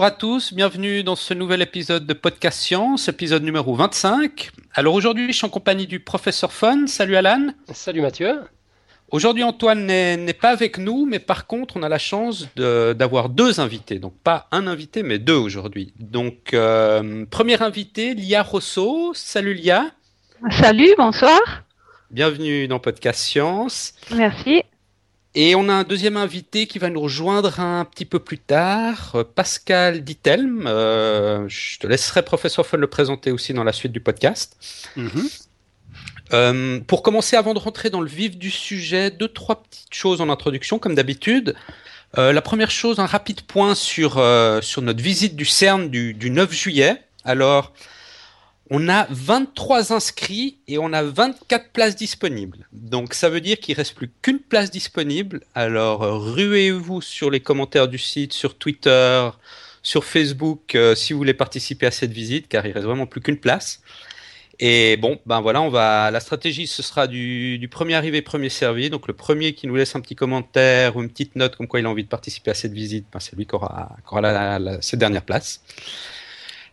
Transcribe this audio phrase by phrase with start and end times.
[0.00, 4.50] bonjour à tous, bienvenue dans ce nouvel épisode de Podcast Science, épisode numéro 25.
[4.72, 6.86] Alors aujourd'hui, je suis en compagnie du professeur Fun.
[6.86, 7.48] Salut Alan.
[7.74, 8.40] Salut Mathieu.
[9.10, 13.60] Aujourd'hui, Antoine n'est pas avec nous, mais par contre, on a la chance d'avoir deux
[13.60, 13.98] invités.
[13.98, 15.92] Donc, pas un invité, mais deux aujourd'hui.
[15.98, 19.12] Donc, euh, premier invité, Lia Rosso.
[19.12, 19.90] Salut Lia.
[20.50, 21.40] Salut, bonsoir.
[22.10, 23.92] Bienvenue dans Podcast Science.
[24.14, 24.62] Merci.
[25.34, 29.12] Et on a un deuxième invité qui va nous rejoindre un petit peu plus tard,
[29.14, 30.66] euh, Pascal Dittelm.
[30.66, 34.56] Euh, je te laisserai, professeur Fun, le présenter aussi dans la suite du podcast.
[34.96, 35.42] Mm-hmm.
[36.32, 40.20] Euh, pour commencer, avant de rentrer dans le vif du sujet, deux, trois petites choses
[40.20, 41.54] en introduction, comme d'habitude.
[42.18, 44.14] Euh, la première chose, un rapide point sur,
[44.62, 47.02] sur notre visite du CERN du, du 9 juillet.
[47.24, 47.72] Alors,
[48.70, 52.66] on a 23 inscrits et on a 24 places disponibles.
[52.72, 55.40] Donc ça veut dire qu'il reste plus qu'une place disponible.
[55.54, 59.28] Alors ruez-vous sur les commentaires du site, sur Twitter,
[59.82, 63.38] sur Facebook si vous voulez participer à cette visite, car il reste vraiment plus qu'une
[63.38, 63.82] place.
[64.62, 66.10] Et bon, ben voilà, on va.
[66.10, 68.90] La stratégie, ce sera du, premier arrivé, premier servi.
[68.90, 71.80] Donc le premier qui nous laisse un petit commentaire ou une petite note comme quoi
[71.80, 73.96] il a envie de participer à cette visite, ben, c'est lui qui aura,
[74.82, 75.62] cette dernière place.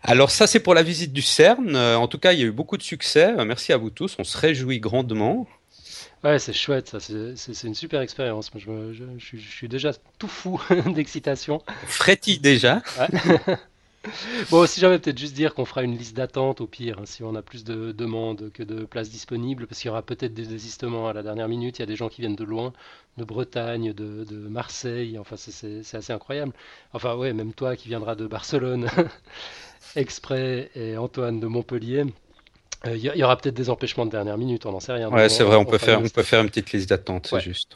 [0.10, 1.76] Alors ça, c'est pour la visite du CERN.
[1.76, 3.36] Euh, en tout cas, il y a eu beaucoup de succès.
[3.38, 4.16] Euh, merci à vous tous.
[4.20, 5.46] On se réjouit grandement.
[6.24, 7.00] Ouais, c'est chouette, ça.
[7.02, 8.50] C'est une super expérience.
[8.56, 10.62] Je, je, suis déjà tout fou
[10.96, 11.62] d'excitation.
[11.86, 12.82] Frétille déjà.
[12.98, 13.58] Ouais.
[14.52, 17.24] Bon, si jamais peut-être juste dire qu'on fera une liste d'attente au pire, hein, si
[17.24, 20.46] on a plus de demandes que de places disponibles, parce qu'il y aura peut-être des
[20.46, 21.80] désistements à la dernière minute.
[21.80, 22.74] Il y a des gens qui viennent de loin,
[23.18, 25.18] de Bretagne, de, Marseille.
[25.20, 26.54] Enfin, c'est assez incroyable.
[26.94, 28.88] Enfin, ouais, même toi qui viendras de Barcelone
[29.96, 32.06] exprès et Antoine de Montpellier.
[32.86, 35.10] Euh, il y, aura peut-être des empêchements de dernière minute, on n'en sait rien.
[35.10, 37.76] Ouais, c'est vrai, on, peut faire, on peut faire une petite liste d'attente, c'est juste.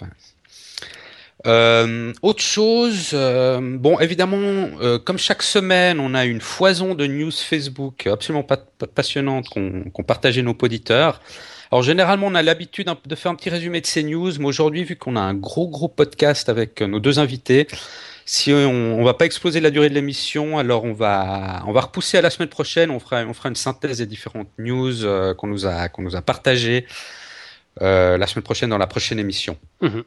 [1.47, 7.07] Euh, autre chose, euh, bon évidemment, euh, comme chaque semaine, on a une foison de
[7.07, 11.19] news Facebook absolument pas, passionnante qu'on partageait nos auditeurs.
[11.71, 14.83] Alors généralement, on a l'habitude de faire un petit résumé de ces news, mais aujourd'hui,
[14.83, 17.65] vu qu'on a un gros gros podcast avec nos deux invités,
[18.33, 21.81] si on, on va pas exploser la durée de l'émission, alors on va on va
[21.81, 22.89] repousser à la semaine prochaine.
[22.89, 24.93] On fera on fera une synthèse des différentes news
[25.37, 26.85] qu'on nous a qu'on nous a partagées
[27.79, 29.57] la semaine prochaine dans la prochaine émission.
[29.81, 30.01] Mmh.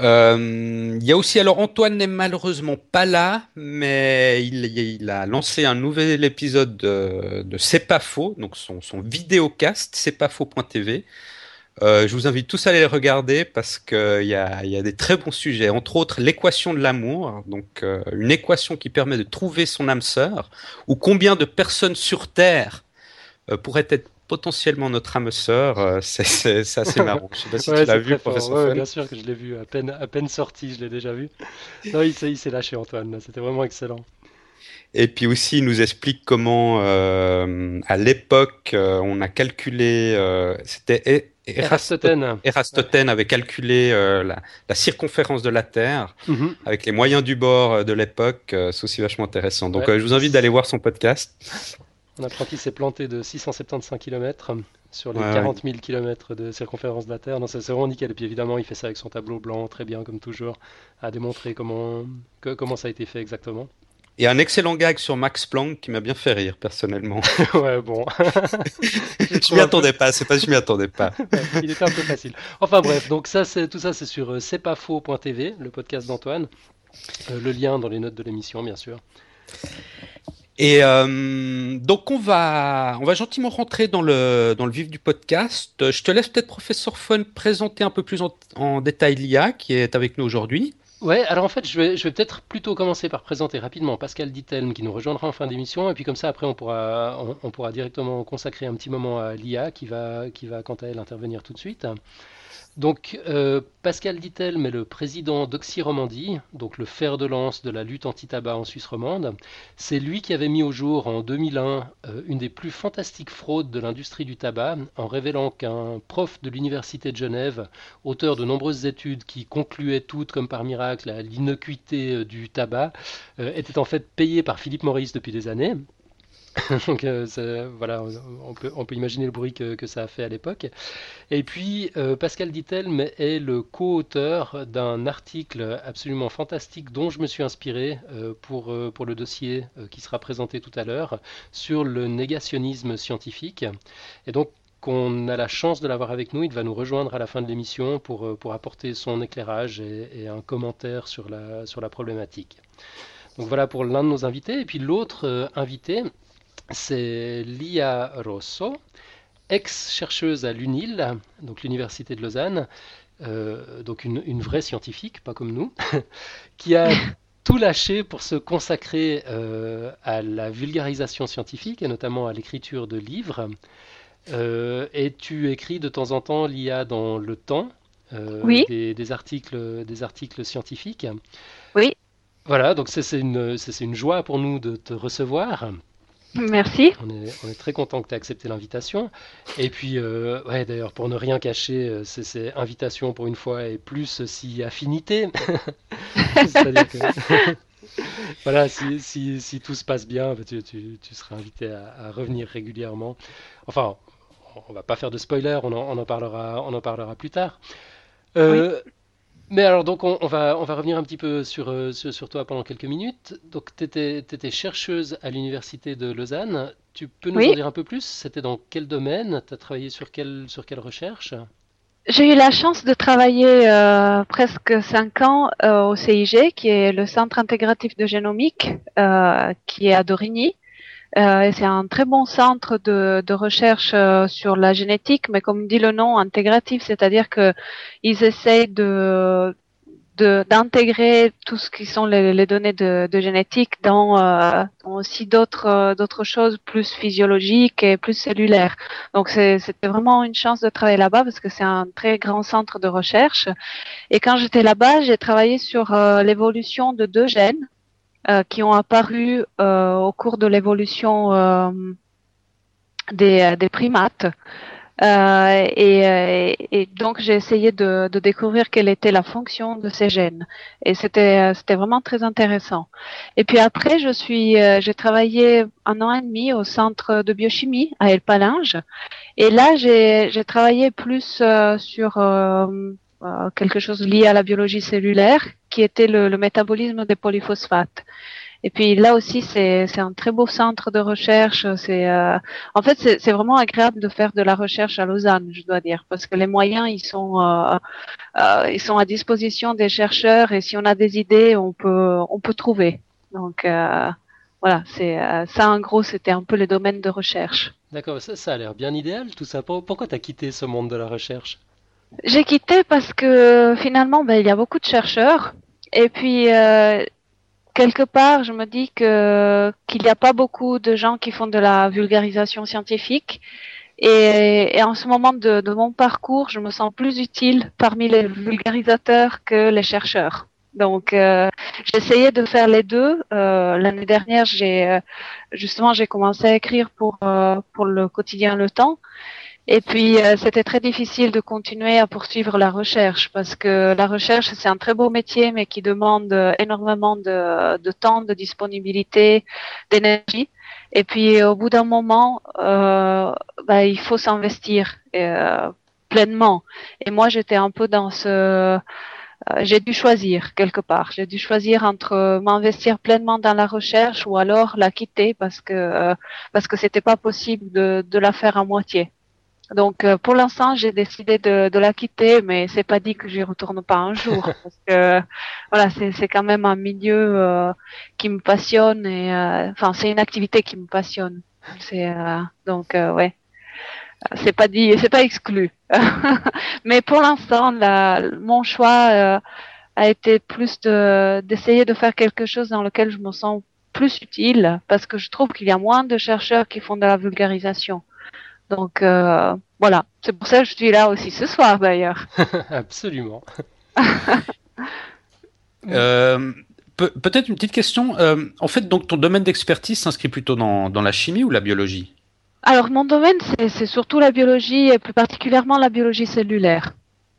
[0.00, 5.64] Euh, il y a aussi, alors Antoine n'est malheureusement pas là, mais il, a lancé
[5.64, 11.04] un nouvel épisode de, de C'est pas faux, donc son, son vidéocast, c'est pas faux.tv.
[11.82, 14.82] Euh, je vous invite tous à aller le regarder parce qu'il y a, y a
[14.82, 19.16] des très bons sujets, entre autres l'équation de l'amour, donc euh, une équation qui permet
[19.16, 20.50] de trouver son âme sœur,
[20.86, 22.84] ou combien de personnes sur Terre
[23.50, 27.28] euh, pourraient être potentiellement notre âme sœur, c'est assez marrant.
[27.34, 29.64] Je sais pas si tu l'as vu, professeur Bien sûr que je l'ai vu, à
[29.64, 31.28] peine, à peine sorti, je l'ai déjà vu.
[31.92, 34.02] Non, il s'est lâché, Antoine, c'était vraiment excellent.
[34.94, 40.16] Et puis aussi, il nous explique comment, à l'époque, on a calculé,
[40.64, 42.38] c'était Erastotène.
[42.44, 46.54] Erastotène avait calculé la, la, circonférence de la Terre mhm.
[46.64, 48.44] avec les moyens du bord de l'époque.
[48.48, 49.68] c'est aussi vachement intéressant.
[49.70, 51.34] Donc, je vous invite d'aller voir son podcast.
[52.18, 54.56] On apprend qu'il s'est planté de 675 km
[54.94, 57.38] sur les 40 000 km de circonférence de la Terre.
[57.48, 58.12] c'est vraiment nickel.
[58.12, 60.56] Et puis évidemment, il fait ça avec son tableau blanc, très bien, comme toujours,
[61.02, 62.04] à démontrer comment,
[62.40, 63.68] comment ça a été fait exactement.
[64.16, 67.20] Et un excellent gag sur Max Planck qui m'a bien fait rire, personnellement.
[67.54, 68.04] ouais, bon.
[68.18, 71.12] je m'y attendais pas, c'est pas je m'y attendais pas.
[71.62, 72.32] il était un peu facile.
[72.60, 76.06] Enfin bref, donc ça, c'est, tout ça, c'est sur euh, c'est pas faux.tv, le podcast
[76.06, 76.46] d'Antoine.
[77.30, 78.98] Euh, le lien dans les notes de l'émission, bien sûr.
[80.56, 85.00] Et euh, donc on va, on va gentiment rentrer dans le, dans le vif du
[85.00, 85.90] podcast.
[85.90, 88.22] Je te laisse peut-être, professeur Fun, présenter un peu plus
[88.54, 90.74] en, détail l'IA qui est avec nous aujourd'hui.
[91.04, 94.32] Ouais, alors en fait, je vais, je vais peut-être plutôt commencer par présenter rapidement Pascal
[94.32, 97.50] Dittelm qui nous rejoindra en fin d'émission, et puis comme ça, après, on pourra, on,
[97.50, 100.98] pourra directement consacrer un petit moment à l'IA qui va, qui va quant à elle
[100.98, 101.86] intervenir tout de suite.
[102.76, 107.70] Donc euh, Pascal Dittel est le président d'Oxy Romandie, donc le fer de lance de
[107.70, 109.36] la lutte anti-tabac en Suisse romande.
[109.76, 113.70] C'est lui qui avait mis au jour en 2001 euh, une des plus fantastiques fraudes
[113.70, 117.68] de l'industrie du tabac en révélant qu'un prof de l'université de Genève,
[118.02, 122.92] auteur de nombreuses études qui concluaient toutes comme par miracle à l'innocuité euh, du tabac,
[123.38, 125.74] était en fait payé par Philippe Maurice depuis des années.
[126.86, 128.02] Donc euh, voilà,
[128.44, 130.66] on peut, imaginer le bruit que, ça a fait à l'époque.
[131.30, 137.26] Et puis euh, Pascal Dittelm est le co-auteur d'un article absolument fantastique dont je me
[137.26, 141.20] suis inspiré euh, pour, pour le dossier qui sera présenté tout à l'heure
[141.52, 143.64] sur le négationnisme scientifique.
[144.26, 146.44] Et donc qu'on a la chance de l'avoir avec nous.
[146.44, 150.10] Il va nous rejoindre à la fin de l'émission pour, pour apporter son éclairage et,
[150.14, 152.58] et, un commentaire sur la, sur la problématique.
[153.38, 154.60] Donc voilà pour l'un de nos invités.
[154.60, 156.02] Et puis l'autre invité,
[156.70, 158.76] c'est Lia Rosso,
[159.50, 162.68] ex-chercheuse à l'UNIL, donc l'Université de Lausanne,
[163.20, 165.72] donc une, une, vraie scientifique, pas comme nous,
[166.56, 166.90] qui a
[167.44, 172.96] tout lâché pour se consacrer euh, à la vulgarisation scientifique et notamment à l'écriture de
[172.96, 173.48] livres.
[174.30, 177.68] Euh, et tu écris de temps en temps l'IA dans le temps,
[178.14, 181.06] euh, des, articles, des articles scientifiques.
[181.74, 181.92] Oui.
[182.46, 185.70] Voilà, donc c'est une, une joie pour nous de te recevoir.
[186.34, 186.92] Merci.
[187.02, 189.10] On est, très content que tu aies accepté l'invitation.
[189.58, 193.66] Et puis, euh, ouais, d'ailleurs, pour ne rien cacher, euh, c'est invitation pour une fois
[193.66, 195.28] et plus si affinité.
[198.44, 203.16] voilà, si, tout se passe bien, tu, seras invité à, revenir régulièrement.
[203.66, 203.96] Enfin,
[204.68, 207.60] on va pas faire de spoiler, on en, parlera, on en parlera plus tard.
[208.36, 208.80] Euh,
[209.54, 212.44] mais alors, donc, on, va, on va revenir un petit peu sur, euh, sur, toi
[212.44, 213.34] pendant quelques minutes.
[213.44, 216.72] Donc, tu étais, chercheuse à l'Université de Lausanne.
[216.92, 218.04] Tu peux nous en dire un peu plus?
[218.04, 219.40] C'était dans quel domaine?
[219.46, 221.34] Tu as travaillé sur quelle, sur quelle recherche?
[222.08, 226.90] J'ai eu la chance de travailler euh, presque cinq ans euh, au CIG, qui est
[226.90, 228.72] le Centre intégratif de génomique,
[229.66, 230.56] qui est à Dorigny.
[231.16, 235.68] Euh, c'est un très bon centre de, de recherche euh, sur la génétique, mais comme
[235.68, 237.52] dit le nom, intégratif, c'est-à-dire que
[238.02, 239.54] ils essayent de
[240.16, 245.66] d'intégrer tout ce qui sont les, les données de, de génétique dans, euh, aussi d'autres
[245.66, 248.76] euh, d'autres choses plus physiologiques et plus cellulaires.
[249.12, 252.78] Donc c'était vraiment une chance de travailler là-bas parce que c'est un très grand centre
[252.78, 253.48] de recherche.
[254.10, 257.73] Et quand j'étais là-bas, j'ai travaillé sur l'évolution de deux gènes euh,
[258.48, 261.70] qui ont apparu euh, au cours de l'évolution euh,
[263.12, 264.26] des, des, primates.
[265.02, 270.46] Et, et, donc j'ai essayé de, de, découvrir quelle était la fonction de ces gènes
[270.84, 272.86] et c'était c'était vraiment très intéressant.
[273.36, 277.90] Et puis après je suis j'ai travaillé un an et demi au centre de biochimie
[277.98, 278.76] à El Palinge
[279.36, 281.42] et là j'ai j'ai travaillé plus
[281.78, 282.18] sur
[283.24, 288.04] euh, quelque chose lié à la biologie cellulaire, qui était le, le métabolisme des polyphosphates.
[288.62, 291.66] Et puis là aussi, c'est un très beau centre de recherche.
[291.76, 292.38] C'est euh,
[292.74, 296.06] en fait, c'est vraiment agréable de faire de la recherche à Lausanne, je dois dire,
[296.08, 297.76] parce que les moyens, ils sont euh,
[298.40, 302.20] euh, ils sont à disposition des chercheurs et si on a des idées, on peut
[302.30, 303.00] on peut trouver.
[303.32, 303.66] Donc
[304.62, 305.14] voilà, c'est
[305.56, 307.74] ça en gros, c'était un peu les domaines de recherche.
[307.92, 309.60] D'accord, ça, ça a l'air bien idéal tout ça.
[309.62, 311.58] Pourquoi tu as quitté ce monde de la recherche?
[312.22, 315.54] J'ai quitté parce que finalement, ben, il y a beaucoup de chercheurs.
[315.94, 317.04] Et puis, euh,
[317.74, 321.46] quelque part, je me dis que qu'il n'y a pas beaucoup de gens qui font
[321.46, 323.40] de la vulgarisation scientifique.
[323.98, 328.08] Et, et en ce moment de, de, mon parcours, je me sens plus utile parmi
[328.08, 330.48] les vulgarisateurs que les chercheurs.
[330.74, 331.48] Donc, euh,
[331.96, 333.22] essayé de faire les deux.
[333.32, 335.00] Euh, L'année dernière, j'ai euh,
[335.52, 338.98] justement j'ai commencé à écrire pour euh, pour le quotidien Le Temps.
[339.66, 344.06] Et puis, euh, c'était très difficile de continuer à poursuivre la recherche parce que la
[344.06, 348.34] recherche, c'est un très beau métier, mais qui demande euh, énormément de, de temps, de
[348.34, 349.44] disponibilité,
[349.90, 350.50] d'énergie.
[350.92, 353.32] Et puis, au bout d'un moment, euh,
[353.66, 355.72] bah, il faut s'investir euh,
[356.10, 356.62] pleinement.
[357.00, 358.78] Et moi, j'étais un peu dans ce...
[359.60, 361.12] j'ai dû choisir quelque part.
[361.12, 366.14] J'ai dû choisir entre m'investir pleinement dans la recherche ou alors la quitter parce que
[366.52, 369.10] parce que c'était pas possible de, de la faire à moitié.
[369.70, 373.28] Donc euh, pour l'instant, j'ai décidé de, de, la quitter, mais c'est pas dit que
[373.28, 375.22] j'y retourne pas un jour parce que
[375.72, 377.72] voilà, c'est quand même un milieu euh,
[378.18, 381.40] qui me passionne et euh, enfin c'est une activité qui me passionne.
[381.78, 382.14] C'est
[382.66, 383.34] donc ouais,
[384.34, 385.70] c'est pas dit, c'est pas exclu.
[386.84, 387.72] mais pour l'instant,
[388.38, 389.40] mon choix
[389.96, 393.62] a été plus de d'essayer de faire quelque chose dans lequel je me sens
[393.94, 397.06] plus utile parce que je trouve qu'il y a moins de chercheurs qui font de
[397.06, 398.02] la vulgarisation.
[398.70, 402.26] Donc euh, voilà, c'est pour ça que je suis là aussi ce soir d'ailleurs.
[402.70, 403.42] Absolument.
[405.88, 406.52] euh,
[406.96, 408.16] Peut-être une petite question.
[408.18, 411.58] Euh, en fait, donc ton domaine d'expertise s'inscrit plutôt dans, dans, la chimie ou la
[411.58, 412.14] biologie?
[412.62, 413.36] Alors mon domaine,
[413.68, 416.94] c'est surtout la biologie et plus particulièrement la biologie cellulaire.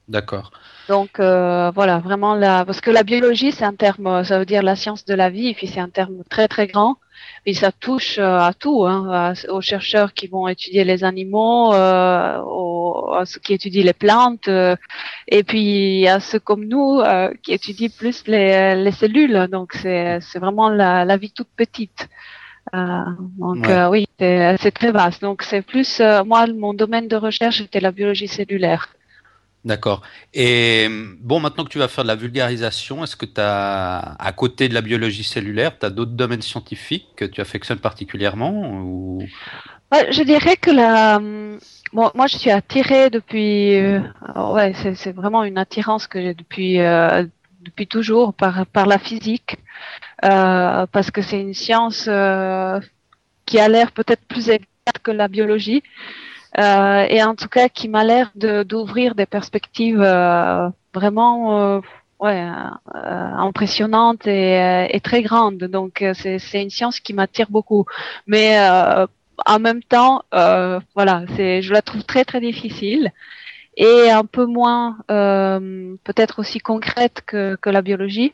[0.10, 0.52] D'accord.
[0.88, 4.62] Donc euh, voilà, vraiment là, parce que la biologie, c'est un terme, ça veut dire
[4.62, 6.98] la science de la vie, et puis c'est un terme très très grand,
[7.48, 12.40] et ça touche euh, à tout, hein, aux chercheurs qui vont étudier les animaux, euh,
[12.46, 14.76] aux, à ceux qui étudient les plantes, euh,
[15.28, 19.48] et puis à ceux comme nous euh, qui étudient plus les, les cellules.
[19.52, 22.08] Donc c'est vraiment la, la, vie toute petite.
[22.74, 25.22] donc oui, c'est très vaste.
[25.22, 28.96] Donc c'est plus moi mon domaine de recherche était la biologie cellulaire.
[29.66, 30.04] D'accord.
[30.34, 30.88] Et
[31.20, 34.70] bon, maintenant que tu vas faire de la vulgarisation, est-ce que tu as, à côté
[34.70, 39.24] de la biologie cellulaire, tu as d'autres domaines scientifiques que tu affectionnes particulièrement ou...
[40.12, 41.20] Je dirais que la,
[41.94, 44.02] bon, moi je suis attirée depuis, euh,
[44.36, 47.24] ouais, c'est vraiment une attirance que j'ai depuis euh,
[47.62, 49.58] depuis toujours par par la physique,
[50.26, 52.80] euh, parce que c'est une science euh,
[53.46, 55.82] qui a l'air peut-être plus exacte que la biologie.
[56.58, 61.82] Euh, et en tout cas qui m'a l'air d'ouvrir des perspectives euh, vraiment euh,
[62.20, 62.42] ouais,
[62.94, 65.58] impressionnantes et, et, très grandes.
[65.58, 67.86] Donc c'est une science qui m'attire beaucoup.
[68.28, 68.58] Mais
[69.46, 73.12] en même temps, voilà, je la trouve très très difficile
[73.78, 78.34] et un peu moins peut-être aussi concrète que, que la biologie.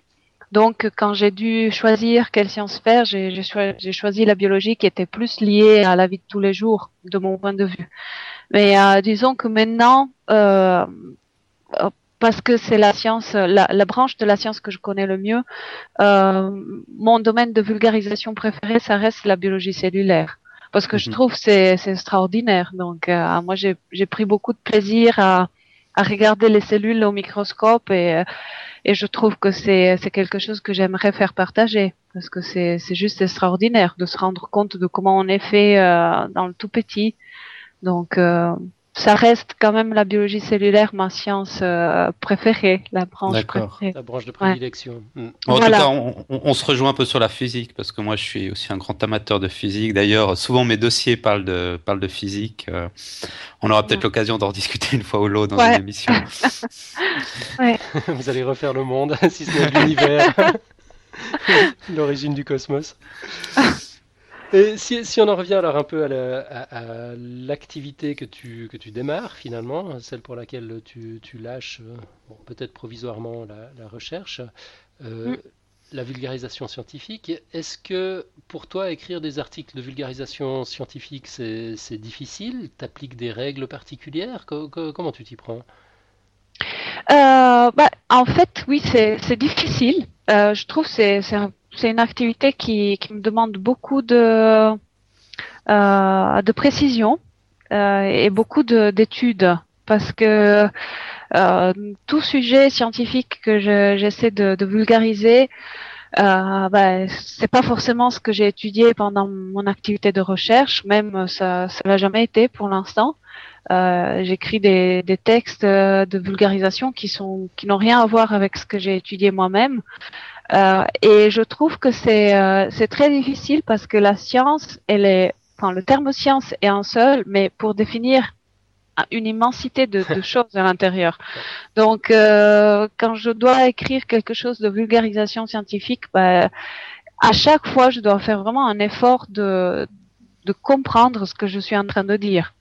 [0.51, 5.39] Donc, quand j'ai dû choisir quelle science faire, j'ai choisi la biologie qui était plus
[5.39, 7.89] liée à la vie de tous les jours, de mon point de vue.
[8.51, 10.86] Mais euh, disons que maintenant, euh,
[12.22, 15.17] parce que c'est la science, la, la, branche de la science que je connais le
[15.17, 15.41] mieux,
[16.01, 16.51] euh,
[16.98, 20.38] mon domaine de vulgarisation préféré, ça reste la biologie cellulaire.
[20.72, 21.13] Parce que je mhm.
[21.13, 22.72] trouve c'est c'est extraordinaire.
[22.74, 25.50] Donc, euh, moi, j'ai pris beaucoup de plaisir à,
[25.96, 28.24] à regarder les cellules au microscope et
[28.84, 33.22] et je trouve que c'est quelque chose que j'aimerais faire partager parce que c'est juste
[33.22, 37.16] extraordinaire de se rendre compte de comment on est fait euh, dans le tout petit.
[37.84, 38.54] Donc euh,
[38.94, 43.94] ça reste quand même la biologie cellulaire ma science euh, préférée, la branche préférée.
[43.96, 45.02] La branche de prédilection.
[45.16, 45.28] Mm.
[45.48, 45.88] en tout cas,
[46.30, 48.78] on, se rejoint un peu sur la physique parce que moi, je suis aussi un
[48.78, 49.94] grand amateur de physique.
[49.94, 52.66] D'ailleurs, souvent mes dossiers parlent de parlent de physique.
[52.70, 52.90] Euh,
[53.62, 56.14] on aura peut-être l'occasion d'en discuter une fois ou l'autre dans une émission.
[58.08, 60.34] Vous allez refaire le monde, si ce n'est l'univers,
[61.96, 62.98] l'origine du cosmos.
[64.53, 68.91] Et si, si, on en revient alors un peu à l'activité que, tu, que tu
[68.91, 71.96] démarres finalement, celle pour laquelle tu, tu lâches euh,
[72.27, 74.41] bon, peut-être provisoirement la, la recherche,
[75.05, 75.38] euh, mm.
[75.93, 82.70] la vulgarisation scientifique, est-ce que pour toi écrire des articles de vulgarisation scientifique c'est difficile?
[82.77, 84.46] T'appliques des règles particulières?
[84.46, 85.63] Comment tu t'y prends?
[87.10, 90.05] Euh, bah, En fait, oui, c'est difficile.
[90.29, 94.74] Euh, je trouve que c'est un c'est une activité qui, qui, me demande beaucoup de,
[95.70, 97.20] euh, de précision
[97.72, 100.68] euh, et beaucoup d'études parce que
[101.36, 101.74] euh,
[102.08, 103.60] tout sujet scientifique que
[103.98, 105.50] j'essaie de, de, vulgariser,
[106.20, 111.28] euh, bah, c'est pas forcément ce que j'ai étudié pendant mon activité de recherche, même
[111.28, 113.16] ça, ça l'a jamais été pour l'instant.
[113.72, 118.58] Euh, J'écris des, des, textes de vulgarisation qui sont qui n'ont rien à voir avec
[118.58, 119.82] ce que j'ai étudié moi-même.
[120.53, 125.05] Euh, et je trouve que c'est euh, c'est très difficile parce que la science, elle
[125.05, 128.34] est, enfin le terme science est un seul, mais pour définir
[129.12, 131.17] une immensité de, de choses à l'intérieur.
[131.75, 136.50] Donc, euh, quand je dois écrire quelque chose de vulgarisation scientifique, bah,
[137.22, 139.88] à chaque fois, je dois faire vraiment un effort de,
[140.46, 142.53] de comprendre ce que je suis en train de dire.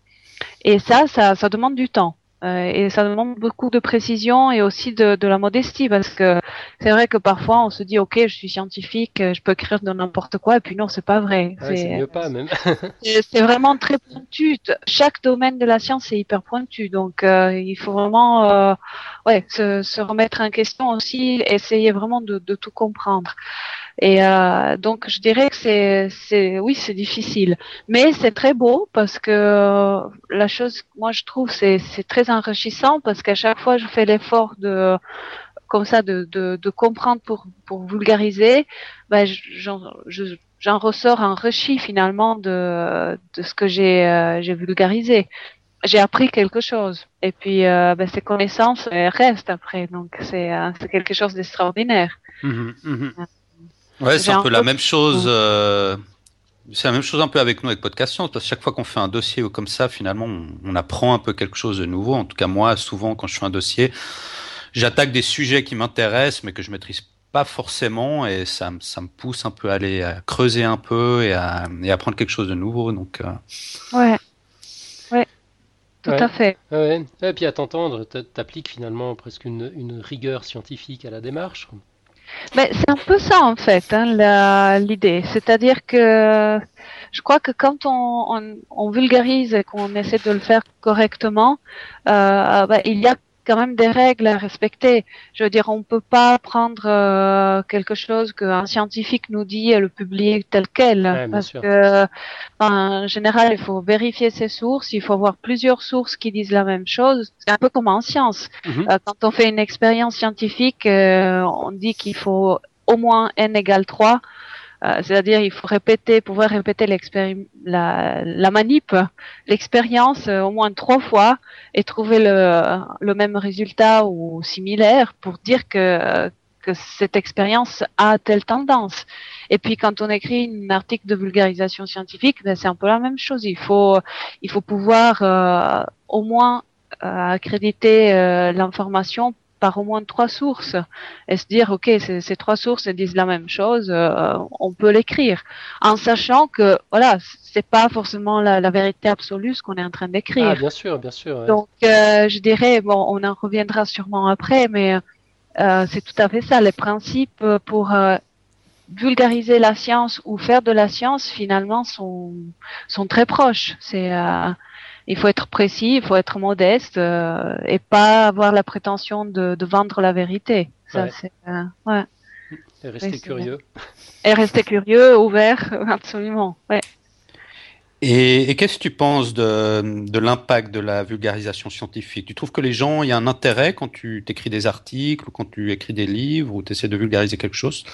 [0.64, 2.16] Et ça, ça, ça demande du temps.
[2.42, 6.40] Euh, et ça demande beaucoup de précision et aussi de, de la modestie parce que
[6.80, 9.92] c'est vrai que parfois on se dit ok je suis scientifique je peux écrire de
[9.92, 11.56] n'importe quoi et puis non c'est pas vrai.
[11.60, 12.48] C'est mieux pas même.
[13.02, 14.56] C'est vraiment très pointu.
[14.86, 18.74] Chaque domaine de la science est hyper pointu donc euh, il faut vraiment euh,
[19.26, 23.34] ouais se, se, remettre en question aussi essayer vraiment de, de tout comprendre.
[24.00, 27.56] Et euh, donc je dirais que c'est, c'est, oui, c'est difficile,
[27.86, 32.30] mais c'est très beau parce que euh, la chose, moi je trouve, c'est, c'est très
[32.30, 34.96] enrichissant parce qu'à chaque fois je fais l'effort de,
[35.70, 38.66] comme ça, de, de, de comprendre pour, pour vulgariser,
[39.08, 39.80] ben, j'en,
[40.58, 45.28] j'en ressors enrichi finalement de, de ce que j'ai, euh, j'ai vulgarisé
[45.84, 47.06] j'ai appris quelque chose.
[47.22, 49.86] Et puis, euh, ben, ces connaissances restent après.
[49.86, 52.18] Donc, c'est, euh, quelque chose d'extraordinaire.
[52.42, 53.08] Mmh, mmh.
[54.00, 55.24] Ouais, c'est un peu la même chose.
[55.26, 55.96] Euh,
[56.72, 58.72] c'est la même chose un peu avec nous avec Podcast Science, parce que chaque fois
[58.72, 60.26] qu'on fait un dossier comme ça, finalement,
[60.64, 62.14] on, apprend un peu quelque chose de nouveau.
[62.14, 63.92] En tout cas, moi, souvent, quand je fais un dossier,
[64.72, 69.06] j'attaque des sujets qui m'intéressent, mais que je maîtrise pas forcément, et ça, ça me
[69.06, 72.48] pousse un peu à aller à creuser un peu et à, et apprendre quelque chose
[72.48, 72.90] de nouveau.
[72.90, 73.32] Donc, euh...
[73.92, 74.18] ouais,
[75.12, 75.26] ouais.
[76.02, 76.56] Tout à fait.
[76.72, 77.04] Ouais.
[77.22, 81.68] Et puis à t'entendre, t'appliques finalement presque une, une rigueur scientifique à la démarche.
[82.56, 85.22] Mais c'est un peu ça en fait, hein, l'idée.
[85.26, 86.58] C'est-à-dire que
[87.12, 91.58] je crois que quand on, on, on vulgarise et qu'on essaie de le faire correctement,
[92.08, 93.16] euh, bah, il y a
[93.50, 95.04] quand même des règles à respecter.
[95.34, 99.80] Je veux dire, on peut pas prendre euh, quelque chose qu'un scientifique nous dit et
[99.80, 102.06] le publier tel quel, parce que
[102.60, 106.62] en général, il faut vérifier ses sources, il faut avoir plusieurs sources qui disent la
[106.62, 107.32] même chose.
[107.38, 108.48] C'est un peu comme en science.
[108.64, 108.86] Mhm.
[108.88, 113.56] Euh, quand on fait une expérience scientifique, euh, on dit qu'il faut au moins n
[113.56, 114.20] égale 3
[114.82, 118.94] euh, c'est-à-dire il faut répéter, pouvoir répéter la, la manip,
[119.46, 121.38] l'expérience euh, au moins trois fois
[121.74, 126.30] et trouver le, le même résultat ou similaire pour dire que,
[126.62, 129.06] que cette expérience a telle tendance.
[129.50, 132.98] Et puis quand on écrit un article de vulgarisation scientifique, ben, c'est un peu la
[132.98, 133.44] même chose.
[133.44, 133.98] Il faut,
[134.40, 136.62] il faut pouvoir euh, au moins
[137.02, 138.12] accréditer
[138.52, 140.74] l'information par au moins trois sources
[141.28, 145.42] et se dire ok ces, trois sources disent la même chose euh, on peut l'écrire.
[145.80, 150.08] En sachant que voilà c'est pas forcément la, vérité absolue ce qu'on est en train
[150.08, 150.48] d'écrire.
[150.50, 154.66] Ah, bien sûr bien sûr donc euh, je dirais bon on en reviendra sûrement après
[154.68, 154.98] mais
[155.58, 156.60] euh, c'est tout à fait ça.
[156.60, 157.92] Les principes pour
[158.92, 162.32] vulgariser la science ou faire de la science finalement sont
[162.88, 163.76] sont très proches.
[163.80, 164.10] C'est
[165.06, 169.56] il faut être précis, il faut être modeste euh, et pas avoir la prétention de,
[169.64, 170.70] vendre la vérité.
[170.92, 172.04] Ça, c'est, euh, ouais.
[172.82, 173.58] Et rester curieux.
[174.24, 176.56] Et rester curieux, ouvert, absolument.
[176.68, 176.80] Ouais.
[178.02, 182.26] Et, qu'est-ce que tu penses de, de l'impact de la vulgarisation scientifique?
[182.26, 185.28] Tu trouves que les gens, il y a un intérêt quand tu écris des articles
[185.28, 187.84] ou quand tu écris des livres ou tu essaies de vulgariser quelque chose?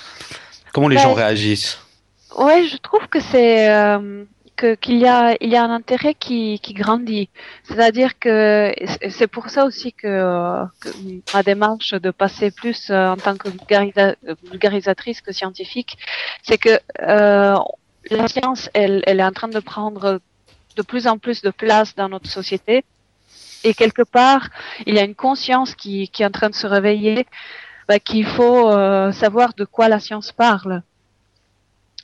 [0.72, 1.78] Comment les ben, gens réagissent?
[2.38, 4.24] Oui, je trouve que c'est euh,
[4.56, 7.28] qu'il y a il y a un intérêt qui, qui grandit.
[7.64, 8.74] C'est-à-dire que
[9.10, 10.64] c'est pour ça aussi que,
[11.34, 13.48] ma démarche de passer plus euh, en tant que
[14.50, 15.98] vulgarisatrice que scientifique,
[16.42, 17.56] c'est que euh,
[18.10, 20.20] la science, elle, elle est en train de prendre
[20.76, 22.84] de plus en plus de place dans notre société.
[23.64, 24.48] Et quelque part,
[24.86, 27.26] il y a une conscience qui, qui est en train de se réveiller,
[27.88, 30.82] bah, qu'il faut euh, savoir de quoi la science parle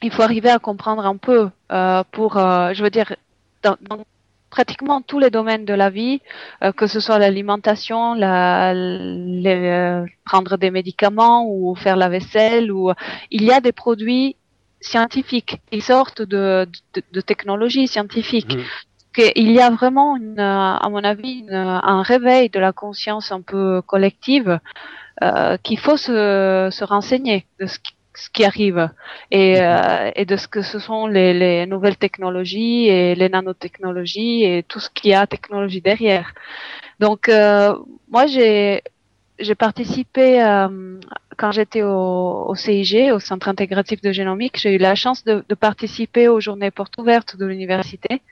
[0.03, 3.15] il faut arriver à comprendre un peu euh, pour, euh, je veux dire,
[3.63, 3.77] dans,
[4.51, 6.21] pratiquement tous les domaines de la vie,
[6.63, 8.75] euh, que ce soit l'alimentation, la,
[10.25, 12.93] prendre des médicaments ou faire la vaisselle, ou
[13.31, 14.37] il y a des produits
[14.81, 16.69] scientifiques qui sortent de,
[17.13, 18.57] de, technologies scientifiques.
[18.57, 19.23] Mmh.
[19.37, 23.83] Il y a vraiment, une, à mon avis, un réveil de la conscience un peu
[23.83, 24.59] collective
[25.63, 28.89] qu'il faut se, se renseigner de ce qui ce qui arrive
[29.31, 29.61] et, mhm.
[29.63, 34.63] euh, et de ce que ce sont les, les, nouvelles technologies et les nanotechnologies et
[34.63, 36.35] tout ce qui a technologie derrière.
[37.01, 37.75] Donc euh,
[38.11, 38.83] moi j'ai
[39.39, 41.01] j'ai participé euh,
[41.37, 45.45] quand j'étais au, au, CIG, au Centre intégratif de génomique, j'ai eu la chance de,
[45.49, 48.23] de participer aux journées portes ouvertes de l'université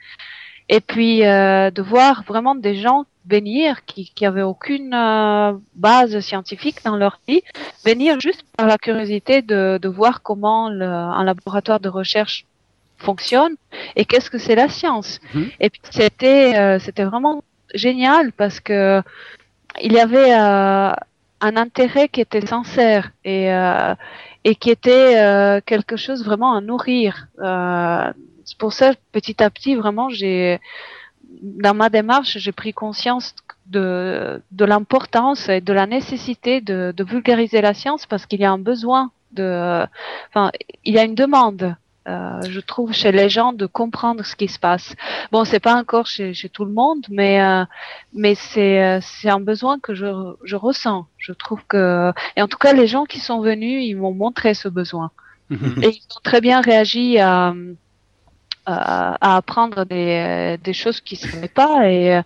[0.70, 6.18] et puis euh, de voir vraiment des gens venir qui, qui avaient aucune euh, base
[6.20, 7.42] scientifique dans leur vie,
[7.84, 12.46] venir juste par la curiosité de, de voir comment le, un laboratoire de recherche
[12.98, 13.56] fonctionne
[13.96, 15.20] et qu'est-ce que c'est la science.
[15.34, 15.50] Mhm.
[15.58, 17.42] Et puis c'était euh, c'était vraiment
[17.74, 19.02] génial parce que
[19.82, 20.92] il y avait euh,
[21.40, 23.48] un intérêt qui était sincère et
[24.44, 27.26] et qui était quelque chose vraiment à nourrir.
[28.50, 30.58] C'est pour ça petit à petit vraiment j'ai
[31.42, 33.34] dans ma démarche, j'ai pris conscience
[33.66, 38.44] de, de l'importance et de la nécessité de, de vulgariser la science parce qu'il y
[38.44, 39.86] a un besoin de,
[40.28, 40.50] enfin,
[40.84, 41.76] il y a une demande.
[42.08, 44.96] Euh, je trouve chez les gens de comprendre ce qui se passe.
[45.30, 47.64] Bon, c'est pas encore chez, chez, tout le monde, mais euh,
[48.14, 50.06] mais c'est c'est un besoin que je,
[50.42, 51.06] je ressens.
[51.18, 54.54] Je trouve que et en tout cas les gens qui sont venus, ils m'ont montré
[54.54, 55.10] ce besoin
[55.50, 57.54] et ils ont très bien réagi à
[58.70, 61.88] à apprendre des, des choses qui ne savaient pas.
[61.88, 62.22] Et euh,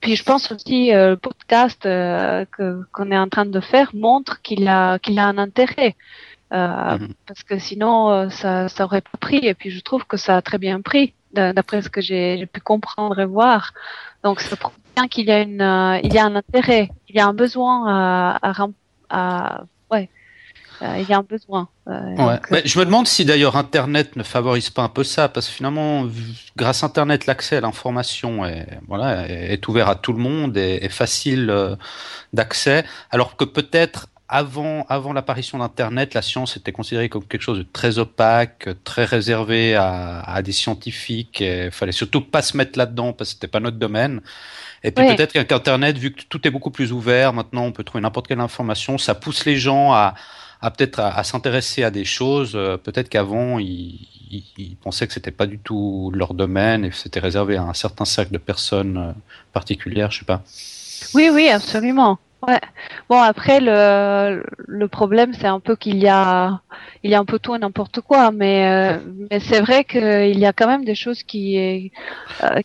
[0.00, 3.90] puis je pense aussi euh, le podcast euh, que qu'on est en train de faire
[3.94, 5.96] montre qu'il a qu'il a un intérêt.
[6.52, 7.12] Euh, mhm.
[7.26, 9.44] Parce que sinon, ça, ça aurait pas pris.
[9.44, 12.60] Et puis, je trouve que ça a très bien pris, d'après ce que j'ai pu
[12.60, 13.72] comprendre et voir.
[14.22, 17.18] Donc, ça prouve bien qu'il y a une, il y a un intérêt, il y
[17.18, 18.68] a un besoin à, à,
[19.10, 20.15] à ouais, euh,
[20.80, 21.68] il y a un besoin.
[21.88, 22.62] Euh, ouais.
[22.64, 26.06] je me demande si d'ailleurs Internet ne favorise pas un peu ça, parce que finalement,
[26.56, 30.78] grâce à Internet, l'accès à l'information est, voilà, est ouvert à tout le monde et
[30.82, 31.76] est facile euh,
[32.32, 37.58] d'accès, alors que peut-être avant, avant l'apparition d'Internet, la science était considérée comme quelque chose
[37.58, 41.40] de très opaque, très réservé à, à des scientifiques.
[41.40, 44.20] Il fallait surtout pas se mettre là-dedans parce que c'était pas notre domaine.
[44.82, 48.02] Et puis peut-être qu'Internet, vu que tout est beaucoup plus ouvert, maintenant on peut trouver
[48.02, 50.14] n'importe quelle information, ça pousse les gens à,
[50.70, 52.52] peut-être à, s'intéresser à des choses.
[52.54, 54.08] Euh, peut-être qu'avant, ils,
[54.82, 58.04] pensaient que c'était pas du tout leur domaine et que c'était réservé à un certain
[58.04, 59.12] cercle de personnes euh,
[59.52, 60.42] particulières, je sais pas.
[61.14, 62.18] Oui, oui, absolument.
[62.46, 62.60] Ouais.
[63.08, 66.60] Bon après le, le problème c'est un peu qu'il y a
[67.02, 68.98] il y a un peu tout et n'importe quoi mais euh,
[69.30, 71.90] mais c'est vrai qu'il y a quand même des choses qui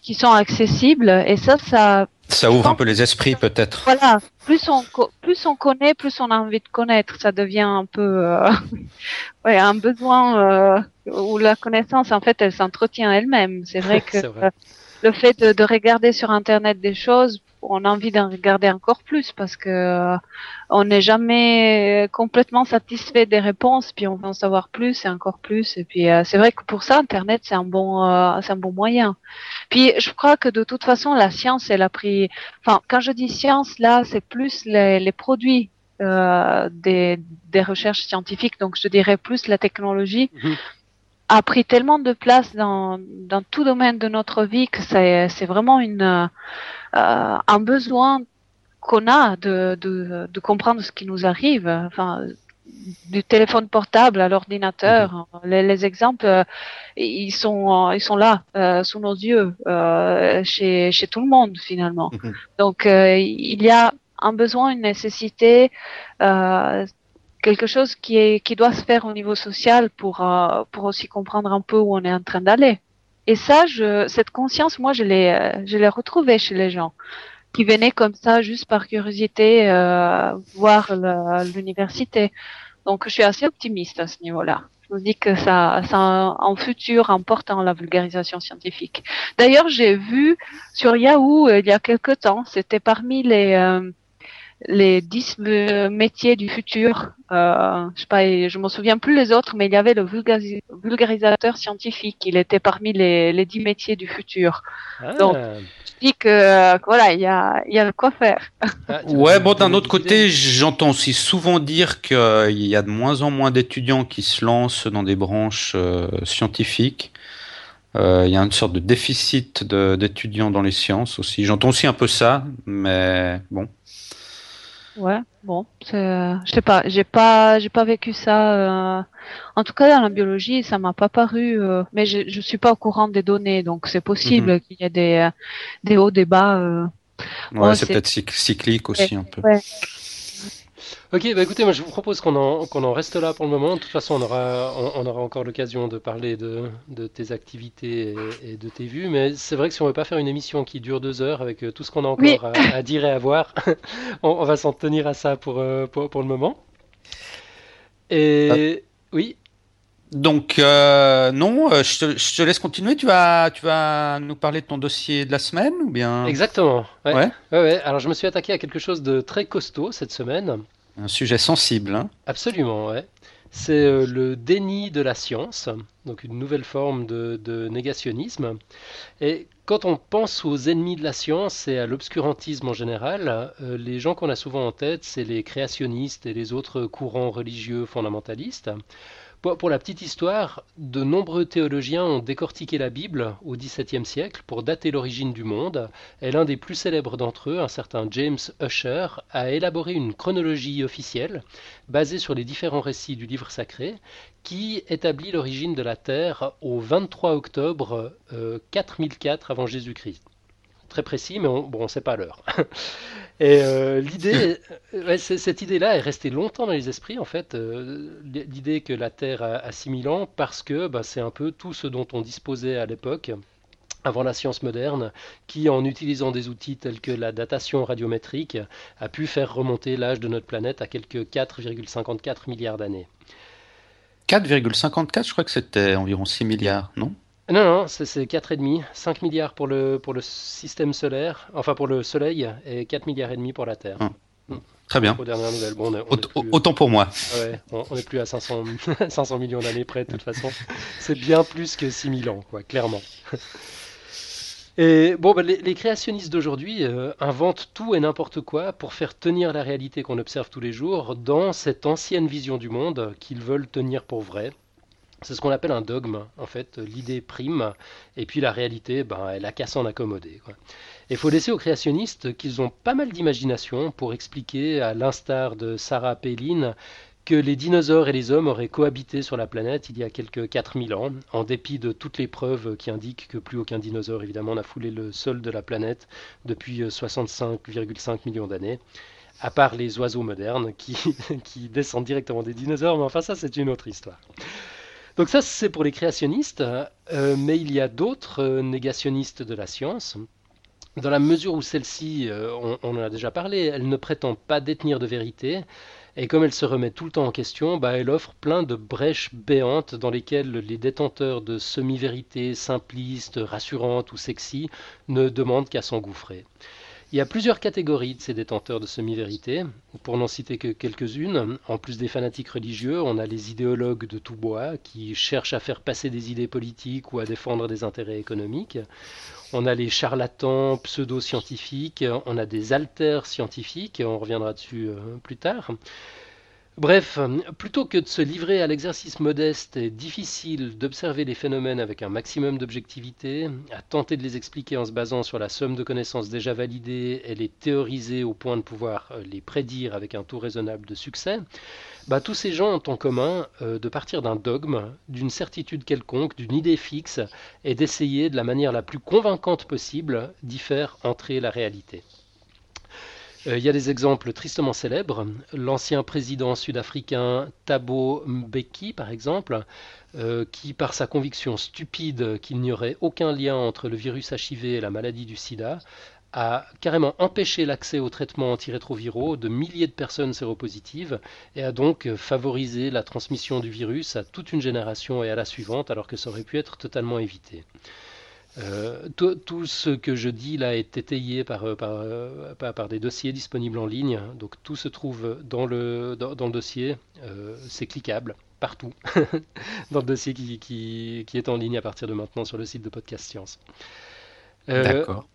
[0.01, 3.83] qui sont accessibles et ça ça ça ouvre un peu les esprits peut-être.
[3.85, 4.83] Voilà, plus on
[5.21, 7.15] plus on connaît, plus on a envie de connaître.
[7.19, 8.49] Ça devient un peu euh,
[9.45, 13.63] ouais, un besoin où la connaissance en fait elle s'entretient elle-même.
[13.65, 14.17] C'est vrai que
[15.03, 19.03] le fait de, de, regarder sur internet des choses on a envie d'en regarder encore
[19.03, 20.17] plus parce que euh,
[20.69, 25.39] on n'est jamais complètement satisfait des réponses, puis on veut en savoir plus et encore
[25.39, 25.77] plus.
[25.77, 28.57] Et puis euh, c'est vrai que pour ça, Internet c'est un bon, euh, c'est un
[28.57, 29.15] bon moyen.
[29.69, 32.29] Puis je crois que de toute façon, la science, elle a pris.
[32.65, 35.69] Enfin, quand je dis science, là, c'est plus les, les produits
[35.99, 37.19] des,
[37.51, 38.59] des recherches scientifiques.
[38.59, 40.31] Donc je dirais plus la technologie.
[40.43, 40.55] Mhm.
[41.29, 45.79] a pris tellement de place dans, dans tout domaine de notre vie que c'est vraiment
[45.79, 46.27] une euh,
[46.93, 48.21] un besoin
[48.79, 51.67] qu'on a de, de, de, comprendre ce qui nous arrive.
[51.67, 52.25] Enfin,
[53.09, 55.27] du téléphone portable à l'ordinateur.
[55.33, 55.49] Mhm.
[55.49, 56.43] Les, les, exemples, euh,
[56.95, 61.57] ils sont, ils sont là, euh, sous nos yeux, euh, chez, chez tout le monde
[61.57, 62.11] finalement.
[62.11, 62.33] Mhm.
[62.59, 65.71] Donc, euh, il y a un besoin, une nécessité,
[66.19, 70.23] quelque chose qui est, qui doit se faire au niveau social pour,
[70.71, 72.79] pour aussi comprendre un peu où on est en train d'aller.
[73.27, 76.93] Et ça, je, cette conscience, moi, je l'ai, euh, je l'ai retrouvée chez les gens
[77.53, 80.91] qui venaient comme ça, juste par curiosité, euh, voir
[81.53, 82.31] l'université.
[82.85, 84.63] Donc, je suis assez optimiste à ce niveau-là.
[84.89, 89.03] Je me dis que ça, ça a un futur important la vulgarisation scientifique.
[89.37, 90.37] D'ailleurs, j'ai vu
[90.73, 93.89] sur Yahoo euh, il y a quelque temps, c'était parmi les euh,
[94.67, 97.11] les dix métiers du futur.
[97.31, 100.05] Euh, je sais pas, je m'en souviens plus les autres, mais il y avait le
[100.83, 102.17] vulgarisateur scientifique.
[102.25, 104.63] Il était parmi les, les 10 métiers du futur.
[104.99, 105.13] Ah.
[105.13, 108.51] Donc, je dis que voilà, il y a, il y a de quoi faire.
[108.87, 112.17] Ah, ouais, bon, d'un autre côté, j'entends aussi souvent dire qu'il
[112.51, 117.11] y a de moins en moins d'étudiants qui se lancent dans des branches euh, scientifiques.
[117.95, 121.43] Euh, il y a une sorte de déficit d'étudiants dans les sciences aussi.
[121.43, 123.67] J'entends aussi un peu ça, mais bon.
[124.97, 128.97] Ouais, bon, euh, je sais pas, j'ai pas, j'ai pas vécu ça.
[128.97, 129.01] Euh,
[129.55, 131.61] en tout cas, dans la biologie, ça m'a pas paru.
[131.61, 134.59] Euh, mais je, je suis pas au courant des données, donc c'est possible mhm.
[134.59, 135.29] qu'il y ait des,
[135.83, 136.89] des hauts, des bas.
[137.53, 139.41] ouais, c'est peut-être cyclique aussi un peu.
[139.41, 139.59] Ouais.
[141.13, 143.51] Ok, bah écoutez, moi je vous propose qu'on en, qu'on en reste là pour le
[143.51, 143.75] moment.
[143.75, 148.15] De toute façon, on aura, on, aura encore l'occasion de parler de, de tes activités
[148.41, 149.09] et, de tes vues.
[149.09, 151.41] Mais c'est vrai que si on veut pas faire une émission qui dure deux heures
[151.41, 153.53] avec euh, tout ce qu'on a encore à, dire et à voir,
[154.23, 156.63] on, va s'en tenir à ça pour, euh, pour, pour, le moment.
[158.09, 159.35] Et oui.
[160.13, 162.95] Donc euh, non, je te, je, te, laisse continuer.
[162.95, 166.25] Tu vas, tu vas nous parler de ton dossier de la semaine ou bien?
[166.25, 166.85] Exactement.
[167.03, 167.13] Ouais.
[167.13, 167.31] Ouais.
[167.51, 167.81] ouais.
[167.81, 170.63] Alors je me suis attaqué à quelque chose de très costaud cette semaine.
[170.97, 171.95] Un sujet sensible.
[171.95, 173.05] Hein Absolument, ouais.
[173.51, 175.67] C'est euh, le déni de la science,
[176.05, 178.57] donc une nouvelle forme de, négationnisme.
[179.19, 183.77] Et quand on pense aux ennemis de la science et à l'obscurantisme en général, euh,
[183.77, 187.85] les gens qu'on a souvent en tête, c'est les créationnistes et les autres courants religieux
[187.85, 188.71] fondamentalistes.
[189.41, 194.61] Pour, la petite histoire, de nombreux théologiens ont décortiqué la Bible au XVIIe siècle pour
[194.61, 195.89] dater l'origine du monde,
[196.21, 200.83] et l'un des plus célèbres d'entre eux, un certain James Usher, a élaboré une chronologie
[200.83, 201.41] officielle
[201.89, 203.95] basée sur les différents récits du livre sacré
[204.43, 208.13] qui établit l'origine de la Terre au 23 octobre
[208.69, 210.21] 4004 euh, avant Jésus-Christ
[210.91, 212.43] très précis, mais on, bon, on sait pas l'heure.
[213.39, 214.59] Et euh, l'idée,
[215.17, 219.41] cette idée-là est restée longtemps dans les esprits, en fait, euh, l'idée que la Terre
[219.41, 222.85] a, 6000 ans, parce que bah, c'est un peu tout ce dont on disposait à
[222.85, 223.31] l'époque
[224.03, 225.11] avant la science moderne,
[225.47, 228.57] qui, en utilisant des outils tels que la datation radiométrique,
[228.99, 233.07] a pu faire remonter l'âge de notre planète à quelques 4,54 milliards d'années.
[234.27, 237.13] 4,54, je crois que c'était environ 6 milliards, non?
[237.51, 238.83] Non, non, c'est 4,5.
[238.93, 243.31] 5 milliards pour le, pour le système solaire, enfin pour le Soleil, et 4 milliards
[243.31, 243.97] et demi pour la Terre.
[243.99, 244.09] Ah.
[244.47, 244.59] Hmm.
[244.87, 245.17] Très bien.
[245.77, 245.93] Bon,
[246.51, 247.07] autant pour moi.
[247.37, 248.65] Ouais, on n'est plus à 500,
[249.07, 250.51] 500 millions d'années près, de toute façon.
[250.99, 253.01] C'est bien plus que 6000 ans, quoi, clairement.
[254.77, 259.51] Et bon, bah, les, créationnistes d'aujourd'hui euh, inventent tout et n'importe quoi pour faire tenir
[259.53, 263.67] la réalité qu'on observe tous les jours dans cette ancienne vision du monde qu'ils veulent
[263.67, 264.51] tenir pour vraie.
[265.23, 266.79] C'est ce qu'on appelle un dogme, en fait.
[266.79, 267.73] L'idée prime,
[268.17, 270.41] et puis la réalité, ben, elle a qu'à s'en accommoder.
[271.11, 275.77] Il faut laisser aux créationnistes qu'ils ont pas mal d'imagination pour expliquer, à l'instar de
[275.77, 276.73] Sarah Palin,
[277.23, 280.49] que les dinosaures et les hommes auraient cohabité sur la planète il y a quelques
[280.49, 284.55] 4000 ans, en dépit de toutes les preuves qui indiquent que plus aucun dinosaure, évidemment,
[284.55, 286.07] n'a foulé le sol de la planète
[286.45, 288.79] depuis 65,5 millions d'années.
[289.39, 293.69] à part les oiseaux modernes qui descendent directement des dinosaures, mais enfin ça c'est une
[293.69, 294.19] autre histoire.
[295.17, 299.53] Donc ça c'est pour les créationnistes, euh, mais il y a d'autres euh, négationnistes de
[299.53, 300.17] la science.
[300.97, 304.59] Dans la mesure où celle-ci, euh, on, en a déjà parlé, elle ne prétend pas
[304.59, 305.61] détenir de vérité,
[306.17, 308.75] et comme elle se remet tout le temps en question, bah, elle offre plein de
[308.75, 314.69] brèches béantes dans lesquelles les détenteurs de semi-vérités simplistes, rassurantes ou sexy
[315.07, 316.45] ne demandent qu'à s'engouffrer.
[317.13, 319.65] Il y a plusieurs catégories de ces détenteurs de semi-vérités.
[320.01, 324.17] Pour n'en citer que quelques-unes, en plus des fanatiques religieux, on a les idéologues de
[324.17, 328.17] tout bois qui cherchent à faire passer des idées politiques ou à défendre des intérêts
[328.17, 328.79] économiques.
[329.51, 335.35] On a les charlatans pseudo-scientifiques, on a des alters scientifiques, on reviendra dessus euh, plus
[335.35, 335.71] tard.
[336.77, 337.19] Bref,
[337.57, 342.07] plutôt que de se livrer à l'exercice modeste et difficile d'observer les phénomènes avec un
[342.07, 346.29] maximum d'objectivité, à tenter de les expliquer en se basant sur la somme de connaissances
[346.29, 350.39] déjà validées et les théoriser au point de pouvoir euh, les prédire avec un taux
[350.39, 351.39] raisonnable de succès,
[352.07, 356.37] bah, tous ces gens ont en commun euh, de partir d'un dogme, d'une certitude quelconque,
[356.37, 357.19] d'une idée fixe,
[357.65, 362.01] et d'essayer de la manière la plus convaincante possible d'y faire entrer la réalité.
[363.47, 365.25] Euh, il y a des exemples tristement célèbres.
[365.53, 369.65] L'ancien président sud-africain Thabo Mbeki, par exemple,
[370.15, 374.65] euh, qui, par sa conviction stupide qu'il n'y aurait aucun lien entre le virus HIV
[374.65, 375.79] et la maladie du sida,
[376.33, 381.19] a carrément empêché l'accès aux traitements antirétroviraux de milliers de personnes séropositives
[381.55, 385.45] et a donc favorisé la transmission du virus à toute une génération et à la
[385.45, 387.65] suivante alors que ça aurait pu être totalement évité.
[388.57, 392.99] Euh, tout, ce que je dis là est étayé par, euh, euh, par, par, des
[392.99, 394.19] dossiers disponibles en ligne.
[394.37, 396.97] Donc tout se trouve dans le, dans, le dossier.
[397.67, 398.93] c'est cliquable partout
[399.91, 402.65] dans le dossier qui, qui, qui, est en ligne à partir de maintenant sur le
[402.65, 403.59] site de Podcast Science.
[404.67, 405.27] D'accord.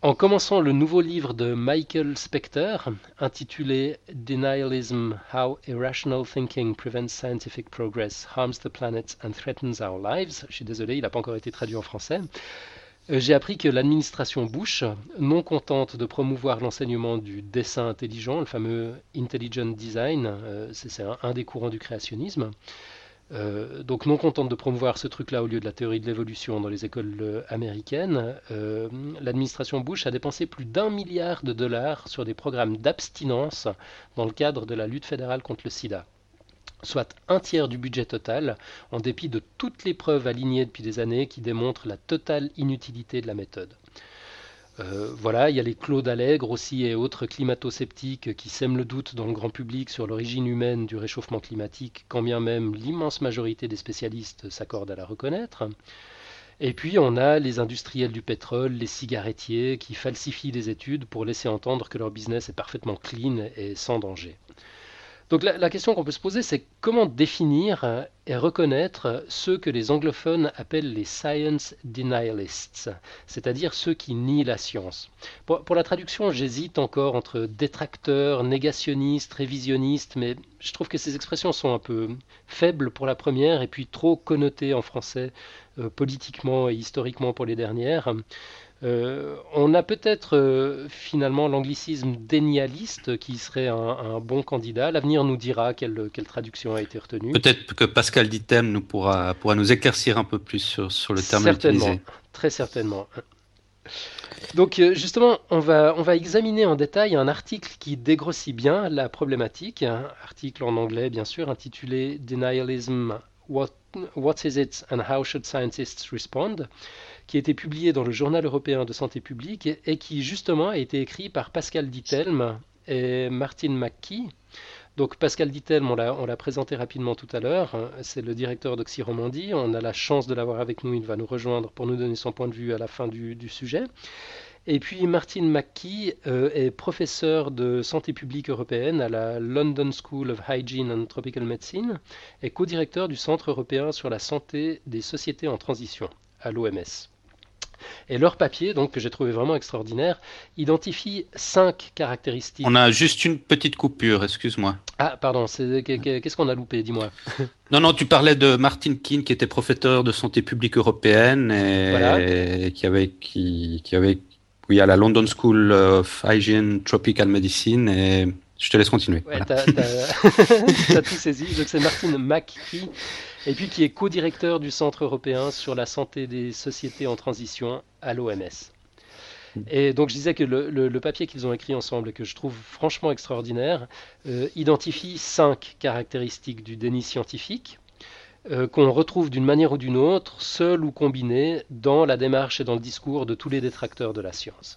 [0.00, 2.76] En commençant le nouveau livre de Michael Specter,
[3.18, 10.46] intitulé Denialism How Irrational Thinking Prevents Scientific Progress, Harms the Planet and Threatens Our Lives,
[10.48, 12.20] je suis désolé, il n'a pas encore été traduit en français,
[13.10, 14.84] euh, j'ai appris que l'administration Bush,
[15.18, 21.32] non contente de promouvoir l'enseignement du dessin intelligent, le fameux Intelligent Design, euh, c'est un
[21.32, 22.52] des courants du créationnisme,
[23.32, 26.60] euh, donc non contente de promouvoir ce truc-là au lieu de la théorie de l'évolution
[26.60, 28.88] dans les écoles euh, américaines, euh,
[29.20, 33.68] l'administration Bush a dépensé plus d'un milliard de dollars sur des programmes d'abstinence
[34.16, 36.06] dans le cadre de la lutte fédérale contre le sida
[36.84, 38.56] soit un tiers du budget total,
[38.92, 43.20] en dépit de toutes les preuves alignées depuis des années qui démontrent la totale inutilité
[43.20, 43.74] de la méthode.
[44.80, 48.84] Euh, voilà, il y a les Claude Allègre aussi et autres climato-sceptiques qui sèment le
[48.84, 53.20] doute dans le grand public sur l'origine humaine du réchauffement climatique, quand bien même l'immense
[53.20, 55.68] majorité des spécialistes s'accordent à la reconnaître.
[56.60, 61.24] Et puis on a les industriels du pétrole, les cigarettiers qui falsifient des études pour
[61.24, 64.36] laisser entendre que leur business est parfaitement clean et sans danger.
[65.30, 69.90] Donc la, question qu'on peut se poser, c'est comment définir et reconnaître ceux que les
[69.90, 72.90] anglophones appellent les science denialists,
[73.26, 75.10] c'est-à-dire ceux qui nient la science.
[75.44, 81.52] Pour, la traduction, j'hésite encore entre détracteurs, négationnistes, révisionnistes, mais je trouve que ces expressions
[81.52, 82.08] sont un peu
[82.46, 85.32] faibles pour la première et puis trop connotées en français
[85.78, 88.14] euh, politiquement et historiquement pour les dernières.
[88.84, 94.92] Euh, on a peut-être euh, finalement l'anglicisme dénialiste qui serait un, bon candidat.
[94.92, 97.32] L'avenir nous dira quelle, traduction a été retenue.
[97.32, 101.42] Peut-être que Pascal Dittem nous pourra, pourra nous éclaircir un peu plus sur, le terme
[101.42, 101.98] certainement,
[102.32, 103.08] Très certainement.
[104.54, 108.88] Donc euh, justement, on va, on va examiner en détail un article qui dégrossit bien
[108.88, 113.70] la problématique, un article en anglais bien sûr intitulé Denialism, What,
[114.14, 116.68] what is it and how should scientists respond?
[117.28, 120.78] Qui a été publié dans le Journal européen de santé publique et qui justement a
[120.78, 124.30] été écrit par Pascal Dittelm et Martin McKee.
[124.96, 125.94] Donc Pascal Dittelm, on
[126.26, 130.34] l'a présenté rapidement tout à l'heure, c'est le directeur d'Oxyromandie, on a la chance de
[130.34, 132.78] l'avoir avec nous, il va nous rejoindre pour nous donner son point de vue à
[132.78, 133.84] la fin du, sujet.
[134.66, 140.30] Et puis Martin McKee euh, est professeur de santé publique européenne à la London School
[140.30, 142.00] of Hygiene and Tropical Medicine
[142.42, 146.08] et co-directeur du Centre européen sur la santé des sociétés en transition
[146.40, 147.08] à l'OMS.
[148.08, 150.20] Et leur papier, donc que j'ai trouvé vraiment extraordinaire,
[150.56, 152.66] identifie cinq caractéristiques.
[152.66, 154.76] On a juste une petite coupure, excuse-moi.
[154.98, 157.10] Ah, pardon, qu'est-ce qu'on a loupé, dis-moi?
[157.70, 162.72] Non, non, tu parlais de Martin Keane, qui était professeur de santé publique européenne et,
[162.72, 164.20] qui avait, qui, qui avait,
[164.70, 168.26] oui, à la London School of Hygiene Tropical Medicine et
[168.58, 169.22] je te laisse continuer.
[169.26, 171.54] Ouais, t'as tout saisi.
[171.56, 172.88] Donc c'est Martin McKee
[173.48, 177.82] et puis qui est co-directeur du Centre européen sur la santé des sociétés en transition
[178.02, 178.42] à l'OMS.
[179.70, 183.10] Et donc je disais que le, papier qu'ils ont écrit ensemble que je trouve franchement
[183.10, 183.88] extraordinaire
[184.26, 187.78] euh, identifie cinq caractéristiques du déni scientifique
[188.50, 192.64] euh, qu'on retrouve d'une manière ou d'une autre, seul ou combiné, dans la démarche et
[192.64, 194.76] dans le discours de tous les détracteurs de la science.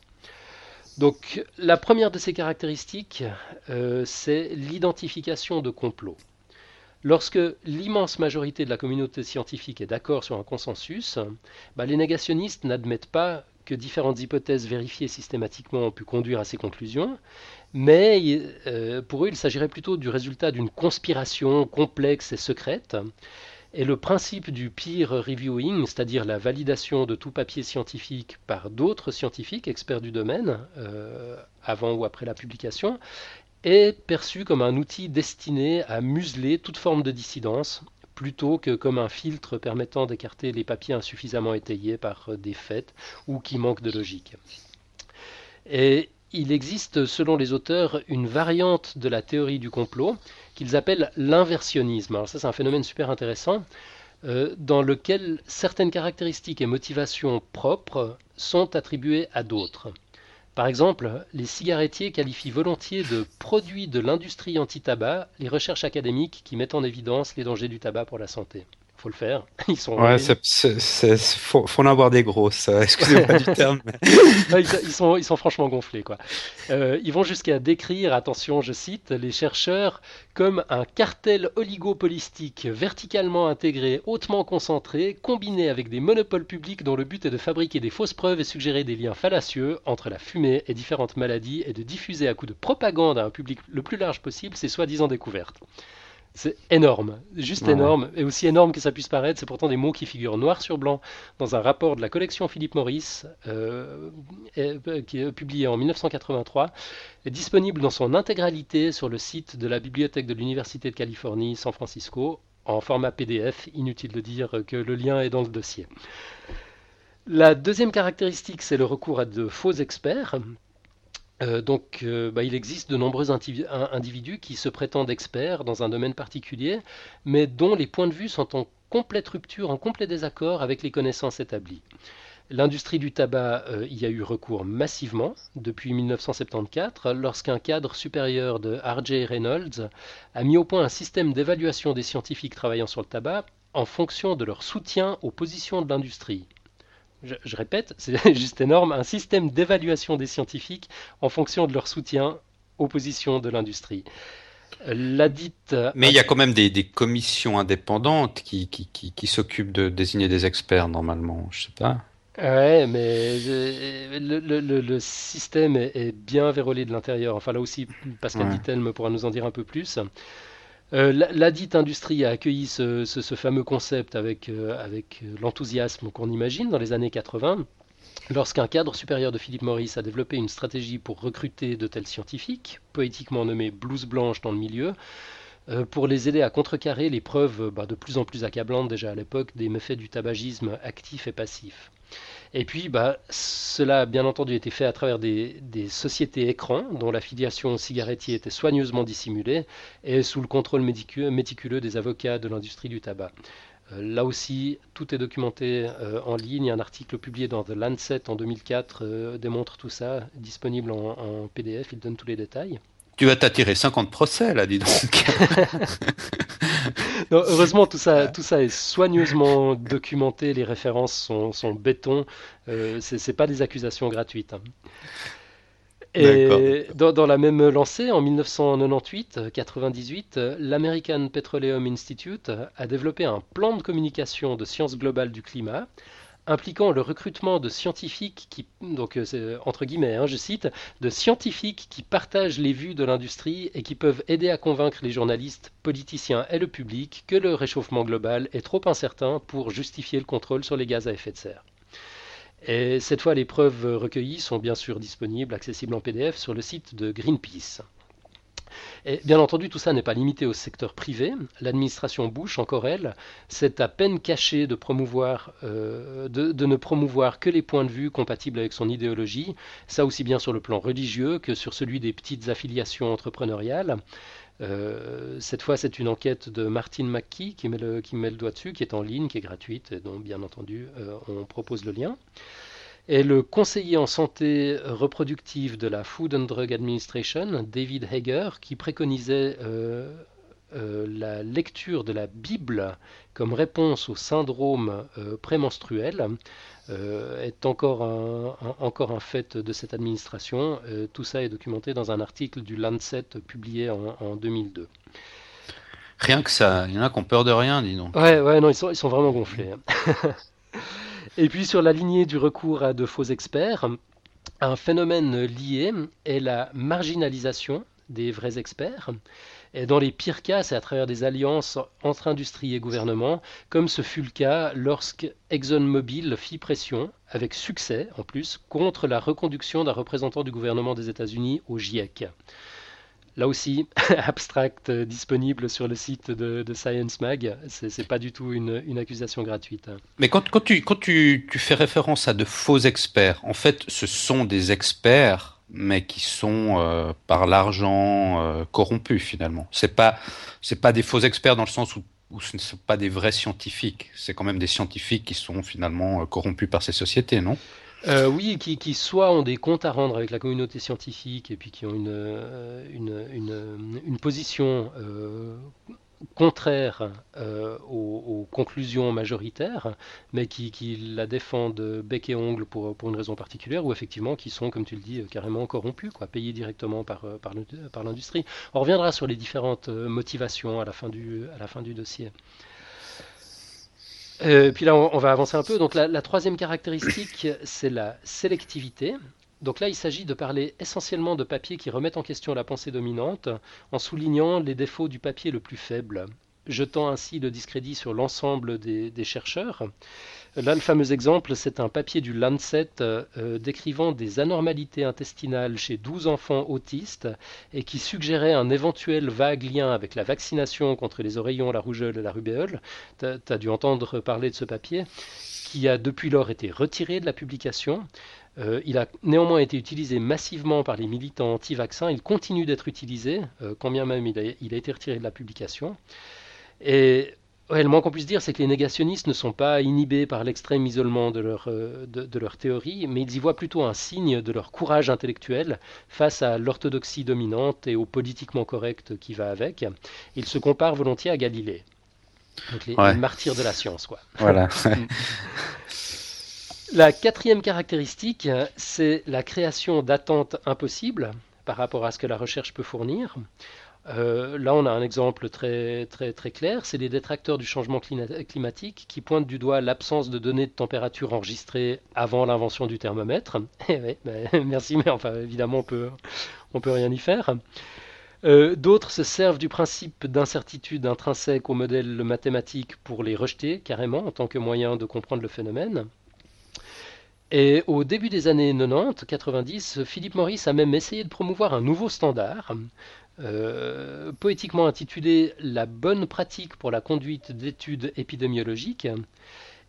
[0.98, 3.26] Donc la première de ces caractéristiques,
[3.70, 6.18] euh, c'est l'identification de complots.
[7.04, 11.18] Lorsque l'immense majorité de la communauté scientifique est d'accord sur un consensus,
[11.76, 16.58] bah, les négationnistes n'admettent pas que différentes hypothèses vérifiées systématiquement ont pu conduire à ces
[16.58, 17.18] conclusions,
[17.74, 22.98] mais euh, pour eux il s'agirait plutôt du résultat d'une conspiration complexe et secrète.
[23.74, 29.12] Et le principe du peer reviewing, c'est-à-dire la validation de tout papier scientifique par d'autres
[29.12, 33.00] scientifiques experts du domaine, euh, avant ou après la publication,
[33.64, 37.84] est perçu comme un outil destiné à museler toute forme de dissidence,
[38.16, 42.94] plutôt que comme un filtre permettant d'écarter les papiers insuffisamment étayés par des faits
[43.28, 44.36] ou qui manquent de logique.
[45.70, 50.18] Et il existe, selon les auteurs, une variante de la théorie du complot
[50.56, 52.16] qu'ils appellent l'inversionnisme.
[52.16, 53.64] Alors ça, c'est un phénomène super intéressant,
[54.24, 59.92] euh, dans lequel certaines caractéristiques et motivations propres sont attribuées à d'autres.
[60.54, 66.58] Par exemple, les cigarettiers qualifient volontiers de produits de l'industrie anti-tabac les recherches académiques qui
[66.58, 68.66] mettent en évidence les dangers du tabac pour la santé
[69.02, 69.46] faut le faire.
[69.68, 69.98] Ils sont.
[69.98, 72.70] Ouais, c'est, faut, faut en avoir des grosses.
[72.70, 73.82] Excusez-moi du terme.
[74.04, 76.18] ils, sont, ils sont franchement gonflés, quoi.
[76.70, 80.02] Euh, ils vont jusqu'à décrire, attention, je cite, les chercheurs
[80.34, 87.04] comme un cartel oligopolistique verticalement intégré, hautement concentré, combiné avec des monopoles publics dont le
[87.04, 90.64] but est de fabriquer des fausses preuves et suggérer des liens fallacieux entre la fumée
[90.68, 93.98] et différentes maladies et de diffuser à coup de propagande à un public le plus
[93.98, 95.58] large possible ces soi-disant découvertes.
[96.34, 99.92] C'est énorme, juste énorme, et aussi énorme que ça puisse paraître, c'est pourtant des mots
[99.92, 101.02] qui figurent noir sur blanc
[101.40, 104.10] dans un rapport de la collection Philippe Maurice, euh,
[104.58, 106.72] euh, qui est publié en 1983,
[107.26, 111.58] est disponible dans son intégralité sur le site de la bibliothèque de l'Université de Californie,
[111.58, 115.86] San Francisco, en format PDF, inutile de dire que le lien est dans le dossier.
[117.28, 120.40] La deuxième caractéristique, c'est le recours à de faux experts,
[121.42, 125.90] euh, donc, euh, bah, il existe de nombreux individus qui se prétendent experts dans un
[125.90, 126.80] domaine particulier,
[127.26, 130.92] mais dont les points de vue sont en complète rupture, en complet désaccord avec les
[130.92, 131.82] connaissances établies.
[132.50, 138.76] L'industrie du tabac euh, y a eu recours massivement depuis 1974, lorsqu'un cadre supérieur de
[138.84, 139.26] R.J.
[139.26, 139.90] Reynolds
[140.36, 144.36] a mis au point un système d'évaluation des scientifiques travaillant sur le tabac en fonction
[144.36, 146.46] de leur soutien aux positions de l'industrie
[147.24, 150.90] je, répète, c'est juste énorme, un système d'évaluation des scientifiques
[151.22, 152.40] en fonction de leur soutien
[152.78, 154.04] aux positions de l'industrie.
[154.86, 155.76] La dite.
[155.96, 160.46] Mais il y a quand même des, commissions indépendantes qui, qui, s'occupent de désigner des
[160.46, 162.02] experts normalement, je sais pas.
[162.38, 163.38] Ouais, mais
[164.20, 167.36] le, système est, bien vérolé de l'intérieur.
[167.36, 167.88] Enfin, là aussi,
[168.22, 168.76] Pascal ouais.
[168.78, 170.00] me pourra nous en dire un peu plus.
[170.94, 176.70] Euh, la, dite industrie a accueilli ce, fameux concept avec, euh, avec l'enthousiasme qu'on imagine
[176.70, 177.66] dans les années 80,
[178.30, 182.82] lorsqu'un cadre supérieur de Philippe Maurice a développé une stratégie pour recruter de tels scientifiques,
[182.92, 184.94] poétiquement nommés blouse blanche dans le milieu,
[185.70, 189.12] euh, pour les aider à contrecarrer les preuves bah, de plus en plus accablantes déjà
[189.12, 191.90] à l'époque des méfaits du tabagisme actif et passif.
[192.54, 197.10] Et puis, bah, cela a bien entendu été fait à travers des, sociétés écrans dont
[197.12, 199.66] l'affiliation au cigarettier était soigneusement dissimulée
[200.04, 203.32] et sous le contrôle méticuleux des avocats de l'industrie du tabac.
[203.94, 206.72] Euh, là aussi, tout est documenté euh, en ligne.
[206.72, 211.94] Un article publié dans The Lancet en 2004 euh, démontre tout ça, disponible en PDF,
[211.94, 212.80] il donne tous les détails.
[213.22, 214.90] Tu vas t'attirer 50 procès, là, dis donc.
[217.32, 222.26] heureusement, tout ça, tout ça est soigneusement documenté, les références sont, sont béton,
[222.68, 224.54] euh, ce n'est pas des accusations gratuites.
[224.54, 224.62] Hein.
[226.16, 233.78] Et dans, dans, la même lancée, en 1998-98, l'American Petroleum Institute a développé un plan
[233.78, 235.86] de communication de sciences globales du climat
[236.48, 240.68] impliquant le recrutement de scientifiques qui, donc euh, entre guillemets, hein, je cite,
[241.00, 245.12] de scientifiques qui partagent les vues de l'industrie et qui peuvent aider à convaincre les
[245.12, 250.26] journalistes, politiciens et le public que le réchauffement global est trop incertain pour justifier le
[250.26, 251.64] contrôle sur les gaz à effet de serre.
[252.68, 256.62] Et cette fois, les preuves recueillies sont bien sûr disponibles, accessibles en PDF sur le
[256.62, 257.82] site de Greenpeace.
[259.06, 261.34] Et bien entendu, tout ça n'est pas limité au secteur privé.
[261.60, 263.16] L'administration Bush, encore elle,
[263.48, 268.12] s'est à peine cachée de, promouvoir, euh, de, ne promouvoir que les points de vue
[268.12, 269.56] compatibles avec son idéologie,
[269.88, 273.98] ça aussi bien sur le plan religieux que sur celui des petites affiliations entrepreneuriales.
[274.62, 278.38] Euh, cette fois, c'est une enquête de Martin McKee qui met, le, qui met le
[278.38, 281.46] doigt dessus, qui est en ligne, qui est gratuite, et dont bien entendu euh, on
[281.46, 282.18] propose le lien.
[283.08, 288.76] Et le conseiller en santé reproductive de la Food and Drug Administration, David Hager, qui
[288.76, 290.16] préconisait euh,
[290.76, 292.96] euh, la lecture de la Bible
[293.34, 296.28] comme réponse au syndrome euh, prémenstruel,
[297.42, 300.80] est encore un, encore un fait de cette administration.
[301.14, 304.90] tout ça est documenté dans un article du Lancet publié en, 2002.
[306.20, 308.14] Rien que ça, il y en a qui ont peur de rien, dis donc.
[308.18, 309.72] Ouais, ouais, non, ils sont, ils sont vraiment gonflés.
[311.38, 313.88] Et puis sur la lignée du recours à de faux experts,
[314.60, 315.94] un phénomène lié
[316.26, 319.12] est la marginalisation des vrais experts.
[319.88, 324.02] Dans les pires cas, c'est à travers des alliances entre industrie et gouvernement, comme ce
[324.02, 329.94] fut le cas lorsque ExxonMobil fit pression, avec succès en plus, contre la reconduction d'un
[329.94, 332.26] représentant du gouvernement des États-Unis au GIEC.
[333.38, 337.58] Là aussi, abstract euh, disponible sur le site de, Science Mag.
[337.68, 339.90] C'est pas du tout une, accusation gratuite.
[340.20, 345.60] Mais quand, tu, fais référence à de faux experts, en fait, ce sont des experts,
[345.70, 349.68] mais qui sont euh, par l'argent euh, corrompus finalement.
[349.72, 350.18] C'est pas
[350.82, 352.04] pas des faux experts dans le sens où
[352.40, 354.12] ce ne sont pas des vrais scientifiques.
[354.16, 357.58] C'est quand même des scientifiques qui sont finalement corrompus par ces sociétés, non?
[358.08, 361.58] Euh, oui, qui, qui, soit ont des comptes à rendre avec la communauté scientifique et
[361.58, 365.56] puis qui ont une, euh, une, une, position euh,
[366.36, 367.12] contraire
[367.88, 369.96] aux, conclusions majoritaires,
[370.34, 374.36] mais qui, qui, la défendent bec et ongle pour, pour, une raison particulière, ou effectivement
[374.36, 378.46] qui sont, comme tu le dis, carrément corrompus, quoi, payés directement par, par l'industrie.
[378.74, 382.32] On reviendra sur les différentes motivations à la fin du, à la fin du dossier.
[384.44, 385.78] Euh, puis là, on, va avancer un peu.
[385.78, 389.16] Donc la, troisième caractéristique, c'est la sélectivité.
[389.62, 392.92] Donc là, il s'agit de parler essentiellement de papiers qui remettent en question la pensée
[392.92, 393.50] dominante,
[393.92, 396.26] en soulignant les défauts du papier le plus faible,
[396.66, 399.84] jetant ainsi le discrédit sur l'ensemble des, chercheurs.
[400.58, 403.24] Là, le fameux exemple, c'est un papier du Lancet euh,
[403.58, 407.30] décrivant des anormalités intestinales chez 12 enfants autistes
[407.74, 412.18] et qui suggérait un éventuel vague lien avec la vaccination contre les oreillons, la rougeole
[412.18, 412.82] et la rubéole.
[413.20, 415.06] Tu as, dû entendre parler de ce papier
[415.68, 418.06] qui a depuis lors été retiré de la publication.
[418.58, 422.12] Euh, il a néanmoins été utilisé massivement par les militants anti-vaccins.
[422.12, 425.24] Il continue d'être utilisé, euh, quand bien même il a, il a, été retiré de
[425.24, 425.96] la publication.
[426.82, 427.36] Et
[427.72, 430.86] le moins qu'on puisse dire, c'est que les négationnistes ne sont pas inhibés par l'extrême
[430.86, 434.52] isolement de leur, euh, de, leur théorie, mais ils y voient plutôt un signe de
[434.52, 439.86] leur courage intellectuel face à l'orthodoxie dominante et au politiquement correct qui va avec.
[440.36, 441.84] Ils se comparent volontiers à Galilée.
[442.72, 444.20] Donc les, martyrs de la science, quoi.
[444.38, 444.68] Voilà.
[446.94, 451.32] la quatrième caractéristique, c'est la création d'attentes impossibles
[451.66, 453.36] par rapport à ce que la recherche peut fournir.
[454.08, 456.08] Euh, là, on a un exemple très,
[456.54, 460.72] clair, c'est les détracteurs du changement climatique qui pointent du doigt l'absence de données de
[460.72, 463.58] température enregistrées avant l'invention du thermomètre.
[463.90, 465.06] Eh ben, merci, mais
[465.44, 466.10] évidemment, on peut,
[466.74, 467.56] on peut rien y faire.
[468.44, 474.26] Euh, d'autres se servent du principe d'incertitude intrinsèque au modèle mathématique pour les rejeter carrément
[474.26, 476.08] en tant que moyen de comprendre le phénomène.
[477.52, 482.08] Et au début des années 90-90, Philippe Maurice a même essayé de promouvoir un nouveau
[482.08, 482.72] standard
[483.44, 489.08] euh, poétiquement intitulé La bonne pratique pour la conduite d'études épidémiologiques.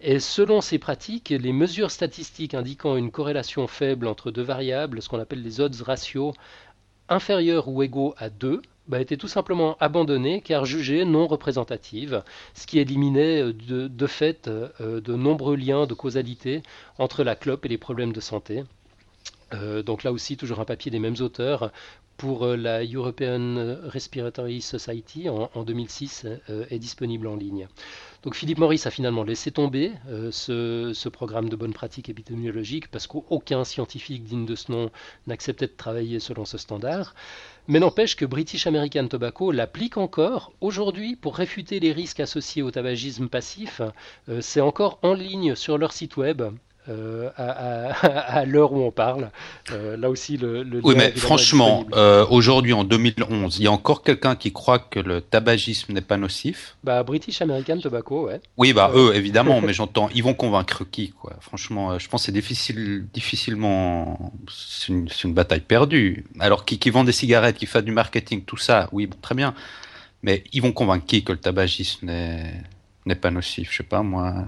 [0.01, 5.09] Et selon ces pratiques, les mesures statistiques indiquant une corrélation faible entre deux variables, ce
[5.09, 6.35] qu'on appelle les odds ratios,
[7.09, 12.25] inférieurs ou égaux à 2, bah, étaient tout simplement abandonnées car jugées non représentatives,
[12.55, 16.63] ce qui éliminait euh, de, fait euh, de nombreux liens de causalité
[16.99, 18.65] entre la clope et les problèmes de santé.
[19.85, 21.73] Donc là aussi, toujours un papier des mêmes auteurs
[22.17, 27.67] pour euh, la European Respiratory Society en, 2006 euh, est disponible en ligne.
[28.23, 33.07] Donc Philippe Maurice a finalement laissé tomber euh, ce, programme de bonne pratique épidémiologique parce
[33.09, 34.91] qu'aucun scientifique digne de ce nom
[35.27, 37.15] n'acceptait de travailler selon ce standard.
[37.67, 42.71] Mais n'empêche que British American Tobacco l'applique encore aujourd'hui pour réfuter les risques associés au
[42.71, 43.81] tabagisme passif.
[44.41, 46.43] C'est encore en ligne sur leur site web
[46.89, 49.31] euh, à, l'heure où on parle.
[49.71, 50.67] Euh, là aussi, le.
[50.83, 54.99] oui, mais franchement, euh, aujourd'hui, en 2011, il y a encore quelqu'un qui croit que
[54.99, 56.77] le tabagisme n'est pas nocif?
[56.83, 58.41] Bah, British American Tobacco, ouais.
[58.57, 61.37] Oui, bah, eux, évidemment, mais j'entends, ils vont convaincre qui, quoi?
[61.41, 64.33] Franchement, je pense que c'est difficile, difficilement.
[64.51, 66.25] C'est une, bataille perdue.
[66.41, 69.55] Alors, qui, qui vend des cigarettes, qui fait du marketing, tout ça, oui, très bien.
[70.25, 73.71] Mais ils vont convaincre qui que le tabagisme n'est pas nocif?
[73.71, 74.47] Je sais pas, moi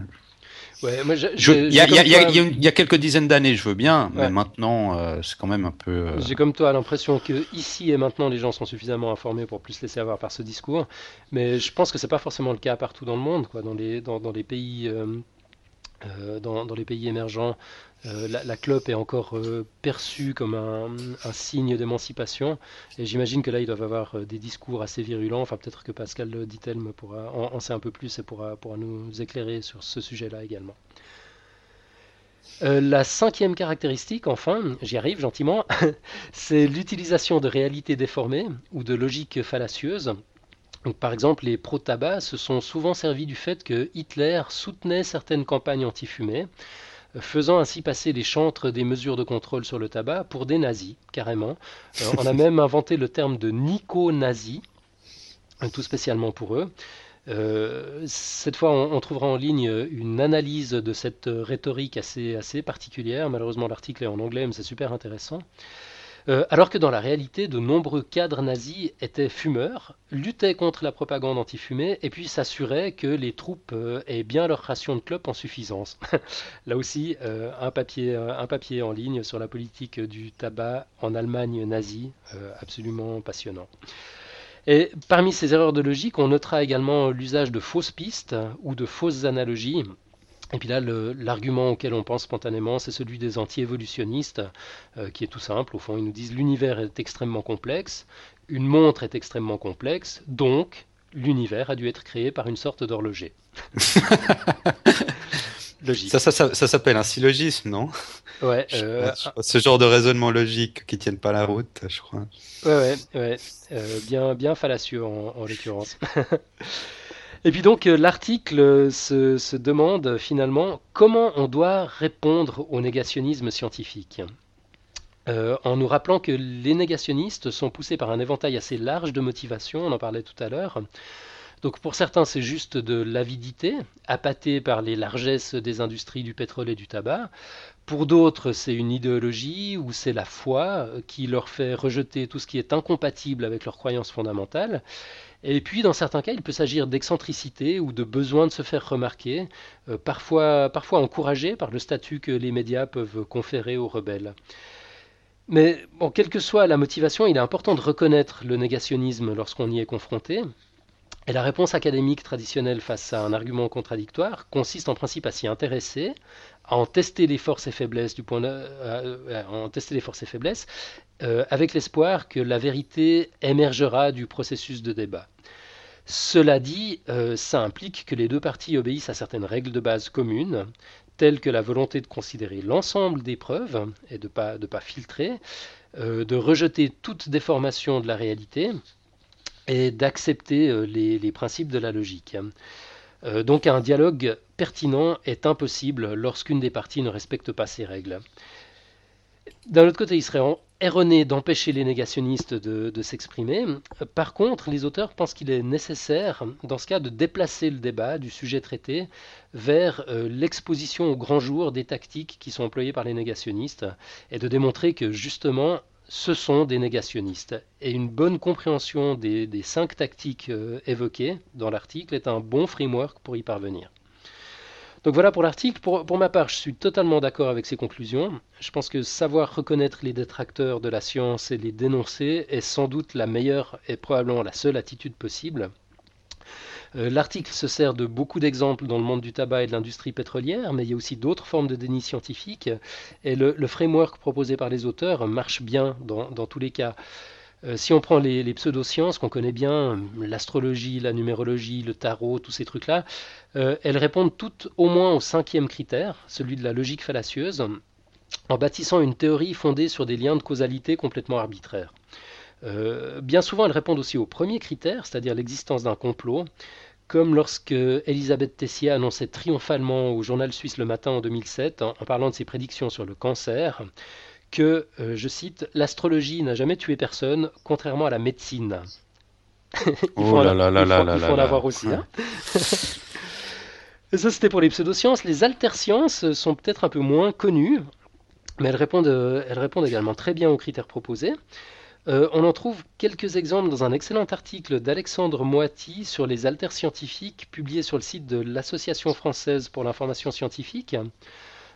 [0.91, 5.65] il y, a quelques dizaines d'années, je veux bien, mais maintenant, euh, c'est quand même
[5.65, 5.91] un peu.
[5.91, 9.61] Euh, J'ai comme toi l'impression que ici et maintenant, les gens sont suffisamment informés pour
[9.61, 10.87] plus laisser avoir par ce discours,
[11.33, 13.75] mais je pense que c'est pas forcément le cas partout dans le monde, quoi, dans
[13.75, 14.91] les dans, les pays.
[16.07, 17.57] Euh, dans, les pays émergents,
[18.05, 19.37] la, clope est encore
[19.83, 22.59] perçue comme un, signe d'émancipation.
[22.99, 25.41] Et j'imagine que là, ils doivent avoir des discours assez virulents.
[25.41, 29.63] Enfin, peut-être que Pascal Dittelme pourra en, sait un peu plus et pourra nous éclairer
[29.63, 30.77] sur ce sujet-là également.
[32.63, 35.67] Euh, la cinquième caractéristique, enfin, j'y arrive gentiment,
[36.33, 40.15] c'est l'utilisation de réalités déformées ou de logiques fallacieuses.
[41.01, 45.85] par exemple, les pro-tabac se sont souvent servis du fait que Hitler soutenait certaines campagnes
[45.85, 46.47] anti-fumée,
[47.21, 50.95] faisant ainsi passer les chantres des mesures de contrôle sur le tabac pour des nazis,
[51.13, 51.57] carrément.
[52.01, 54.63] Euh, on a même inventé le terme de nico-nazi,
[55.73, 56.71] tout spécialement pour eux.
[57.29, 63.31] Euh, cette fois, on, trouvera en ligne une analyse de cette rhétorique assez, assez particulière.
[63.31, 65.39] Malheureusement, l'article est en anglais, mais c'est super intéressant.
[66.29, 70.93] Euh, alors que dans la réalité, de nombreux cadres nazis étaient fumeurs, luttaient contre la
[70.93, 75.29] propagande anti-fumée et puis s'assuraient que les troupes euh, aient bien leur ration de clopes
[75.29, 75.99] en suffisance.
[76.67, 77.17] Là aussi,
[77.61, 82.13] un, papier, un papier en ligne sur la politique du tabac en Allemagne nazie,
[82.61, 83.69] absolument passionnant.
[84.67, 88.87] Et parmi ces erreurs de logique, on notera également l'usage de fausses pistes ou de
[88.87, 89.85] fausses analogies.
[90.53, 94.43] Et puis là, l'argument auquel on pense spontanément, c'est celui des anti-évolutionnistes,
[94.99, 95.75] euh, qui est tout simple.
[95.75, 98.07] Au fond, ils nous disent l'univers est extrêmement complexe,
[98.49, 103.33] une montre est extrêmement complexe, donc l'univers a dû être créé par une sorte d'horloger.
[106.09, 107.91] Ça, ça, ça, s'appelle un syllogisme, non?
[108.41, 108.67] Ouais.
[108.73, 112.27] Euh, ce genre de raisonnement logique qui tiennent pas la route, je crois.
[112.65, 113.37] Ouais, ouais, ouais.
[113.73, 115.99] Euh, bien, bien fallacieux en, en l'occurrence.
[117.45, 123.51] Et puis donc euh, l'article se, se, demande finalement comment on doit répondre au négationnisme
[123.51, 124.23] scientifique.
[125.27, 129.87] en nous rappelant que les négationnistes sont poussés par un éventail assez large de motivations,
[129.87, 130.83] on en parlait tout à l'heure.
[131.65, 133.75] Donc pour certains, c'est juste de l'avidité,
[134.07, 137.31] appâtée par les largesses des industries du pétrole et du tabac.
[137.87, 142.47] Pour d'autres, c'est une idéologie ou c'est la foi qui leur fait rejeter tout ce
[142.47, 144.83] qui est incompatible avec leurs croyances fondamentales.
[145.47, 148.89] Et puis, dans certains cas, il peut s'agir d'excentricité ou de besoin de se faire
[148.89, 149.47] remarquer,
[149.91, 154.35] euh, parfois, parfois encouragé par le statut que les médias peuvent conférer aux rebelles.
[155.47, 155.85] Mais
[156.15, 159.87] quelle que soit la motivation, il est important de reconnaître le négationnisme lorsqu'on y est
[159.87, 160.43] confronté,
[161.27, 165.47] et la réponse académique traditionnelle face à un argument contradictoire consiste en principe à s'y
[165.47, 166.15] intéresser,
[166.65, 170.27] à en tester les forces et faiblesses du point euh, en tester les forces et
[170.27, 170.67] faiblesses,
[171.23, 175.29] euh, avec l'espoir que la vérité émergera du processus de débat.
[176.07, 180.09] Cela dit, euh, ça implique que les deux parties obéissent à certaines règles de base
[180.09, 180.67] communes,
[181.17, 185.33] telles que la volonté de considérer l'ensemble des preuves et de ne pas, filtrer,
[185.97, 188.73] de rejeter toute déformation de la réalité,
[189.67, 192.37] et d'accepter euh, les, principes de la logique.
[193.25, 198.21] Euh, donc un dialogue pertinent est impossible lorsqu'une des parties ne respecte pas ces règles.
[199.67, 200.41] D'un autre côté, il serait
[200.85, 203.65] erroné d'empêcher les négationnistes de, s'exprimer.
[204.15, 208.19] Par contre, les auteurs pensent qu'il est nécessaire, dans ce cas, de déplacer le débat
[208.19, 209.09] du sujet traité
[209.55, 213.87] vers euh, l'exposition au grand jour des tactiques qui sont employées par les négationnistes
[214.31, 217.55] et de démontrer que justement ce sont des négationnistes.
[217.81, 223.21] Et une bonne compréhension des, cinq tactiques euh, évoquées dans l'article est un bon framework
[223.21, 223.91] pour y parvenir.
[225.05, 225.81] Donc voilà pour l'article.
[225.81, 228.41] Pour, ma part, je suis totalement d'accord avec ces conclusions.
[228.59, 232.89] Je pense que savoir reconnaître les détracteurs de la science et les dénoncer est sans
[232.89, 235.71] doute la meilleure et probablement la seule attitude possible.
[236.97, 240.13] Euh, l'article se sert de beaucoup d'exemples dans le monde du tabac et de l'industrie
[240.13, 242.71] pétrolière, mais il y a aussi d'autres formes de déni scientifique.
[243.25, 246.97] Et le, framework proposé par les auteurs marche bien dans, tous les cas.
[247.65, 252.53] Euh, si on prend les, pseudosciences qu'on connaît bien, l'astrologie, la numérologie, le tarot, tous
[252.53, 253.05] ces trucs-là,
[253.57, 257.67] euh, elles répondent toutes au moins au cinquième critère, celui de la logique fallacieuse,
[258.49, 261.95] en bâtissant une théorie fondée sur des liens de causalité complètement arbitraires.
[263.23, 266.45] bien souvent, elles répondent aussi au premier critère, c'est-à-dire l'existence d'un complot,
[267.07, 272.31] comme lorsque Elisabeth Tessier annonçait triomphalement au journal suisse Le Matin en 2007, en, parlant
[272.31, 273.83] de ses prédictions sur le cancer,
[274.51, 278.81] que, euh, je cite, l'astrologie n'a jamais tué personne, contrairement à la médecine.
[279.87, 281.89] il faut, en, avoir aussi.
[281.89, 282.07] Hein.
[282.55, 285.25] ça, c'était pour les pseudosciences.
[285.25, 287.81] Les altersciences sont peut-être un peu moins connues,
[288.61, 291.33] mais elles répondent, elles répondent également très bien aux critères proposés.
[292.07, 296.73] Euh, on en trouve quelques exemples dans un excellent article d'Alexandre Moati sur les alters
[296.73, 300.97] scientifiques publié sur le site de l'Association française pour l'information scientifique.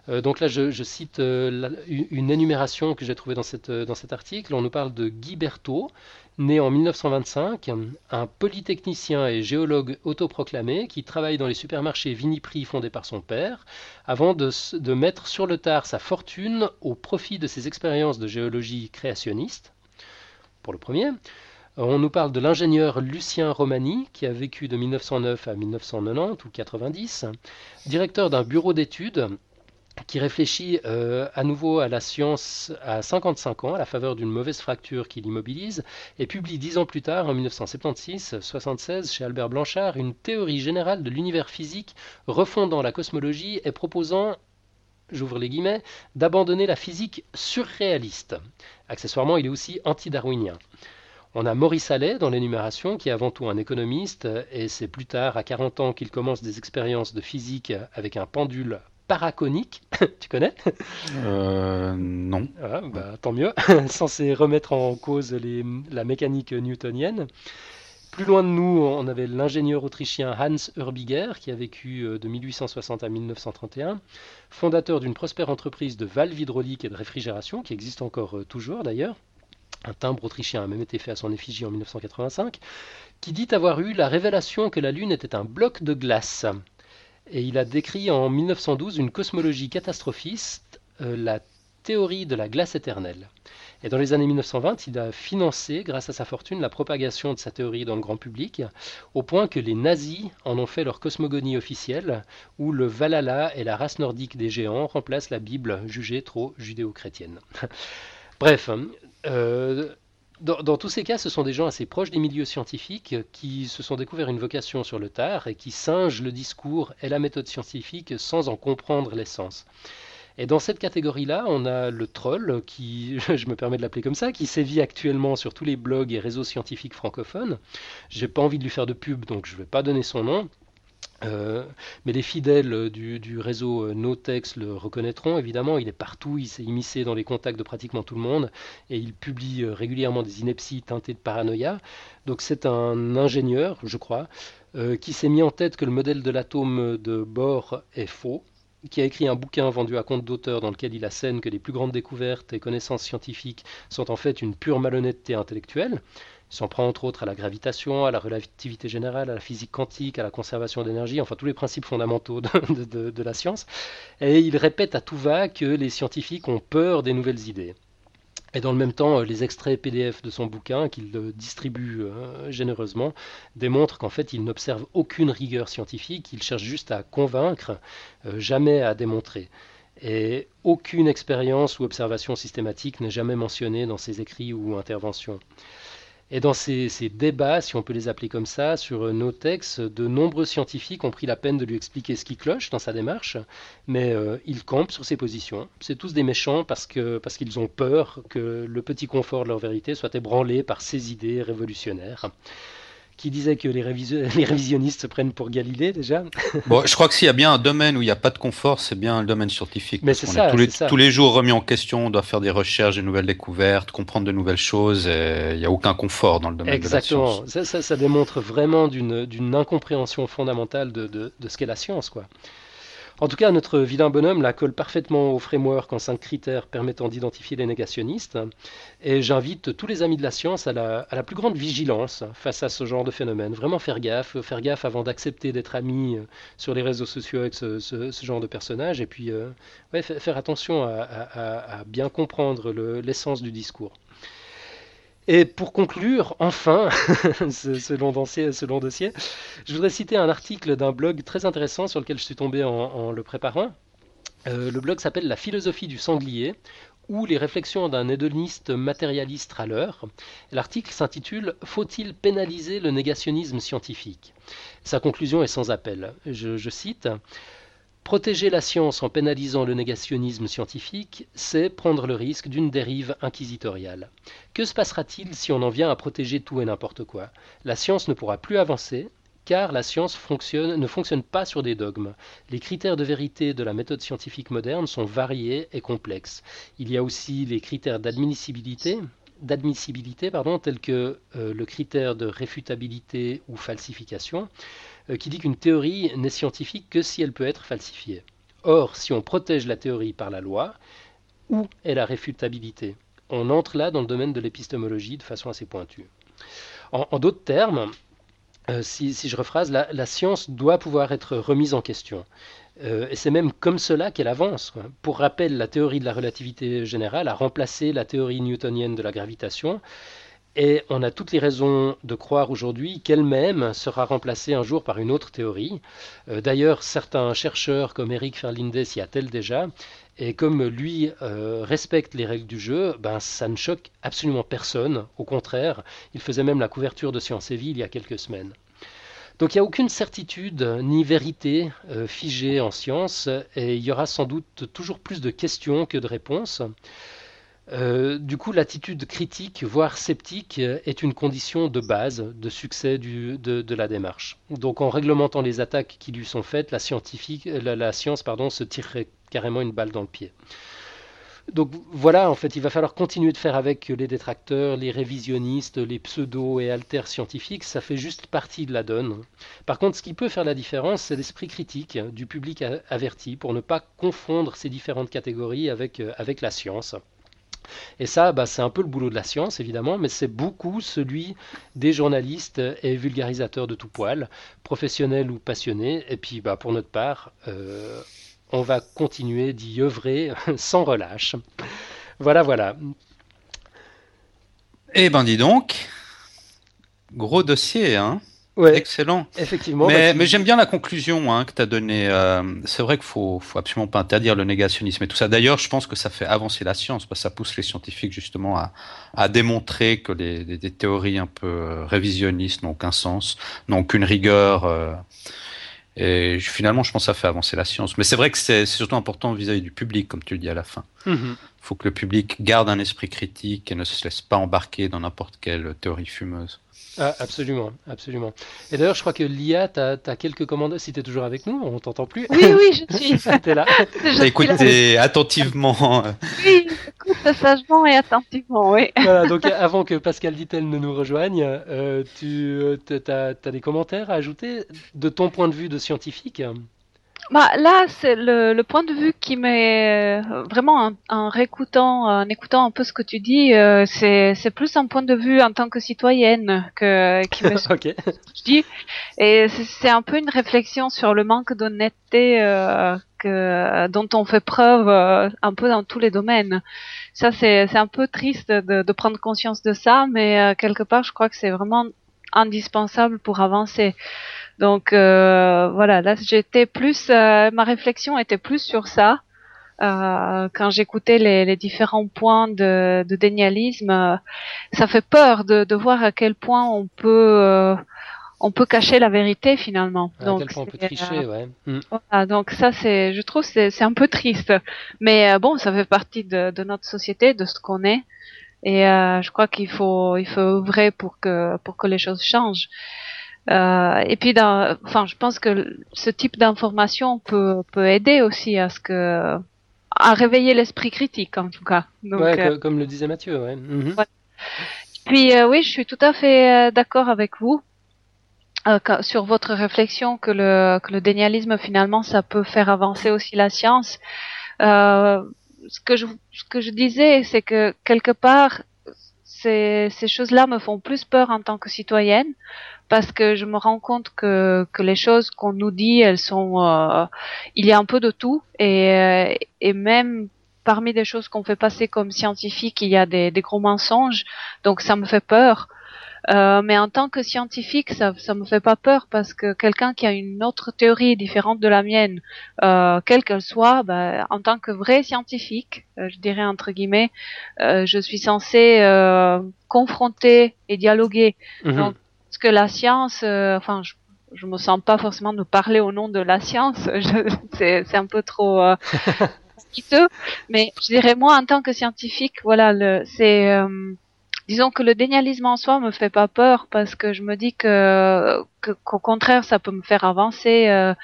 [0.09, 3.43] Euh, donc là, je, cite euh, une énumération que j'ai trouvée dans,
[3.85, 4.55] dans cet article.
[4.55, 5.91] On nous parle de Guy Berthaud,
[6.39, 7.71] né en 1925,
[8.11, 13.67] un polytechnicien et géologue autoproclamé qui travaille dans les supermarchés Viniprix fondés par son père,
[14.07, 18.29] avant de, de mettre sur le tard sa fortune au profit de ses expériences de
[18.29, 19.73] géologie créationniste.
[20.63, 21.11] Pour le premier,
[21.77, 26.51] on nous parle de l'ingénieur Lucien Romani, qui a vécu de 1909 à 1990 ou
[26.51, 27.27] 90,
[27.87, 29.29] directeur d'un bureau d'études
[30.07, 34.31] qui réfléchit euh, à nouveau à la science à 55 ans, à la faveur d'une
[34.31, 35.85] mauvaise fracture qui l'immobilise,
[36.19, 41.11] et publie dix ans plus tard, en 1976-76, chez Albert Blanchard, une théorie générale de
[41.11, 41.95] l'univers physique
[42.27, 44.37] refondant la cosmologie et proposant
[45.11, 45.83] j'ouvre les guillemets,
[46.17, 48.37] d'abandonner la physique surréaliste.
[48.89, 50.59] Accessoirement, il est aussi anti-darwinien.
[51.35, 55.07] On a Maurice Allais dans l'énumération, qui est avant tout un économiste, et c'est plus
[55.07, 59.81] tard, à 40 ans, qu'il commence des expériences de physique avec un pendule paraconique.
[60.21, 60.55] tu connais?
[61.25, 62.47] Euh, Non.
[62.63, 63.53] Ah, bah, tant mieux.
[63.89, 67.27] Censé remettre en cause les, la mécanique newtonienne.
[68.13, 72.29] Plus loin de nous, on avait l'ingénieur autrichien Hans Urbiger, qui a vécu euh, de
[72.29, 74.01] 1860 à 1931,
[74.51, 78.83] fondateur d'une prospère entreprise de valves hydrauliques et de réfrigération, qui existe encore euh, toujours
[78.83, 79.17] d'ailleurs.
[79.85, 82.59] Un timbre autrichien a même été fait à son effigie en 1985,
[83.21, 86.45] qui dit avoir eu la révélation que la Lune était un bloc de glace
[87.31, 91.41] et il a décrit en 1912 une cosmologie catastrophiste, euh, la
[91.83, 93.29] théorie de la glace éternelle.
[93.83, 97.39] Et dans les années 1920, il a financé, grâce à sa fortune, la propagation de
[97.39, 98.63] sa théorie dans le grand public,
[99.15, 102.25] au point que les nazis en ont fait leur cosmogonie officielle,
[102.59, 107.39] où le Valhalla et la race nordique des géants remplacent la Bible jugée trop judéo-chrétienne.
[108.41, 108.69] Bref,
[109.27, 109.95] euh,
[110.41, 113.83] dans, tous ces cas, ce sont des gens assez proches des milieux scientifiques qui se
[113.83, 117.49] sont découverts une vocation sur le tard et qui singent le discours et la méthode
[117.49, 119.67] scientifique sans en comprendre l'essence.
[120.41, 124.15] Et dans cette catégorie-là, on a le troll, qui, je me permets de l'appeler comme
[124.15, 127.59] ça, qui sévit actuellement sur tous les blogs et réseaux scientifiques francophones.
[128.09, 130.23] J'ai pas envie de lui faire de pub, donc je ne vais pas donner son
[130.23, 130.49] nom.
[131.25, 131.65] Euh,
[132.05, 136.63] mais les fidèles du, réseau euh, Notex le reconnaîtront, évidemment, il est partout, il s'est
[136.63, 138.53] immiscé dans les contacts de pratiquement tout le monde,
[138.89, 141.81] et il publie euh, régulièrement des inepties teintées de paranoïa.
[142.27, 144.29] Donc c'est un ingénieur, je crois,
[145.01, 148.45] qui s'est mis en tête que le modèle de l'atome de Bohr est faux,
[148.91, 151.59] qui a écrit un bouquin vendu à compte d'auteur dans lequel il assène que les
[151.59, 156.01] plus grandes découvertes et connaissances scientifiques sont en fait une pure malhonnêteté intellectuelle.
[156.51, 160.19] S'en prend entre autres à la gravitation, à la relativité générale, à la physique quantique,
[160.19, 163.67] à la conservation d'énergie, enfin tous les principes fondamentaux de, la science.
[164.21, 167.75] Et il répète à tout va que les scientifiques ont peur des nouvelles idées.
[168.55, 173.13] Et dans le même temps, les extraits PDF de son bouquin, qu'il distribue euh, généreusement,
[173.57, 177.79] démontrent qu'en fait, il n'observe aucune rigueur scientifique, il cherche juste à convaincre,
[178.25, 179.51] euh, jamais à démontrer.
[180.01, 185.41] Et aucune expérience ou observation systématique n'est jamais mentionnée dans ses écrits ou interventions.
[186.31, 190.07] Et dans ces, débats, si on peut les appeler comme ça, sur nos textes, de
[190.07, 193.39] nombreux scientifiques ont pris la peine de lui expliquer ce qui cloche dans sa démarche,
[193.87, 195.69] mais euh, il campe sur ses positions.
[195.81, 199.49] C'est tous des méchants parce qu'ils parce qu'ils ont peur que le petit confort de
[199.49, 202.31] leur vérité soit ébranlé par ces idées révolutionnaires
[203.19, 203.83] qui disait que les,
[204.37, 206.23] les, révisionnistes se prennent pour Galilée déjà.
[206.67, 208.31] Bon, je crois que s'il y a bien un domaine où il n'y a pas
[208.31, 210.03] de confort, c'est bien le domaine scientifique.
[210.05, 212.51] Mais c'est ça, tous, les, tous les jours remis en question, on doit faire des
[212.51, 215.07] recherches, des nouvelles découvertes, comprendre de nouvelles choses.
[215.07, 217.41] Et il n'y a aucun confort dans le domaine de la science.
[217.43, 217.65] Exactement.
[217.65, 222.25] Ça, ça, démontre vraiment d'une incompréhension fondamentale de, de, de ce qu'est la science, quoi.
[223.21, 227.09] En tout cas, notre vilain bonhomme la colle parfaitement au framework en cinq critères permettant
[227.09, 228.39] d'identifier les négationnistes.
[229.03, 232.69] Et j'invite tous les amis de la science à la, plus grande vigilance face à
[232.69, 233.55] ce genre de phénomène.
[233.55, 236.23] Vraiment faire gaffe, faire gaffe avant d'accepter d'être ami euh,
[236.57, 237.81] sur les réseaux sociaux avec ce,
[238.23, 239.01] genre de personnage.
[239.01, 239.51] Et puis, euh,
[240.01, 243.95] faire attention à bien comprendre l'essence du discours.
[245.31, 246.89] Et pour conclure, enfin,
[247.51, 248.51] ce, long dossier,
[249.67, 253.13] je voudrais citer un article d'un blog très intéressant sur lequel je suis tombé en,
[253.13, 253.75] le préparant.
[254.47, 256.55] Euh, le blog s'appelle La philosophie du sanglier
[257.11, 260.07] ou les réflexions d'un hédoniste matérialiste à l'heure.
[260.51, 264.33] L'article s'intitule Faut-il pénaliser le négationnisme scientifique?
[264.83, 266.15] Sa conclusion est sans appel.
[266.25, 267.07] je cite
[268.09, 274.09] Protéger la science en pénalisant le négationnisme scientifique, c'est prendre le risque d'une dérive inquisitoriale.
[274.55, 277.29] Que se passera-t-il si on en vient à protéger tout et n'importe quoi?
[277.67, 279.11] La science ne pourra plus avancer,
[279.45, 280.19] car la science
[280.55, 282.15] ne fonctionne pas sur des dogmes.
[282.49, 286.43] Les critères de vérité de la méthode scientifique moderne sont variés et complexes.
[286.79, 289.01] Il y a aussi les critères d'admissibilité,
[290.63, 294.49] tels que euh, le critère de réfutabilité ou falsification,
[295.17, 298.23] qui dit qu'une théorie n'est scientifique que si elle peut être falsifiée.
[298.63, 300.75] Or, si on protège la théorie par la loi,
[301.49, 302.97] où est la réfutabilité?
[303.31, 306.07] On entre là dans le domaine de l'épistémologie de façon assez pointue.
[306.93, 307.91] En, d'autres termes,
[308.83, 312.25] si, je rephrase, la, science doit pouvoir être remise en question.
[312.81, 314.73] et c'est même comme cela qu'elle avance.
[315.03, 319.13] Pour rappel, la théorie de la relativité générale a remplacé la théorie newtonienne de la
[319.13, 319.81] gravitation.
[320.61, 324.99] Et on a toutes les raisons de croire aujourd'hui qu'elle-même sera remplacée un jour par
[324.99, 325.81] une autre théorie.
[326.29, 329.69] Euh, d'ailleurs, certains chercheurs comme Eric Ferlinde s'y attellent déjà.
[330.19, 335.07] Et comme lui euh, respecte les règles du jeu, ben, ça ne choque absolument personne.
[335.17, 338.19] Au contraire, il faisait même la couverture de Science et Vie il y a quelques
[338.19, 338.53] semaines.
[339.39, 343.93] Donc il n'y a aucune certitude ni vérité euh, figée en science et il y
[343.93, 346.63] aura sans doute toujours plus de questions que de réponses.
[347.73, 353.75] Euh, du coup, l'attitude critique, voire sceptique, est une condition de base de succès de,
[353.75, 354.39] la démarche.
[354.51, 359.61] Donc, en réglementant les attaques qui lui sont faites, la, la, science se tirerait carrément
[359.61, 360.33] une balle dans le pied.
[361.53, 365.79] Donc voilà, en fait, il va falloir continuer de faire avec les détracteurs, les révisionnistes,
[365.79, 367.65] les pseudo et alter scientifiques.
[367.65, 369.23] Ça fait juste partie de la donne.
[369.65, 373.55] Par contre, ce qui peut faire la différence, c'est l'esprit critique du public averti pour
[373.55, 376.95] ne pas confondre ces différentes catégories avec, euh, avec la science.
[378.01, 380.81] Et ça, bah, c'est un peu le boulot de la science, évidemment, mais c'est beaucoup
[380.81, 381.35] celui
[381.77, 384.29] des journalistes et vulgarisateurs de tout poil,
[384.63, 386.05] professionnels ou passionnés.
[386.09, 388.01] Et puis, bah, pour notre part, euh,
[388.53, 391.37] on va continuer d'y œuvrer sans relâche.
[392.19, 392.77] Voilà, voilà.
[394.95, 395.89] Eh ben, dis donc,
[397.13, 398.21] gros dossier, hein
[398.67, 399.27] Excellent.
[399.37, 399.87] Effectivement.
[399.87, 402.09] Mais, bah, mais j'aime bien la conclusion hein, que tu as donnée.
[402.09, 405.29] Euh, c'est vrai qu'il faut, faut absolument pas interdire le négationnisme et tout ça.
[405.29, 408.13] D'ailleurs, je pense que ça fait avancer la science parce que ça pousse les scientifiques
[408.13, 408.73] justement à,
[409.15, 413.37] à démontrer que les, les, théories un peu révisionnistes n'ont aucun sens,
[413.69, 414.65] n'ont aucune rigueur.
[414.65, 414.93] Euh,
[415.97, 417.99] et finalement, je pense que ça fait avancer la science.
[417.99, 420.55] Mais c'est vrai que c'est surtout important vis-à-vis du public, comme tu le dis à
[420.55, 420.85] la fin.
[421.07, 421.35] Il mm-hmm.
[421.61, 425.01] faut que le public garde un esprit critique et ne se laisse pas embarquer dans
[425.01, 426.61] n'importe quelle théorie fumeuse.
[426.99, 428.33] Ah, absolument, absolument.
[428.73, 430.79] Et d'ailleurs, je crois que Lia, tu as, quelques commandes.
[430.79, 432.27] Si tu es toujours avec nous, on t'entend plus.
[432.31, 433.19] Oui, oui, je suis.
[433.19, 433.67] tu es là.
[434.03, 436.03] T'as écouté attentivement.
[436.45, 438.91] Oui, j'écoute sagement et attentivement, oui.
[438.97, 442.77] Voilà, donc avant que Pascal Dittel ne nous rejoigne, euh, tu euh,
[443.09, 446.43] as, des commentaires à ajouter de ton point de vue de scientifique?
[447.31, 452.65] Bah, là, c'est le, point de vue qui m'est euh, vraiment en, réécoutant, en écoutant
[452.65, 455.69] un peu ce que tu dis, euh, c'est, plus un point de vue en tant
[455.69, 457.95] que citoyenne que qui me okay.
[458.47, 458.65] dis.
[459.19, 464.41] Et c'est, un peu une réflexion sur le manque d'honnêteté euh, que dont on fait
[464.41, 466.63] preuve un peu dans tous les domaines.
[467.13, 471.03] Ça, c'est, c'est un peu triste de, de prendre conscience de ça, mais quelque part,
[471.03, 471.85] je crois que c'est vraiment
[472.33, 473.95] indispensable pour avancer.
[474.59, 479.21] Donc euh, voilà, là j'étais plus, euh, ma réflexion était plus sur ça
[479.81, 484.21] euh, quand j'écoutais les, les, différents points de, de dénialisme.
[484.73, 487.77] ça fait peur de, de, voir à quel point on peut
[488.41, 490.13] on peut cacher la vérité finalement.
[490.25, 491.49] donc, à quel point on peut tricher, ouais.
[491.67, 491.81] Mm.
[491.91, 494.53] Voilà, donc ça c'est, je trouve c'est c'est un peu triste,
[494.99, 498.03] mais bon, ça fait partie de, de notre société, de ce qu'on est,
[498.65, 498.83] et
[499.23, 502.69] je crois qu'il faut il faut œuvrer pour que pour que les choses changent.
[503.51, 508.59] Euh, et puis, dans, enfin, je pense que ce type d'information peut, peut aider aussi
[508.59, 509.39] à ce que,
[509.91, 511.87] à réveiller l'esprit critique en tout cas.
[512.03, 513.43] Donc, ouais, euh, comme le disait Mathieu.
[513.43, 513.57] Ouais.
[513.57, 513.95] Mhm.
[515.07, 517.63] Puis euh, oui, je suis tout à fait d'accord avec vous
[519.01, 523.49] sur votre réflexion que le, que le dénialisme finalement ça peut faire avancer aussi la
[523.49, 523.99] science.
[524.61, 528.61] ce que je ce que je disais, c'est que quelque part
[529.29, 532.33] ces, choses-là me font plus peur en tant que citoyenne
[532.89, 536.63] parce que je me rends compte que, que les choses qu'on nous dit, elles sont,
[536.63, 537.05] euh,
[537.55, 540.29] il y a un peu de tout et, euh, et même
[540.65, 544.25] parmi des choses qu'on fait passer comme scientifiques, il y a des, des gros mensonges,
[544.65, 545.69] donc ça me fait peur.
[546.29, 549.95] Euh, mais en tant que scientifique, ça, ça me fait pas peur parce que quelqu'un
[549.95, 552.21] qui a une autre théorie différente de la mienne,
[552.63, 557.11] euh, quelle qu'elle soit, bah, en tant que vrai scientifique, euh, je dirais entre guillemets,
[557.61, 558.81] euh, je suis censé
[559.69, 561.37] confronter et dialoguer.
[561.65, 561.77] Mhm.
[561.77, 561.95] Donc
[562.29, 563.95] parce que la science, euh, enfin, je,
[564.33, 566.77] je me sens pas forcément de parler au nom de la science.
[567.55, 568.77] C'est un peu trop euh,
[570.49, 573.95] mais je dirais moi en tant que scientifique, voilà, c'est euh,
[574.49, 577.53] disons que le dénialisme en soi me fait pas peur parce que je me dis
[577.53, 578.43] que
[578.85, 580.95] qu'au contraire ça peut me faire avancer euh,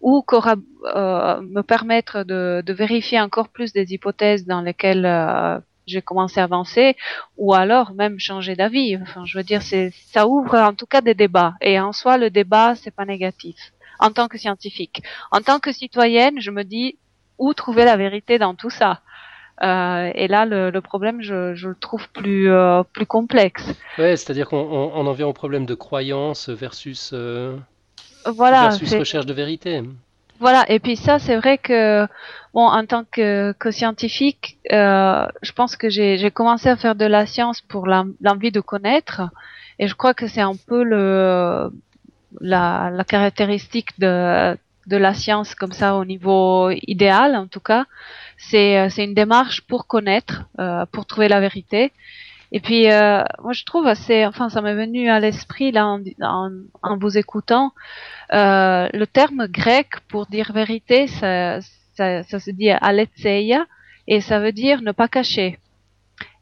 [0.00, 6.02] ou euh, me permettre de, de, vérifier encore plus des hypothèses dans lesquelles euh, j'ai
[6.02, 6.96] commencé à avancer,
[7.36, 8.96] ou alors même changer d'avis.
[9.00, 11.54] Enfin, je veux dire, c'est, ça ouvre en tout cas des débats.
[11.60, 13.56] Et en soi, le débat, c'est pas négatif.
[13.98, 16.98] En tant que scientifique, en tant que citoyenne, je me dis
[17.38, 19.00] où trouver la vérité dans tout ça?
[19.62, 23.64] Euh, et là, le, le problème, je, je, le trouve plus, euh, plus complexe.
[23.98, 27.56] Ouais, c'est-à-dire qu'on on en vient au problème de croyance versus, euh,
[28.26, 29.82] voilà, versus recherche de vérité.
[30.38, 32.06] Voilà, et puis ça, c'est vrai que,
[32.52, 37.06] bon, en tant que, que scientifique, euh, je pense que j'ai commencé à faire de
[37.06, 39.22] la science pour l'envie de connaître,
[39.78, 41.70] et je crois que c'est un peu le,
[42.42, 44.54] la, la caractéristique de,
[44.86, 47.84] de la science comme ça au niveau idéal, en tout cas.
[48.38, 51.92] C'est une démarche pour connaître, euh, pour trouver la vérité.
[52.52, 56.00] Et puis, euh, moi, je trouve assez, enfin, ça m'est venu à l'esprit là en,
[56.22, 56.50] en,
[56.82, 57.72] en, vous écoutant,
[58.32, 61.60] euh, le terme grec pour dire vérité, ça,
[61.94, 63.66] ça, ça se dit aletseia
[64.06, 65.58] et ça veut dire ne pas cacher.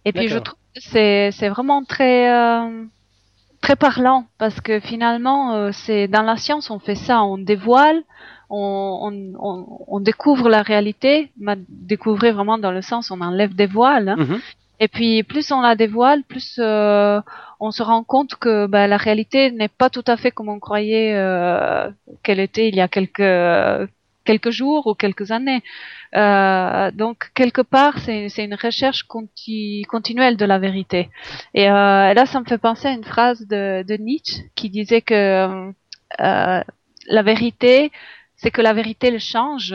[0.05, 2.84] Et puis, je trouve que c'est, c'est vraiment très, euh,
[3.62, 8.03] très parlant parce que finalement, euh, c'est dans la science, on fait ça, on dévoile,
[8.55, 11.30] on, on, on, découvre la réalité,
[11.68, 14.11] découvrir vraiment dans le sens, on enlève des voiles.
[14.11, 14.16] Hein.
[14.18, 14.40] Mm-hmm.
[14.80, 17.20] Et puis plus on la dévoile, plus euh,
[17.61, 20.59] on se rend compte que bah, la réalité n'est pas tout à fait comme on
[20.59, 21.88] croyait euh,
[22.22, 23.22] qu'elle était il y a quelques
[24.24, 25.62] quelques jours ou quelques années.
[26.16, 31.11] Euh, donc quelque part, c'est une recherche continu, continuelle de la vérité.
[31.55, 35.02] Et euh, là, ça me fait penser à une phrase de, de Nietzsche qui disait
[35.02, 35.14] que
[36.20, 36.62] euh,
[37.07, 37.92] la vérité,
[38.37, 39.74] c'est que la vérité le change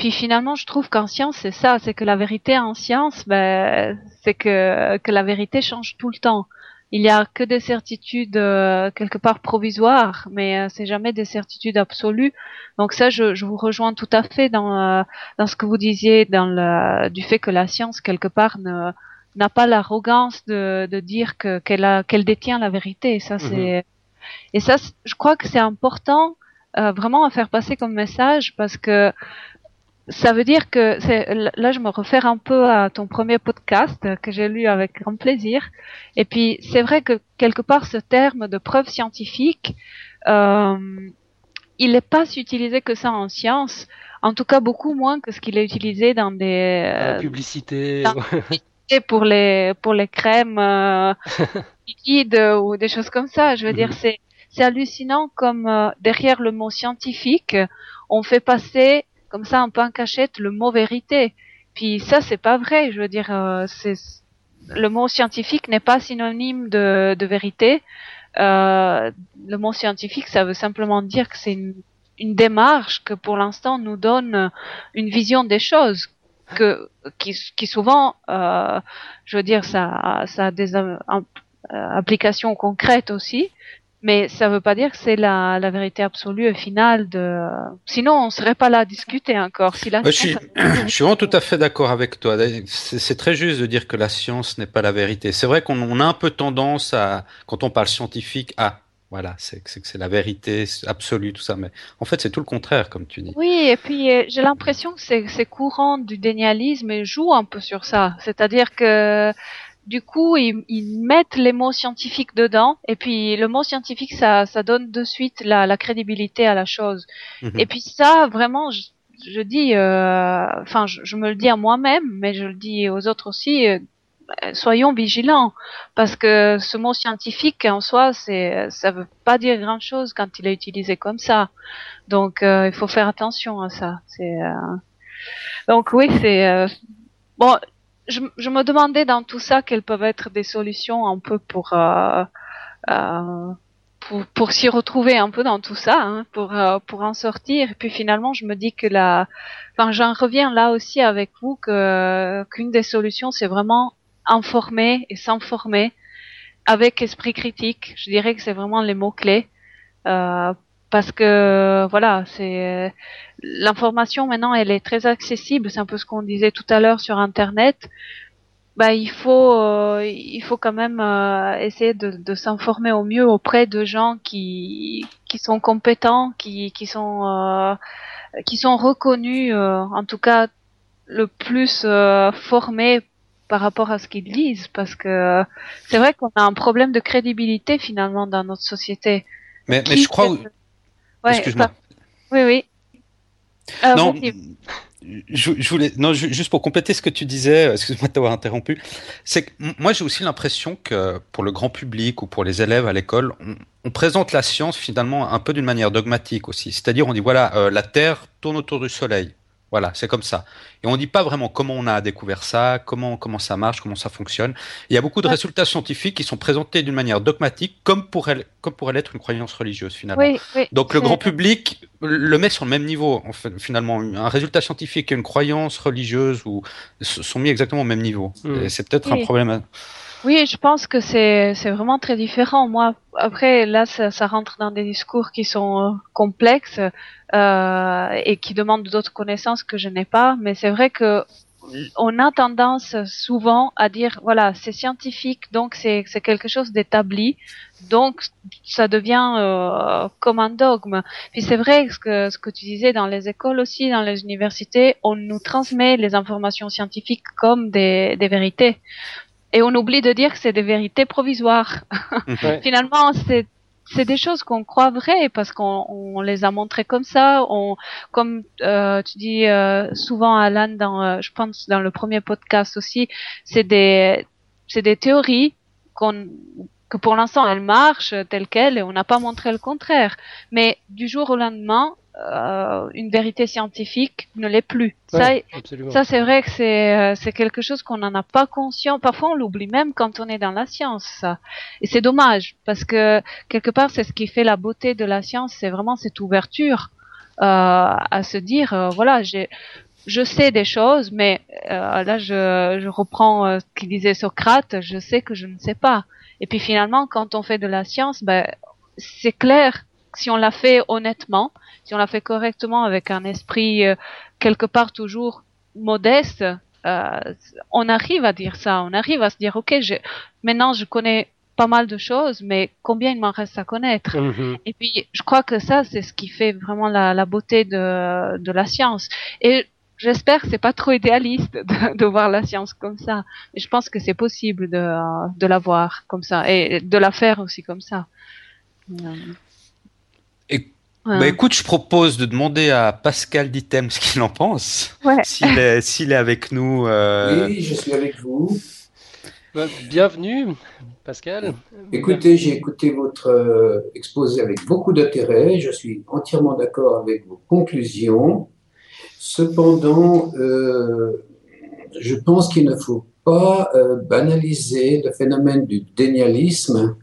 [0.00, 3.98] puis finalement, je trouve qu'en science, c'est ça, c'est que la vérité en science, ben,
[4.22, 6.46] c'est que, que la vérité change tout le temps.
[6.90, 11.26] Il n'y a que des certitudes euh, quelque part provisoires, mais euh, c'est jamais des
[11.26, 12.32] certitudes absolues.
[12.78, 15.02] Donc ça, je, je vous rejoins tout à fait dans, euh,
[15.36, 18.92] dans ce que vous disiez, dans le, du fait que la science quelque part ne
[19.36, 23.16] n'a pas l'arrogance de, de dire que qu'elle qu'elle détient la vérité.
[23.16, 23.40] Et ça, mhm.
[23.40, 23.84] c'est
[24.54, 26.36] et ça, je crois que c'est important
[26.76, 29.12] vraiment à faire passer comme message parce que
[30.08, 30.98] ça veut dire que
[31.60, 35.16] là je me réfère un peu à ton premier podcast que j'ai lu avec grand
[35.16, 35.68] plaisir.
[36.16, 39.74] Et puis c'est vrai que quelque part ce terme de preuve scientifique
[40.26, 41.10] euh,
[41.78, 43.88] il n'est pas utilisé que ça en science.
[44.22, 48.04] En tout cas beaucoup moins que ce qu'il est utilisé dans des euh, publicités
[49.08, 51.14] pour les pour les crèmes euh,
[51.88, 53.56] liquides ou des choses comme ça.
[53.56, 53.94] Je veux dire mhm.
[53.94, 54.18] c'est
[54.50, 57.56] c'est hallucinant comme euh, derrière le mot scientifique
[58.10, 61.34] on fait passer comme ça un peu en cachette le mot vérité.
[61.74, 62.92] Puis ça c'est pas vrai.
[62.92, 63.94] Je veux dire, euh, c'est
[64.68, 67.82] le mot scientifique n'est pas synonyme de, de vérité.
[68.38, 69.10] Euh,
[69.46, 71.74] le mot scientifique, ça veut simplement dire que c'est une,
[72.18, 74.52] une, démarche que pour l'instant nous donne
[74.94, 76.08] une vision des choses
[76.54, 76.88] que
[77.18, 78.80] qui, qui souvent, euh,
[79.24, 80.96] je veux dire, ça, ça a des euh,
[81.72, 83.50] applications concrètes aussi,
[84.02, 87.46] mais ça ne veut pas dire que c'est la, la, vérité absolue et finale de.
[87.84, 89.76] Sinon, on serait pas là à discuter encore.
[89.76, 92.36] Si la je, suis, je suis vraiment tout à fait d'accord avec toi.
[92.66, 95.32] C'est très juste de dire que la science n'est pas la vérité.
[95.32, 98.80] C'est vrai qu'on a un peu tendance à, quand on parle scientifique, à
[99.10, 101.56] voilà, c'est que c'est la vérité absolue, tout ça.
[101.56, 103.32] Mais en fait, c'est tout le contraire, comme tu dis.
[103.34, 107.58] Oui, et puis euh, j'ai l'impression que c'est courant du dénialisme et joue un peu
[107.58, 108.14] sur ça.
[108.20, 109.32] C'est-à-dire que
[109.90, 114.46] du coup, ils, ils, mettent les mots scientifiques dedans, et puis le mot scientifique, ça,
[114.46, 117.08] ça donne de suite la, la crédibilité à la chose.
[117.42, 117.58] Mhm.
[117.58, 118.82] Et puis ça, vraiment, je,
[119.28, 122.88] je dis, euh, enfin, je, je, me le dis à moi-même, mais je le dis
[122.88, 123.66] aux autres aussi.
[123.66, 123.80] Euh,
[124.52, 125.52] soyons vigilants
[125.96, 130.38] parce que ce mot scientifique en soi c'est ça veut pas dire grand chose quand
[130.38, 131.48] il est utilisé comme ça
[132.06, 134.76] donc euh, il faut faire attention à ça c'est euh,
[135.66, 136.68] donc oui c'est euh,
[137.38, 137.58] bon
[138.08, 141.72] je, je, me demandais dans tout ça quelles peuvent être des solutions un peu pour
[141.72, 142.24] euh,
[142.88, 143.52] euh,
[144.00, 147.70] pour, pour s'y retrouver un peu dans tout ça, hein, pour euh, pour en sortir.
[147.70, 149.28] Et puis finalement, je me dis que la,
[149.76, 153.92] enfin, j'en reviens là aussi avec vous que qu'une des solutions, c'est vraiment
[154.26, 155.92] informer et s'informer
[156.66, 157.94] avec esprit critique.
[157.96, 159.48] Je dirais que c'est vraiment les mots clés.
[160.90, 162.92] Euh, parce que voilà, c'est
[163.42, 165.70] l'information maintenant, elle est très accessible.
[165.70, 167.88] C'est un peu ce qu'on disait tout à l'heure sur Internet.
[168.76, 173.26] Bah, il faut, euh, il faut quand même euh, essayer de, de s'informer au mieux
[173.26, 177.74] auprès de gens qui, qui sont compétents, qui, qui sont, euh,
[178.46, 180.46] qui sont reconnus, en tout cas
[181.06, 181.84] le plus
[182.48, 183.02] formés
[183.48, 185.44] par rapport à ce qu'ils disent, parce que
[185.88, 189.26] c'est vrai qu'on a un problème de crédibilité finalement dans notre société.
[189.66, 190.28] Mais, mais je crois.
[191.24, 191.72] Ouais, Excuse-moi.
[192.32, 192.64] Oui, oui.
[193.84, 194.14] Euh, non,
[195.28, 198.32] je, je, voulais, non, juste pour compléter ce que tu disais, euh, excuse-moi de t'avoir
[198.32, 198.80] interrompu,
[199.24, 202.86] c'est que moi j'ai aussi l'impression que pour le grand public ou pour les élèves
[202.86, 206.72] à l'école, on, on, présente la science finalement un peu d'une manière dogmatique aussi.
[206.72, 209.34] C'est-à-dire on dit voilà, euh, la Terre tourne autour du Soleil.
[209.70, 210.44] Voilà, c'est comme ça.
[210.82, 213.80] Et on ne dit pas vraiment comment on a découvert ça, comment, comment ça marche,
[213.80, 214.54] comment ça fonctionne.
[214.88, 218.46] Il y a beaucoup de résultats scientifiques qui sont présentés d'une manière dogmatique, comme pourrait,
[218.62, 220.36] comme pourrait l'être une croyance religieuse finalement.
[220.72, 223.22] Donc le grand public le met sur le même niveau.
[223.26, 226.62] En fait, finalement, un résultat scientifique et une croyance religieuse ou,
[227.00, 228.32] sont mis exactement au même niveau.
[228.44, 228.68] Hmm.
[228.68, 229.62] C'est peut-être un problème.
[230.22, 232.68] Oui, je pense que c'est c'est vraiment très différent.
[232.68, 236.80] Moi, après là, ça, ça rentre dans des discours qui sont euh, complexes
[237.32, 240.36] euh, et qui demandent d'autres connaissances que je n'ai pas.
[240.38, 241.24] Mais c'est vrai que
[241.96, 247.36] on a tendance souvent à dire voilà c'est scientifique donc c'est c'est quelque chose d'établi
[247.90, 248.22] donc
[248.64, 251.02] ça devient euh, comme un dogme
[251.32, 254.22] puis c'est vrai ce que ce que tu disais dans les écoles aussi dans les
[254.22, 258.78] universités on nous transmet les informations scientifiques comme des des vérités
[259.52, 261.84] et on oublie de dire que c'est des vérités provisoires.
[262.62, 263.46] Finalement, c'est
[263.92, 267.44] c'est des choses qu'on croit vraies parce qu'on on les a montrées comme ça.
[267.48, 267.76] On,
[268.12, 272.76] comme euh, tu dis euh, souvent, Alan, dans, euh, je pense dans le premier podcast
[272.76, 273.08] aussi,
[273.44, 274.26] c'est des
[274.68, 275.54] c'est des théories
[275.94, 276.28] qu'on
[276.88, 280.16] que pour l'instant elles marchent telles quelles et on n'a pas montré le contraire.
[280.52, 284.96] Mais du jour au lendemain, euh, une vérité scientifique ne l'est plus.
[285.06, 285.30] ça,
[285.90, 288.98] ça c'est vrai que c'est euh, c'est quelque chose qu'on n'en a pas conscient.
[288.98, 291.04] Parfois, on l'oublie même quand on est dans la science.
[291.20, 291.38] Ça.
[291.80, 295.22] Et c'est dommage parce que quelque part, c'est ce qui fait la beauté de la
[295.22, 296.90] science, c'est vraiment cette ouverture
[297.40, 299.48] euh, à se dire, euh, voilà, j'ai
[300.06, 301.40] je sais des choses, mais
[301.70, 305.74] euh, là, je, je reprends ce qu'il disait Socrate, je sais que je ne sais
[305.74, 306.04] pas.
[306.40, 308.46] Et puis finalement, quand on fait de la science, ben,
[308.98, 309.84] c'est clair
[310.14, 311.52] si on l'a fait honnêtement,
[311.84, 313.94] si on l'a fait correctement avec un esprit euh,
[314.38, 315.42] quelque part toujours
[315.74, 316.44] modeste,
[316.86, 317.20] euh,
[317.70, 319.94] on arrive à dire ça, on arrive à se dire ok, je,
[320.42, 324.16] maintenant je connais pas mal de choses, mais combien il m'en reste à connaître?
[324.16, 324.58] Mm-hmm.
[324.64, 328.38] Et puis je crois que ça c'est ce qui fait vraiment la, la beauté de,
[328.38, 329.08] de la science.
[329.42, 329.66] Et
[329.98, 333.24] j'espère que c'est pas trop idéaliste de, de, voir la science comme ça.
[333.52, 337.10] Mais je pense que c'est possible de, de la voir comme ça et de la
[337.10, 338.06] faire aussi comme ça.
[341.18, 344.96] Bah, écoute, je propose de demander à Pascal Ditem ce qu'il en pense.
[345.24, 346.86] S'il est, avec nous.
[346.86, 348.56] Euh, oui, je suis avec vous.
[349.52, 350.54] Bah, bienvenue,
[351.02, 351.52] Pascal.
[351.92, 355.58] Écoutez, j'ai écouté votre euh, exposé avec beaucoup d'intérêt.
[355.58, 358.48] Je suis entièrement d'accord avec vos conclusions.
[359.18, 361.24] Cependant, euh,
[361.98, 363.70] je pense qu'il ne faut pas
[364.08, 366.96] banaliser le phénomène du dénialisme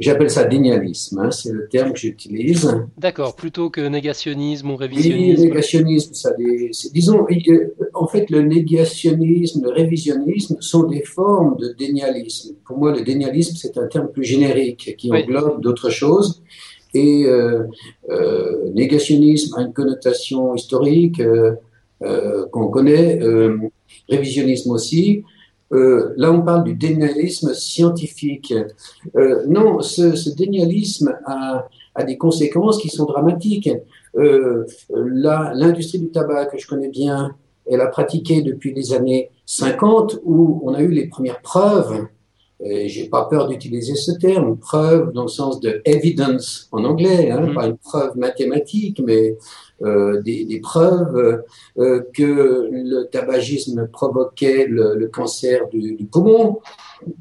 [0.00, 2.70] J'appelle ça dénialisme, hein, c'est le terme que j'utilise.
[2.96, 5.42] D'accord, plutôt que négationnisme ou révisionnisme.
[5.42, 6.30] Oui, négationnisme, ça
[6.92, 12.54] disons, euh, en fait, le négationnisme, le révisionnisme sont des formes de dénialisme.
[12.64, 16.42] Pour moi, le dénialisme, c'est un terme plus générique qui englobe d'autres choses.
[16.94, 17.64] Et euh,
[18.08, 21.52] euh, négationnisme a une connotation historique euh,
[22.02, 23.18] euh qu'on connaît,
[24.08, 25.24] révisionnisme aussi.
[25.72, 28.54] Euh, là, on parle du dénialisme scientifique.
[29.16, 33.70] Euh, non, ce, ce dénialisme a, a, des conséquences qui sont dramatiques.
[34.16, 37.34] Euh, L'industrie du tabac, que je connais bien,
[37.70, 42.06] elle a pratiqué depuis les années 50, où on a eu les premières preuves
[42.60, 47.40] j'ai pas peur d'utiliser ce terme, preuve dans le sens de evidence en anglais, hein,
[47.40, 47.54] mm-hmm.
[47.54, 49.36] pas une preuve mathématique, mais
[49.82, 51.44] euh, des, preuves
[51.78, 56.58] euh, que le tabagisme provoquait le, cancer du, poumon.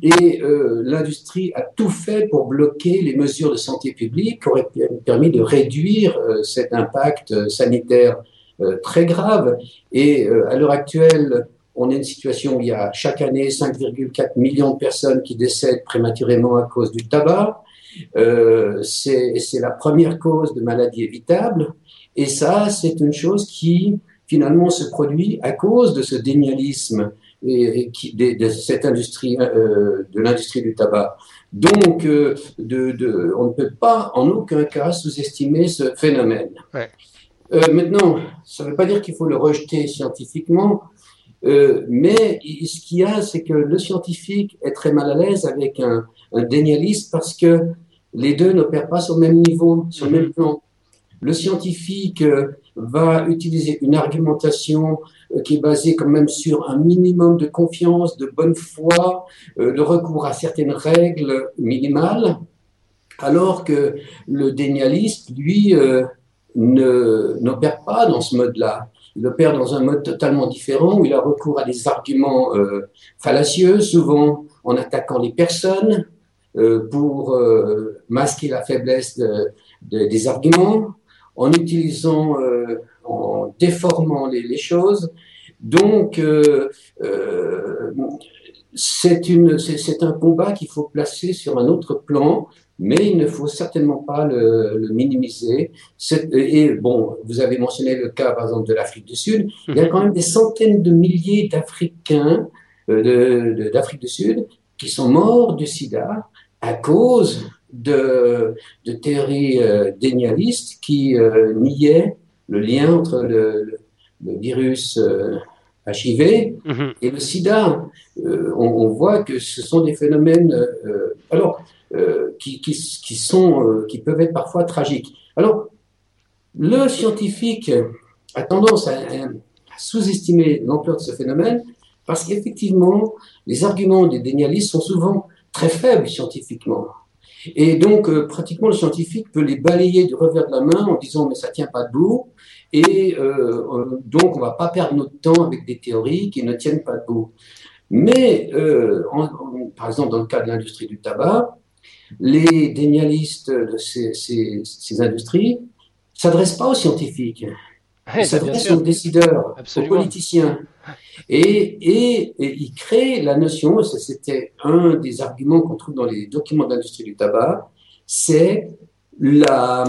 [0.02, 4.68] Et euh, l'industrie a tout fait pour bloquer les mesures de santé publique qui auraient
[5.06, 8.24] permis de réduire cet impact sanitaire
[8.82, 9.58] très grave.
[9.92, 11.46] Et à l'heure actuelle,
[11.76, 15.36] on a une situation où il y a chaque année 5,4 millions de personnes qui
[15.36, 17.62] décèdent prématurément à cause du tabac.
[18.82, 21.76] C'est la première cause de maladie évitable.
[22.18, 27.12] Et ça, c'est une chose qui finalement se produit à cause de ce dénialisme
[27.46, 31.16] et, qui, de, cette industrie, euh, de l'industrie du tabac.
[31.54, 36.50] Donc, euh, de, de, on ne peut pas en aucun cas sous-estimer ce phénomène.
[36.74, 36.90] Ouais.
[37.54, 40.84] Euh, maintenant, ça ne veut pas dire qu'il faut le rejeter scientifiquement.
[41.46, 45.46] Euh, mais ce qu'il y a, c'est que le scientifique est très mal à l'aise
[45.46, 47.68] avec un, un dénialiste parce que
[48.14, 50.34] les deux n'opèrent pas sur le même niveau, sur le même mhm.
[50.34, 50.62] plan.
[51.22, 55.00] Le scientifique euh, va utiliser une argumentation
[55.36, 59.82] euh, qui est basée quand même sur un minimum de confiance, de bonne foi, le
[59.82, 62.38] recours à certaines règles minimales,
[63.20, 63.96] alors que
[64.28, 65.74] le dénialiste, lui,
[66.56, 68.90] n'opère pas dans ce mode-là.
[69.18, 72.88] Il opère dans un mode totalement différent où il a recours à des arguments euh,
[73.18, 76.06] fallacieux, souvent en attaquant les personnes
[76.56, 80.94] euh, pour euh, masquer la faiblesse de, de, des arguments,
[81.38, 85.12] en utilisant, euh, en déformant les, choses.
[85.62, 86.70] Donc, euh,
[87.04, 87.92] euh,
[88.74, 92.48] c'est un combat qu'il faut placer sur un autre plan,
[92.80, 95.72] mais il ne faut certainement pas le, le minimiser.
[96.34, 99.50] Et bon, vous avez mentionné le cas, par exemple, de l'Afrique du Sud.
[99.68, 102.50] Il y a quand même des centaines de milliers d'Africains
[102.90, 106.30] euh, d'Afrique du Sud qui sont morts du sida
[106.62, 108.56] à cause de,
[108.86, 113.78] de théories euh, dénialistes qui euh, niaient le lien entre le,
[114.24, 115.38] le virus euh,
[115.88, 116.94] HIV mhm.
[117.02, 117.86] et le sida.
[118.24, 121.62] Euh, on, on, voit que ce sont des phénomènes euh, alors,
[122.38, 125.14] qui, qui, qui, sont, qui peuvent être parfois tragiques.
[125.38, 125.70] Alors,
[126.60, 127.72] le scientifique
[128.36, 131.64] a tendance à, à sous-estimer l'ampleur de ce phénomène
[132.06, 133.16] parce qu'effectivement,
[133.46, 136.88] les arguments des dénialistes sont souvent très faibles scientifiquement.
[137.56, 140.98] Et donc, euh, pratiquement, le scientifique peut les balayer du revers de la main en
[140.98, 142.30] disant mais ça tient pas debout.
[142.74, 146.84] Et euh, donc, on va pas perdre notre temps avec des théories qui ne tiennent
[146.84, 147.32] pas debout.
[147.90, 149.04] Mais, euh,
[149.76, 151.58] par exemple, dans le cas de l'industrie du tabac,
[152.20, 155.60] les dénialistes de ces, ces, ces industries
[156.14, 157.46] s'adressent pas aux scientifiques,
[158.16, 160.60] ils s'adressent aux décideurs, aux politiciens.
[161.30, 166.06] Et, et, et, il crée la notion, ça c'était un des arguments qu'on trouve dans
[166.06, 167.70] les documents d'industrie du tabac,
[168.06, 168.70] c'est
[169.20, 169.84] la,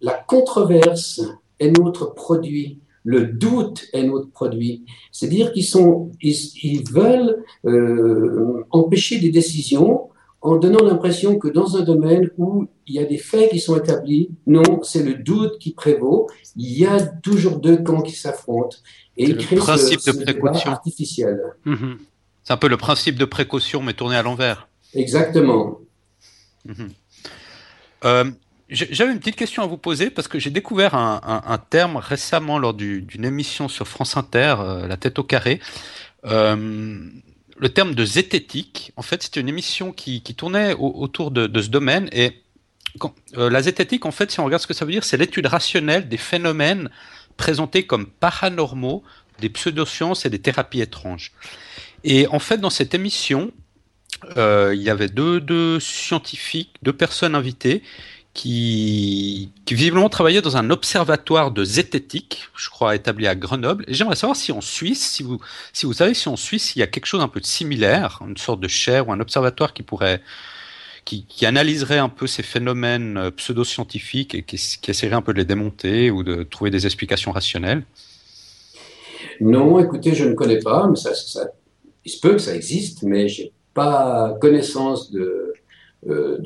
[0.00, 1.22] la controverse
[1.58, 4.84] est notre produit, le doute est notre produit.
[5.10, 10.10] C'est-à-dire qu'ils sont, ils, ils veulent euh, empêcher des décisions
[10.46, 13.76] en donnant l'impression que dans un domaine où il y a des faits qui sont
[13.76, 16.28] établis, non, c'est le doute qui prévaut.
[16.54, 18.76] Il y a toujours deux camps qui s'affrontent.
[19.16, 21.40] Et il crée principe ce, de précaution artificiel.
[21.64, 21.94] Mmh.
[22.44, 24.68] C'est un peu le principe de précaution, mais tourné à l'envers.
[24.94, 25.80] Exactement.
[26.64, 26.84] Mmh.
[28.04, 28.30] Euh,
[28.68, 31.96] J'avais une petite question à vous poser parce que j'ai découvert un, un, un, terme
[31.96, 35.60] récemment lors d'une émission sur France Inter, euh, La tête au carré.
[36.24, 37.00] Euh,
[37.58, 41.68] le terme de zététique, en fait, c'était une émission qui, tournait au, autour de, ce
[41.68, 42.08] domaine.
[42.12, 42.42] Et
[43.36, 45.46] euh, la zététique, en fait, si on regarde ce que ça veut dire, c'est l'étude
[45.46, 46.90] rationnelle des phénomènes
[47.36, 49.02] présentés comme paranormaux,
[49.40, 51.32] des pseudosciences et des thérapies étranges.
[52.04, 53.52] Et en fait, dans cette émission,
[54.36, 57.82] euh, il y avait deux, deux, scientifiques, deux personnes invitées
[58.36, 63.86] qui, visiblement travaillaient dans un observatoire de zététique, je crois établi à Grenoble.
[63.88, 67.06] J'aimerais savoir si en Suisse, si vous, savez si en Suisse il y a quelque
[67.06, 70.20] chose un peu de similaire, une sorte de chaire ou un observatoire qui pourrait
[71.06, 74.56] qui, analyserait un peu ces phénomènes euh, pseudo-scientifiques et qui,
[74.88, 77.84] essaierait un peu de les démonter ou de trouver des explications rationnelles?
[79.40, 80.90] Non, écoutez, je ne connais pas,
[82.04, 85.54] il se peut que ça existe, mais j'ai pas connaissance de,
[86.08, 86.38] euh,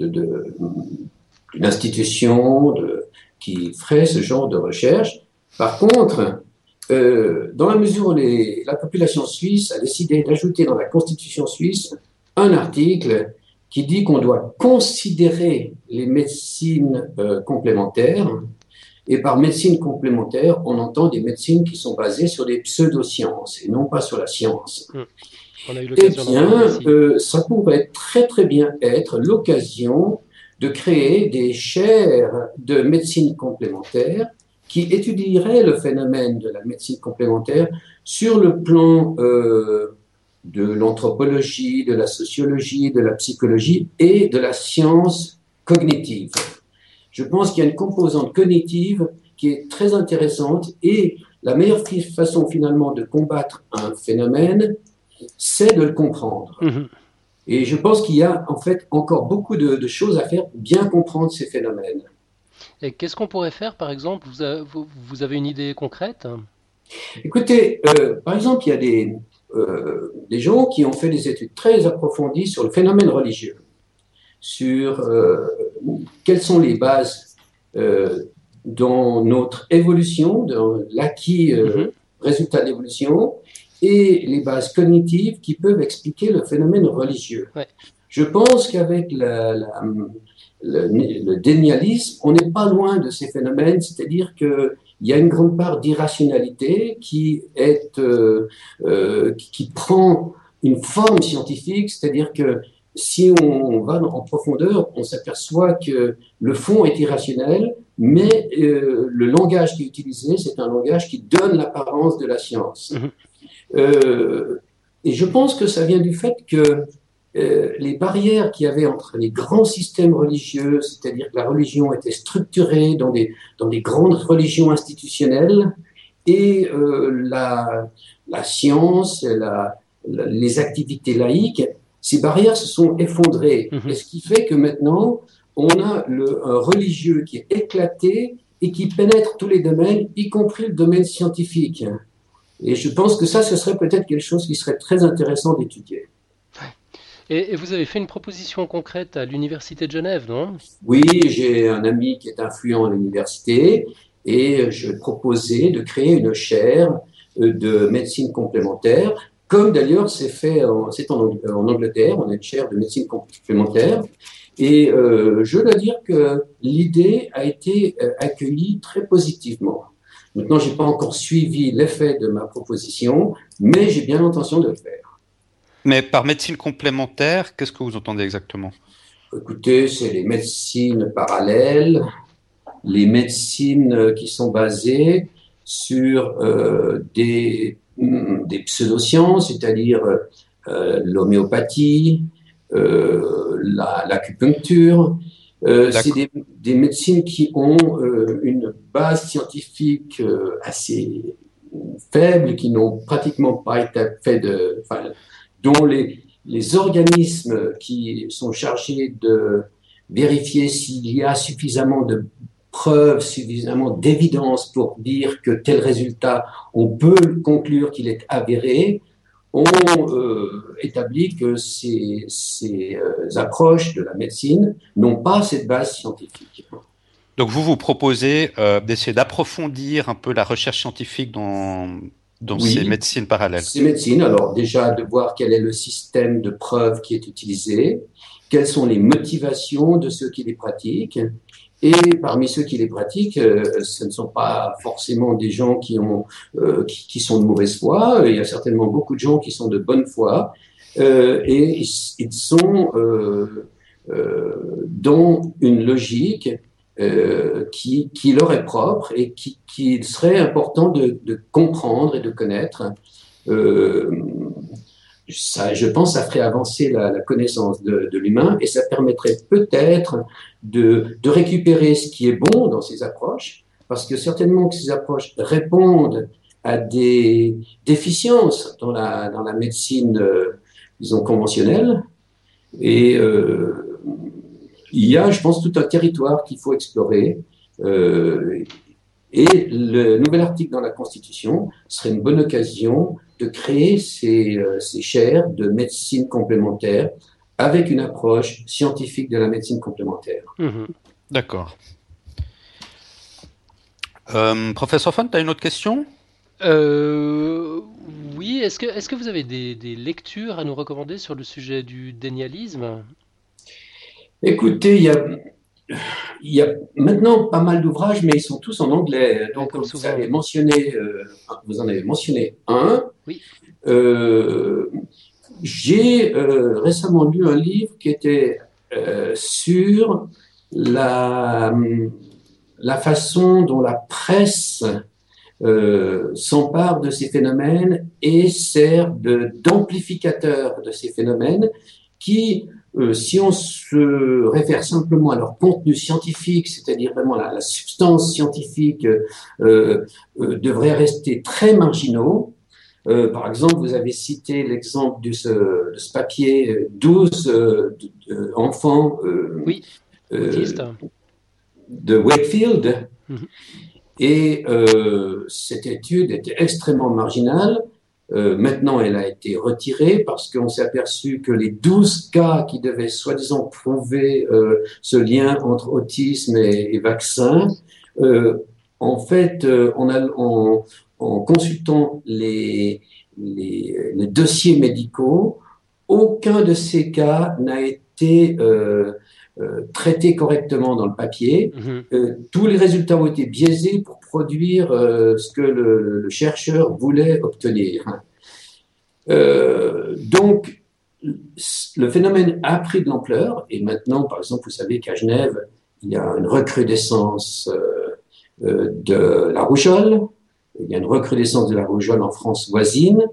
[1.53, 3.07] d'une institution de,
[3.39, 5.21] qui ferait ce genre de recherche.
[5.59, 6.43] Par contre,
[6.91, 11.47] euh, dans la mesure où les, la population suisse a décidé d'ajouter dans la constitution
[11.47, 11.95] suisse
[12.37, 13.35] un article
[13.71, 18.29] qui dit qu'on doit considérer les médecines euh, complémentaires.
[19.07, 23.69] Et par médecine complémentaire, on entend des médecines qui sont basées sur des pseudosciences et
[23.69, 24.89] non pas sur la science.
[24.93, 25.75] Mmh.
[25.97, 30.21] eh bien, euh, ça pourrait très très bien être l'occasion
[30.61, 34.29] de créer des chaires de médecine complémentaire
[34.69, 37.69] qui étudieraient le phénomène de la médecine complémentaire
[38.05, 39.97] sur le plan euh,
[40.45, 46.31] de l'anthropologie, de la sociologie, de la psychologie et de la science cognitive.
[47.11, 51.83] Je pense qu'il y a une composante cognitive qui est très intéressante et la meilleure
[52.15, 54.77] façon finalement de combattre un phénomène,
[55.37, 56.59] c'est de le comprendre.
[56.61, 56.85] Mmh.
[57.53, 60.47] Et je pense qu'il y a en fait encore beaucoup de, de, choses à faire
[60.47, 62.05] pour bien comprendre ces phénomènes.
[62.81, 64.63] Et qu'est-ce qu'on pourrait faire, par exemple vous, avez,
[65.09, 66.29] vous avez une idée concrète?
[67.25, 69.17] Écoutez, euh, par exemple, il y a des,
[69.57, 73.57] euh, des gens qui ont fait des études très approfondies sur le phénomène religieux,
[74.41, 75.45] sur euh,
[76.25, 77.37] quelles sont les bases
[78.65, 81.91] dans notre évolution, dans l'acquis mm -hmm.
[82.21, 83.17] résultat d'évolution,
[83.83, 87.49] et les bases cognitives qui peuvent expliquer le phénomène religieux.
[87.57, 87.67] Ouais.
[88.09, 89.83] Je pense qu'avec la, la,
[90.63, 95.29] le, le, dénialisme, on n'est pas loin de ces phénomènes, c'est-à-dire qu'il y a une
[95.29, 98.49] grande part d'irrationalité qui est euh,
[98.85, 102.61] euh, qui, qui, prend une forme scientifique, c'est-à-dire que
[102.97, 109.27] si on va en profondeur, on s'aperçoit que le fond est irrationnel, mais euh, le
[109.27, 112.93] langage qui est utilisé, c'est un langage qui donne l'apparence de la science.
[112.93, 113.05] Mm -hmm.
[113.05, 113.30] Euh,
[113.75, 116.85] et je pense que ça vient du fait que
[117.37, 121.93] euh, les barrières qu'il y avait entre les grands systèmes religieux, c'est-à-dire que la religion
[121.93, 125.75] était structurée dans des, dans des grandes religions institutionnelles,
[126.27, 127.91] et la,
[128.29, 129.77] la, science, la,
[130.07, 131.67] les activités laïques,
[132.01, 133.69] ces barrières se sont effondrées.
[133.73, 133.91] Mhm.
[133.91, 135.21] Et ce qui fait que maintenant,
[135.57, 140.29] on a le, un religieux qui est éclaté et qui pénètre tous les domaines, y
[140.29, 141.85] compris le domaine scientifique.
[142.63, 146.09] Et je pense que ça, ce serait peut-être quelque chose qui serait très intéressant d'étudier.
[147.31, 150.57] Et, vous avez fait une proposition concrète à l'Université de Genève, non?
[150.85, 153.87] Oui, j'ai un ami qui est influent à l'université
[154.27, 156.99] et je proposais de créer une chaire
[157.41, 159.15] euh, de médecine complémentaire,
[159.47, 161.31] comme d'ailleurs c'est fait c'est en,
[161.69, 164.03] Angleterre, on a une chaire de médecine complémentaire.
[164.59, 169.85] Et euh, je dois dire que l'idée a été euh, accueillie très positivement.
[170.35, 174.69] Maintenant, je n'ai pas encore suivi l'effet de ma proposition, mais j'ai bien l'intention de
[174.69, 175.19] le faire.
[175.85, 178.71] Mais par médecine complémentaire, qu'est-ce que vous entendez exactement?
[179.37, 182.05] Écoutez, c'est les médecines parallèles,
[182.85, 185.29] les médecines qui sont basées
[185.65, 190.01] sur euh, des, mm, des pseudosciences, c'est-à-dire
[190.69, 192.25] euh, l'homéopathie,
[192.73, 195.19] euh, l'acupuncture.
[195.65, 201.37] Euh, c'est des, des, médecines qui ont euh, une base scientifique euh, assez
[202.11, 205.11] faible, qui n'ont pratiquement pas été fait de, enfin,
[205.63, 209.65] dont les, les organismes qui sont chargés de
[210.09, 212.27] vérifier s'il y a suffisamment de
[212.71, 219.03] preuves, suffisamment d'évidence pour dire que tel résultat, on peut conclure qu'il est avéré,
[219.53, 225.97] ont euh, établi que ces, ces euh, approches de la médecine n'ont pas cette base
[225.97, 226.67] scientifique.
[227.37, 232.01] Donc vous vous proposez euh, d'essayer d'approfondir un peu la recherche scientifique dans,
[232.41, 233.63] dans ces médecines parallèles.
[233.63, 238.03] Ces médecines, alors déjà de voir quel est le système de preuves qui est utilisé,
[238.51, 241.21] quelles sont les motivations de ceux qui les pratiquent,
[241.83, 245.99] et parmi ceux qui les pratiquent, euh, ce ne sont pas forcément des gens qui,
[245.99, 246.27] ont,
[246.59, 248.23] euh, qui, sont de mauvaise foi.
[248.27, 250.53] Il y a certainement beaucoup de gens qui sont de bonne foi.
[250.99, 253.69] Euh, et ils, sont euh,
[254.11, 256.51] euh, dans une logique
[257.73, 262.31] qui, qui, leur est propre et qu'il qui serait important de, de, comprendre et de
[262.31, 262.93] connaître.
[263.49, 264.11] Euh,
[265.31, 270.25] je pense, ça ferait avancer la, connaissance de, l'humain et ça permettrait peut-être
[270.63, 275.35] de, récupérer ce qui est bon dans ces approches, parce que certainement que ces approches
[275.39, 276.29] répondent
[276.63, 280.61] à des déficiences dans la, dans la médecine, euh,
[281.01, 282.03] disons, conventionnelle.
[282.79, 283.99] Et euh,
[284.93, 287.41] il y a, je pense, tout un territoire qu'il faut explorer.
[287.83, 288.65] Euh,
[289.33, 294.81] et le nouvel article dans la Constitution serait une bonne occasion de créer ces, euh,
[294.81, 297.11] ces chaires de médecine complémentaire
[297.59, 300.43] avec une approche scientifique de la médecine complémentaire.
[300.59, 300.89] Mhm.
[301.31, 301.77] D'accord.
[304.35, 306.07] Euh, professeur Font, tu as une autre question?
[306.63, 307.81] Euh,
[308.37, 311.45] Oui, est-ce que, est que vous avez des, des, lectures à nous recommander sur le
[311.45, 313.05] sujet du dénialisme
[314.43, 315.27] Écoutez, il y a,
[316.43, 319.51] il y a maintenant pas mal d'ouvrages, mais ils sont tous en anglais.
[319.55, 321.25] Donc, vous, avez mentionné, euh,
[321.67, 323.05] vous en avez mentionné un.
[323.27, 323.43] Oui.
[323.87, 324.91] Euh,
[325.63, 328.59] j'ai euh, récemment lu un livre qui était
[329.35, 330.29] sur
[330.73, 331.73] la,
[332.79, 334.83] la façon dont la presse
[336.35, 341.71] s'empare de ces phénomènes et sert d'amplificateur de, ces phénomènes
[342.19, 342.69] qui,
[342.99, 348.33] euh, si on se réfère simplement à leur contenu scientifique, c'est-à-dire vraiment la, la, substance
[348.35, 349.07] scientifique,
[349.61, 350.05] euh,
[350.39, 352.55] devraient rester très marginaux.
[353.09, 355.49] Euh, par exemple, vous avez cité l'exemple de ce,
[355.93, 357.97] de ce, papier 12 euh,
[358.55, 359.83] enfants euh, oui,
[360.31, 363.09] de Wakefield.
[363.29, 363.47] Mm -hmm.
[364.23, 364.65] Et
[365.49, 367.73] cette étude était extrêmement marginale.
[368.31, 373.09] Maintenant, elle a été retirée parce qu'on s'est aperçu que les 12 cas qui devaient
[373.09, 374.47] soi-disant prouver
[375.03, 377.67] ce lien entre autisme et, et vaccin,
[379.01, 379.65] en fait,
[380.11, 380.85] a, on,
[381.19, 383.01] en consultant les,
[383.37, 385.59] les, les, dossiers médicaux,
[386.09, 388.57] aucun de ces cas n'a été
[389.61, 391.73] euh, traité correctement dans le papier.
[391.77, 392.03] Mm-hmm.
[392.15, 396.97] euh, tous les résultats ont été biaisés pour produire euh, ce que le, le, chercheur
[396.97, 398.05] voulait obtenir.
[399.29, 400.83] Euh, donc,
[401.23, 405.59] le phénomène a pris de l'ampleur et maintenant, par exemple, vous savez qu'à Genève,
[406.03, 407.69] il y a une recrudescence
[408.59, 409.15] de
[409.53, 410.23] la rougeole,
[410.79, 413.27] il y a une recrudescence de la rougeole en France voisine,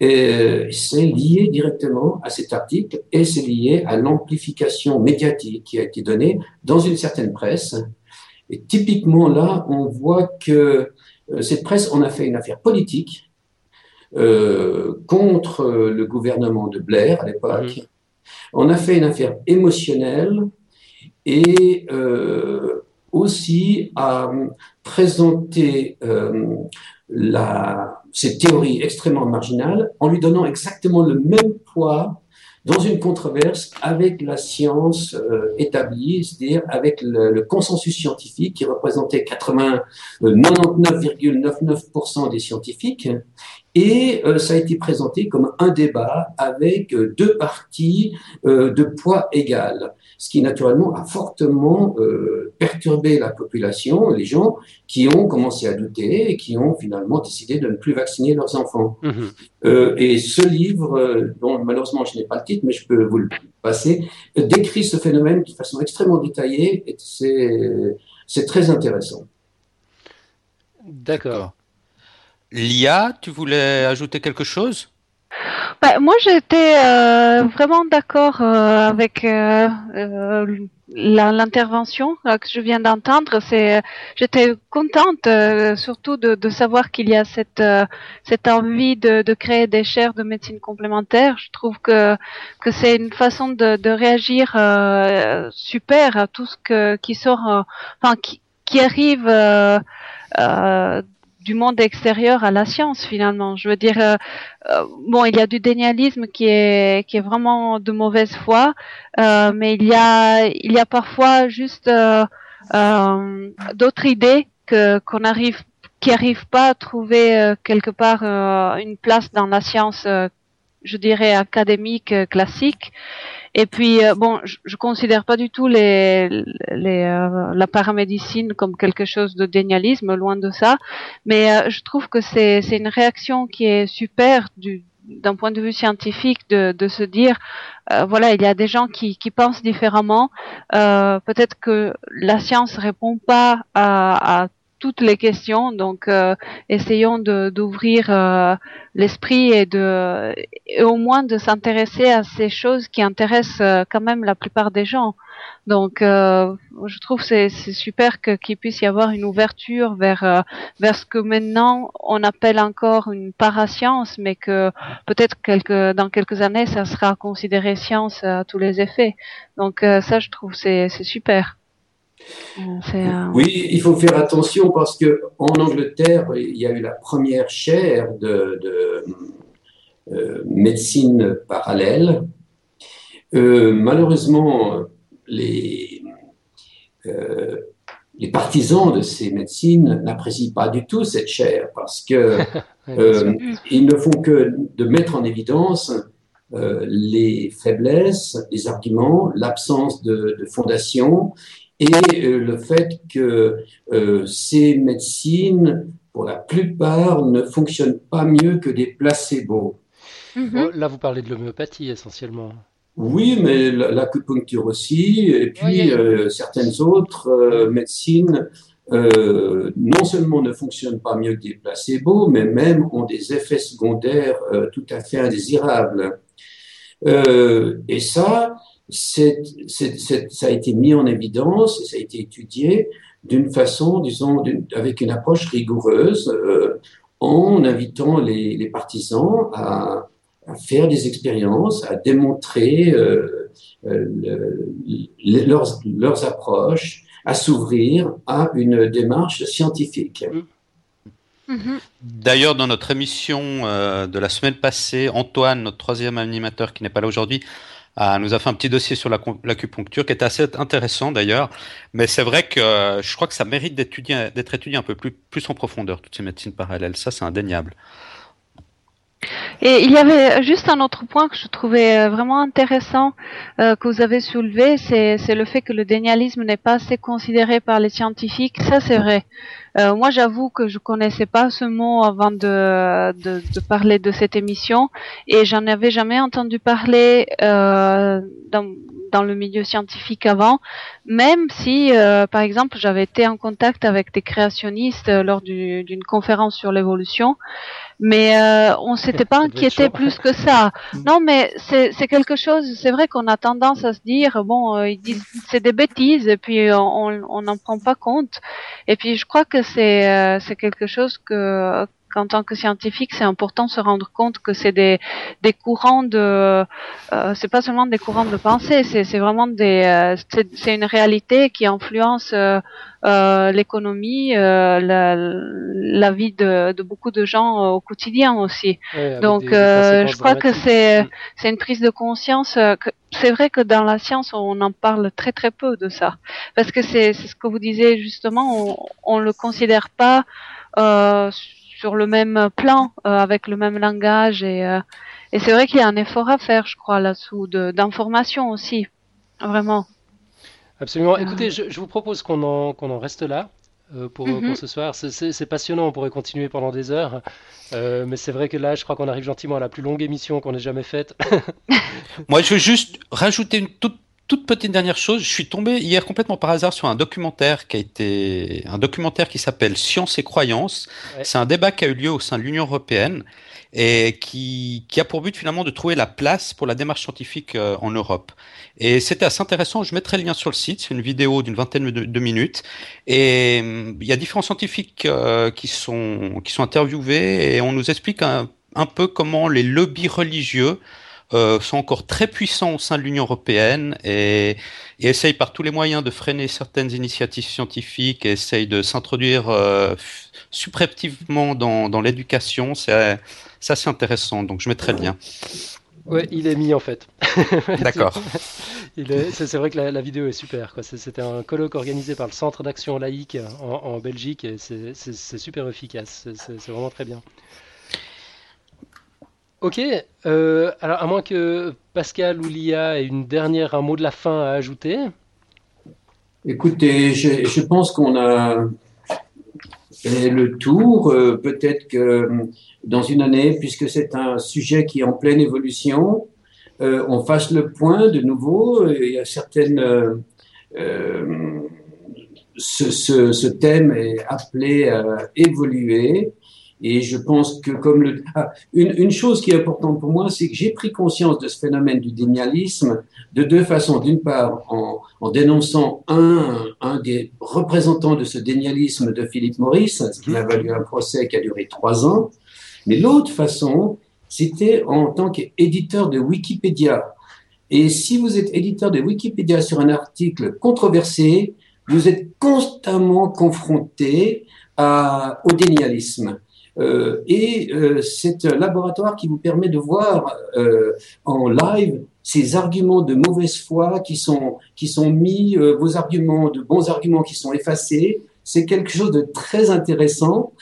[0.00, 6.02] c'est lié directement à cet article et c'est lié à l'amplification médiatique qui a été
[6.02, 7.76] donnée dans une certaine presse.
[8.50, 10.92] Et typiquement là, on voit que
[11.40, 13.30] cette presse en a fait une affaire politique
[15.06, 17.76] contre le gouvernement de Blair à l'époque.
[17.76, 17.84] Mhm.
[18.52, 20.40] On a fait une affaire émotionnelle
[21.24, 21.86] et
[23.10, 24.30] aussi à
[24.82, 25.98] présenter
[27.08, 32.20] la, cette théorie extrêmement marginale en lui donnant exactement le même poids
[32.64, 39.22] dans une controverse avec la science euh, établie, c'est-à-dire avec le, consensus scientifique qui représentait
[39.22, 39.82] 80,
[40.22, 43.10] 99,99% euh, des scientifiques,
[43.74, 49.92] et euh, ça a été présenté comme un débat avec deux parties de poids égal
[50.24, 54.56] ce qui naturellement a fortement euh, perturbé la population, les gens
[54.86, 58.56] qui ont commencé à douter et qui ont finalement décidé de ne plus vacciner leurs
[58.56, 58.96] enfants.
[59.02, 59.30] Mhm.
[59.66, 63.04] Euh, et ce livre, euh, dont malheureusement je n'ai pas le titre, mais je peux
[63.04, 63.28] vous le
[63.60, 69.24] passer, décrit ce phénomène de façon extrêmement détaillée et c'est très intéressant.
[70.86, 71.52] D'accord.
[72.50, 74.88] Lia, tu voulais ajouter quelque chose?
[75.82, 79.68] Bah, moi, j'étais euh, vraiment d'accord euh, avec euh,
[80.88, 83.40] l'intervention que je viens d'entendre.
[83.40, 83.82] C'est,
[84.16, 85.28] j'étais contente
[85.76, 87.62] surtout de, de savoir qu'il y a cette
[88.22, 91.36] cette envie de, de créer des chaires de médecine complémentaire.
[91.38, 92.16] Je trouve que
[92.60, 94.52] que c'est une façon de, de réagir
[95.52, 97.64] super à tout ce que qui sort,
[98.00, 99.28] enfin qui qui arrive
[101.44, 103.54] du monde extérieur à la science finalement.
[103.56, 104.16] Je veux dire, euh,
[104.70, 108.74] euh, bon, il y a du dénialisme qui est qui est vraiment de mauvaise foi,
[109.20, 111.90] euh, mais il y a il y a parfois juste
[113.74, 115.58] d'autres idées que qu'on arrive
[116.00, 118.22] qui arrivent pas à trouver quelque part
[118.84, 120.06] une place dans la science,
[120.82, 122.92] je dirais académique classique.
[123.54, 126.28] Et puis euh, bon, je, je considère pas du tout les,
[126.70, 130.76] les euh, la paramédecine comme quelque chose de dénialisme, loin de ça.
[131.24, 135.60] Mais euh, je trouve que c'est une réaction qui est super du d'un point de
[135.60, 137.38] vue scientifique de, de se dire
[138.08, 140.30] voilà il y a des gens qui, qui pensent différemment
[140.70, 144.48] peut-être que la science répond pas à, à
[144.84, 145.72] toutes les questions.
[145.72, 146.34] Donc, euh,
[146.68, 148.54] essayons d'ouvrir euh,
[148.94, 150.34] l'esprit et de,
[150.82, 154.84] au moins de s'intéresser à ces choses qui intéressent euh, quand même la plupart des
[154.84, 155.14] gens.
[155.66, 160.44] Donc, je trouve c'est super qu'il puisse y avoir une ouverture vers
[160.80, 164.70] vers ce que maintenant on appelle encore une parascience, mais que
[165.06, 169.16] peut-être quelques dans quelques années ça sera considéré science à tous les effets.
[169.56, 171.56] Donc ça, je trouve c'est c'est super.
[173.34, 177.50] Oui, il faut faire attention parce que en Angleterre, il y a eu la première
[177.50, 178.60] chaire de,
[180.12, 182.28] euh, médecine parallèle.
[183.34, 184.84] Euh, malheureusement,
[185.26, 186.02] les,
[187.06, 187.56] euh,
[188.18, 192.38] les partisans de ces médecines n'apprécient pas du tout cette chaire parce que
[193.70, 195.92] ils ne font que de mettre en évidence
[196.52, 201.32] les faiblesses, les arguments, l'absence de, de fondation
[201.80, 203.58] et euh, le fait que
[203.92, 209.80] euh, ces médecines, pour la plupart, ne fonctionnent pas mieux que des placebos.
[210.36, 210.70] Mhm.
[210.74, 212.52] Là, vous parlez de l'homéopathie essentiellement.
[212.96, 218.48] Oui, mais l'acupuncture aussi, et puis euh, certaines autres médecines
[218.90, 224.36] non seulement ne fonctionnent pas mieux que des placebos, mais même ont des effets secondaires
[224.72, 226.20] tout à fait indésirables.
[227.04, 228.54] et ça,
[228.88, 232.88] c'est, ça a été mis en évidence, ça a été étudié
[233.22, 234.42] d'une façon, disons,
[234.74, 236.80] avec une approche rigoureuse, euh,
[237.20, 240.08] en invitant les, les partisans à,
[240.46, 243.50] à, faire des expériences, à démontrer euh,
[243.86, 244.06] euh
[245.24, 250.26] leurs, leurs approches, à s'ouvrir à une démarche scientifique.
[251.48, 251.78] Mm-hmm.
[252.02, 256.88] D'ailleurs, dans notre émission euh, de la semaine passée, Antoine, notre troisième animateur qui n'est
[256.88, 257.40] pas là aujourd'hui,
[258.00, 261.50] euh, nous a fait un petit dossier sur l'acupuncture qui est assez intéressant d'ailleurs.
[261.92, 265.12] Mais c'est vrai que euh, je crois que ça mérite d'être étudié, un peu plus,
[265.12, 266.96] plus en profondeur, toutes ces médecines parallèles.
[266.96, 267.74] Ça, c'est indéniable.
[269.62, 273.12] Et il y avait juste un autre point que je trouvais euh, vraiment intéressant
[273.60, 277.60] euh, que vous avez soulevé, c'est le fait que le dénialisme n'est pas assez considéré
[277.60, 278.60] par les scientifiques.
[278.62, 279.24] Ça, c'est vrai.
[279.78, 284.12] Euh, moi, j'avoue que je connaissais pas ce mot avant de, de, de parler de
[284.12, 284.88] cette émission
[285.26, 288.20] et j'en avais jamais entendu parler euh,
[288.52, 288.66] dans,
[289.10, 290.58] dans le milieu scientifique avant,
[291.06, 291.92] même si,
[292.30, 297.36] par exemple, j'avais été en contact avec des créationnistes lors d'une conférence sur l'évolution,
[298.00, 300.72] mais euh, on s'était pas inquiété plus que ça.
[300.92, 301.02] Mm.
[301.06, 302.64] Non, mais c'est quelque chose.
[302.80, 306.36] C'est vrai qu'on a tendance à se dire bon, ils disent c'est des bêtises et
[306.36, 308.40] puis on n'en prend pas compte.
[308.86, 313.24] Et puis je crois que c'est c'est quelque chose que qu'en tant que scientifique, c'est
[313.24, 315.00] important de se rendre compte que c'est des,
[315.42, 316.64] des courants de,
[317.12, 320.16] euh, c'est pas seulement des courants de pensée, c'est vraiment des, euh,
[320.54, 322.60] c'est une réalité qui influence euh,
[323.04, 325.16] euh l'économie, euh, la,
[326.04, 328.78] la, vie de, de, beaucoup de gens au quotidien aussi.
[329.26, 331.08] Donc, je crois que c'est mm.
[331.36, 332.56] c'est une prise de conscience.
[333.20, 336.10] c'est vrai que dans la science, on en parle très très peu de ça,
[336.56, 338.68] parce que c'est ce que vous disiez justement, on,
[339.14, 340.18] on le considère pas.
[340.78, 341.30] Euh,
[341.84, 344.42] sur le même plan, euh, avec le même langage.
[344.42, 344.80] Et, euh,
[345.32, 348.86] et c'est vrai qu'il y a un effort à faire, je crois, là-dessous, d'information aussi.
[349.38, 349.86] Vraiment.
[350.80, 351.18] Absolument.
[351.18, 353.50] Écoutez, je, vous propose qu'on en, qu'on en reste là.
[353.94, 354.56] Euh, pour, pour, mhm.
[354.56, 354.94] ce soir.
[354.94, 357.20] C'est passionnant, on pourrait continuer pendant des heures.
[357.72, 360.40] mais c'est vrai que là, je crois qu'on arrive gentiment à la plus longue émission
[360.40, 361.14] qu'on ait jamais faite.
[362.30, 366.04] Moi, je veux juste rajouter une toute toute petite dernière chose, je suis tombé hier
[366.06, 370.22] complètement par hasard sur un documentaire qui a été un documentaire qui s'appelle Science et
[370.22, 370.88] croyances.
[371.22, 373.24] C'est un débat qui a eu lieu au sein de l'Union européenne
[373.74, 377.54] et qui, qui a pour but finalement de trouver la place pour la démarche scientifique
[377.54, 378.32] euh, en Europe.
[378.78, 379.82] Et c'était assez intéressant.
[379.82, 380.80] Je mettrai le lien sur le site.
[380.80, 382.62] C'est une vidéo d'une vingtaine de, minutes.
[383.06, 387.72] Et hum, il y a différents scientifiques euh, qui sont qui sont interviewés et on
[387.72, 390.78] nous explique un, un peu comment les lobbies religieux
[391.32, 394.56] euh, sont encore très puissants au sein de l'Union européenne et,
[395.00, 399.48] et, essayent par tous les moyens de freiner certaines initiatives scientifiques et essayent de s'introduire
[399.48, 399.94] euh,
[401.56, 402.74] dans, dans l'éducation.
[402.74, 403.18] C'est
[403.68, 405.16] assez intéressant, donc je mettrai le lien.
[406.04, 407.08] Ouais, il est mis en fait.
[407.80, 408.12] D'accord.
[409.32, 410.74] c'est vrai que la, vidéo est super.
[410.82, 415.66] C'était un colloque organisé par le Centre d'action laïque en, en Belgique et c'est super
[415.68, 416.28] efficace.
[416.34, 417.22] C'est vraiment très bien.
[419.64, 419.80] Ok,
[420.26, 424.10] euh, alors à moins que Pascal ou Lia ait une dernière, un mot de la
[424.10, 424.98] fin à ajouter.
[426.44, 428.68] Écoutez, je, pense qu'on a
[429.90, 431.12] fait le tour.
[431.12, 432.28] Euh, peut-être que
[432.84, 436.28] dans une année, puisque c'est un sujet qui est en pleine évolution,
[436.82, 438.86] euh, on fasse le point de nouveau.
[438.86, 439.82] Il y a certaines.
[442.56, 446.34] Ce, ce, thème est appelé à évoluer.
[446.86, 448.22] Et je pense que comme le...
[448.34, 451.48] Ah, une, une, chose qui est importante pour moi, c'est que j'ai pris conscience de
[451.48, 453.02] ce phénomène du dénialisme
[453.32, 454.00] de deux façons.
[454.00, 460.04] D'une part, en, en dénonçant un, un des représentants de ce dénialisme de Philippe Maurice,
[460.12, 462.30] ce qui a valu un procès qui a duré trois ans.
[462.86, 463.96] Mais l'autre façon,
[464.28, 467.14] c'était en tant qu'éditeur de Wikipédia.
[467.70, 471.54] Et si vous êtes éditeur de Wikipédia sur un article controversé,
[471.88, 474.44] vous êtes constamment confronté
[474.76, 476.40] à, au dénialisme.
[476.78, 480.92] Euh, et euh, c'est un laboratoire qui vous permet de voir euh,
[481.24, 486.62] en live ces arguments de mauvaise foi qui sont, qui sont mis, vos arguments, de
[486.62, 488.22] bons arguments qui sont effacés.
[488.42, 490.52] C'est quelque chose de très intéressant.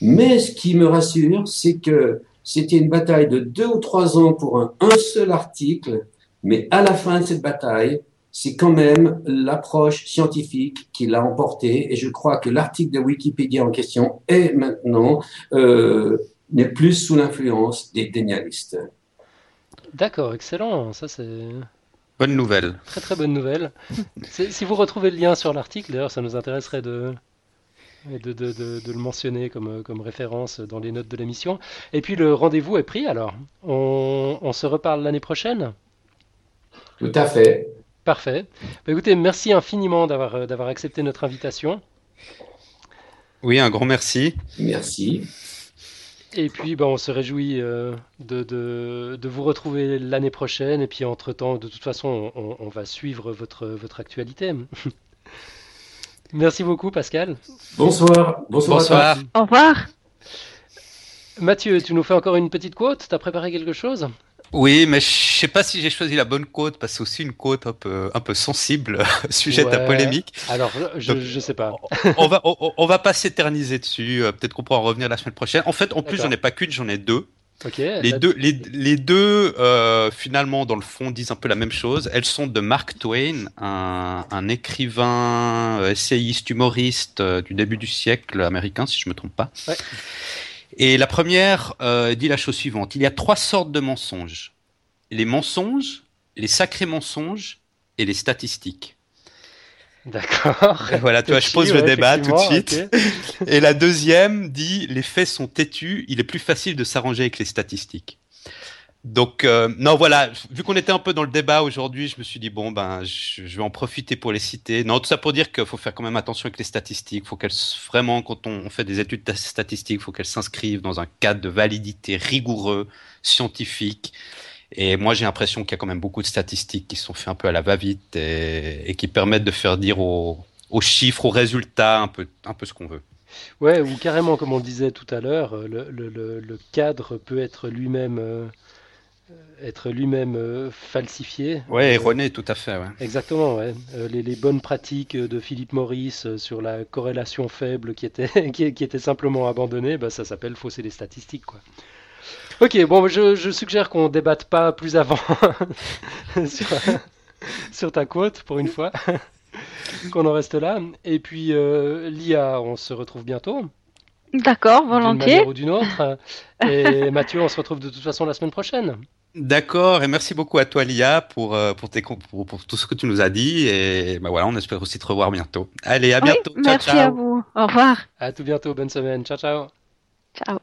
[0.00, 4.32] Mais ce qui me rassure, c'est que c'était une bataille de deux ou trois ans
[4.32, 6.06] pour un, un seul article.
[6.42, 8.00] Mais à la fin de cette bataille,
[8.32, 11.92] c'est quand même l'approche scientifique qui l'a emporté.
[11.92, 15.22] Et je crois que l'article de Wikipédia en question est maintenant
[15.52, 16.18] euh,
[16.50, 18.78] n'est plus sous l'influence des dénialistes.
[19.92, 20.94] D'accord, excellent.
[20.94, 21.48] Ça c'est
[22.18, 22.78] bonne nouvelle.
[22.86, 23.70] Très très bonne nouvelle.
[24.24, 27.14] si vous retrouvez le lien sur l'article, d'ailleurs, ça nous intéresserait de
[28.06, 31.60] de, de, de, le mentionner comme, comme référence dans les notes de l'émission.
[31.92, 33.32] Et puis le rendez-vous est pris alors.
[33.62, 35.72] On, on se reparle l'année prochaine?
[36.98, 37.68] Tout à fait.
[38.04, 38.46] Parfait.
[38.84, 41.80] Bah, écoutez, merci infiniment d'avoir euh, d'avoir accepté notre invitation.
[43.42, 44.34] Oui, un grand merci.
[44.58, 45.22] Merci.
[46.34, 50.80] Et puis, bah, on se réjouit euh, de, de, de, vous retrouver l'année prochaine.
[50.80, 54.54] Et puis, entre-temps, de toute façon, on, on, va suivre votre, votre actualité.
[56.32, 57.36] Merci beaucoup, Pascal.
[57.76, 58.42] Bonsoir.
[58.48, 58.78] Bonsoir.
[58.78, 59.18] Bonsoir.
[59.34, 59.86] Au revoir.
[61.38, 63.06] Mathieu, tu nous fais encore une petite quote?
[63.08, 64.08] Tu as préparé quelque chose?
[64.52, 67.22] Oui, mais je sais pas si j'ai choisi la bonne côte parce que c'est aussi
[67.22, 70.32] une côte un peu, un peu sensible, sujette à polémique.
[70.48, 71.74] Alors, je, ne sais pas.
[72.18, 74.22] on va, on, va pas s'éterniser dessus.
[74.22, 75.62] Euh, peut-être qu'on pourra en revenir la semaine prochaine.
[75.64, 77.26] En fait, en plus, j'en ai pas qu'une, j'en ai deux.
[77.78, 81.72] les, deux les, les deux, euh, finalement, dans le fond, disent un peu la même
[81.72, 82.10] chose.
[82.12, 88.42] Elles sont de Mark Twain, un, un écrivain, euh, essayiste, humoriste du début du siècle
[88.42, 89.50] américain, si je me trompe pas.
[89.66, 89.76] Ouais.
[90.76, 92.94] Et la première euh, dit la chose suivante.
[92.94, 94.54] Il y a trois sortes de mensonges.
[95.10, 96.04] Les mensonges,
[96.36, 97.60] les sacrés mensonges
[97.98, 98.96] et les statistiques.
[100.06, 100.90] D'accord.
[101.00, 102.90] Voilà, tu vois, je pose le débat tout de suite.
[103.46, 107.38] Et la deuxième dit les faits sont têtus, il est plus facile de s'arranger avec
[107.38, 108.18] les statistiques.
[109.04, 112.22] Donc euh, non voilà, vu qu'on était un peu dans le débat aujourd'hui, je me
[112.22, 114.84] suis dit bon ben je, vais en profiter pour les citer.
[114.84, 117.26] Non tout ça pour dire qu'il faut faire quand même attention avec les statistiques.
[117.26, 117.50] Faut qu'elles
[117.88, 122.16] vraiment quand on, fait des études statistiques, faut qu'elles s'inscrivent dans un cadre de validité
[122.16, 122.86] rigoureux,
[123.22, 124.12] scientifique.
[124.70, 127.28] Et moi j'ai l'impression qu'il y a quand même beaucoup de statistiques qui sont faites
[127.28, 130.46] un peu à la va-vite et, qui permettent de faire dire aux,
[130.80, 133.02] chiffres, aux résultats un peu un peu ce qu'on veut.
[133.60, 138.46] Ouais, ou carrément, comme on disait tout à l'heure, le, cadre peut être lui-même euh,
[139.62, 141.62] être lui-même euh, falsifié.
[141.68, 142.76] Oui, euh, erroné, tout à fait.
[142.76, 142.88] Ouais.
[143.00, 143.74] Exactement, ouais.
[144.10, 148.98] les, les, bonnes pratiques de Philippe Maurice sur la corrélation faible qui était, qui, était
[148.98, 151.46] simplement abandonnée, bah, ça s'appelle fausser les statistiques.
[151.46, 151.60] Quoi.
[152.60, 155.18] Ok, bon, je, je suggère qu'on débatte pas plus avant
[156.46, 156.66] sur,
[157.72, 158.92] sur, ta quote pour une fois,
[160.12, 160.80] qu'on en reste là.
[161.04, 161.52] Et puis,
[162.10, 163.66] l'IA, on se retrouve bientôt.
[164.32, 165.40] D'accord, volontiers.
[165.40, 166.18] D'une ou d'une autre.
[166.66, 168.96] Et Mathieu, on se retrouve de toute façon la semaine prochaine.
[169.34, 172.86] D'accord, et merci beaucoup à toi, Lia, pour, euh, pour, tes, pour, pour, tout ce
[172.86, 173.66] que tu nous as dit.
[173.66, 175.70] Et ben voilà, on espère aussi te revoir bientôt.
[175.84, 176.52] Allez, à bientôt.
[176.56, 177.42] merci à vous.
[177.54, 177.96] Au revoir.
[178.20, 178.74] À tout bientôt.
[178.74, 179.24] Bonne semaine.
[179.24, 179.68] Ciao, ciao.
[180.34, 180.58] Ciao.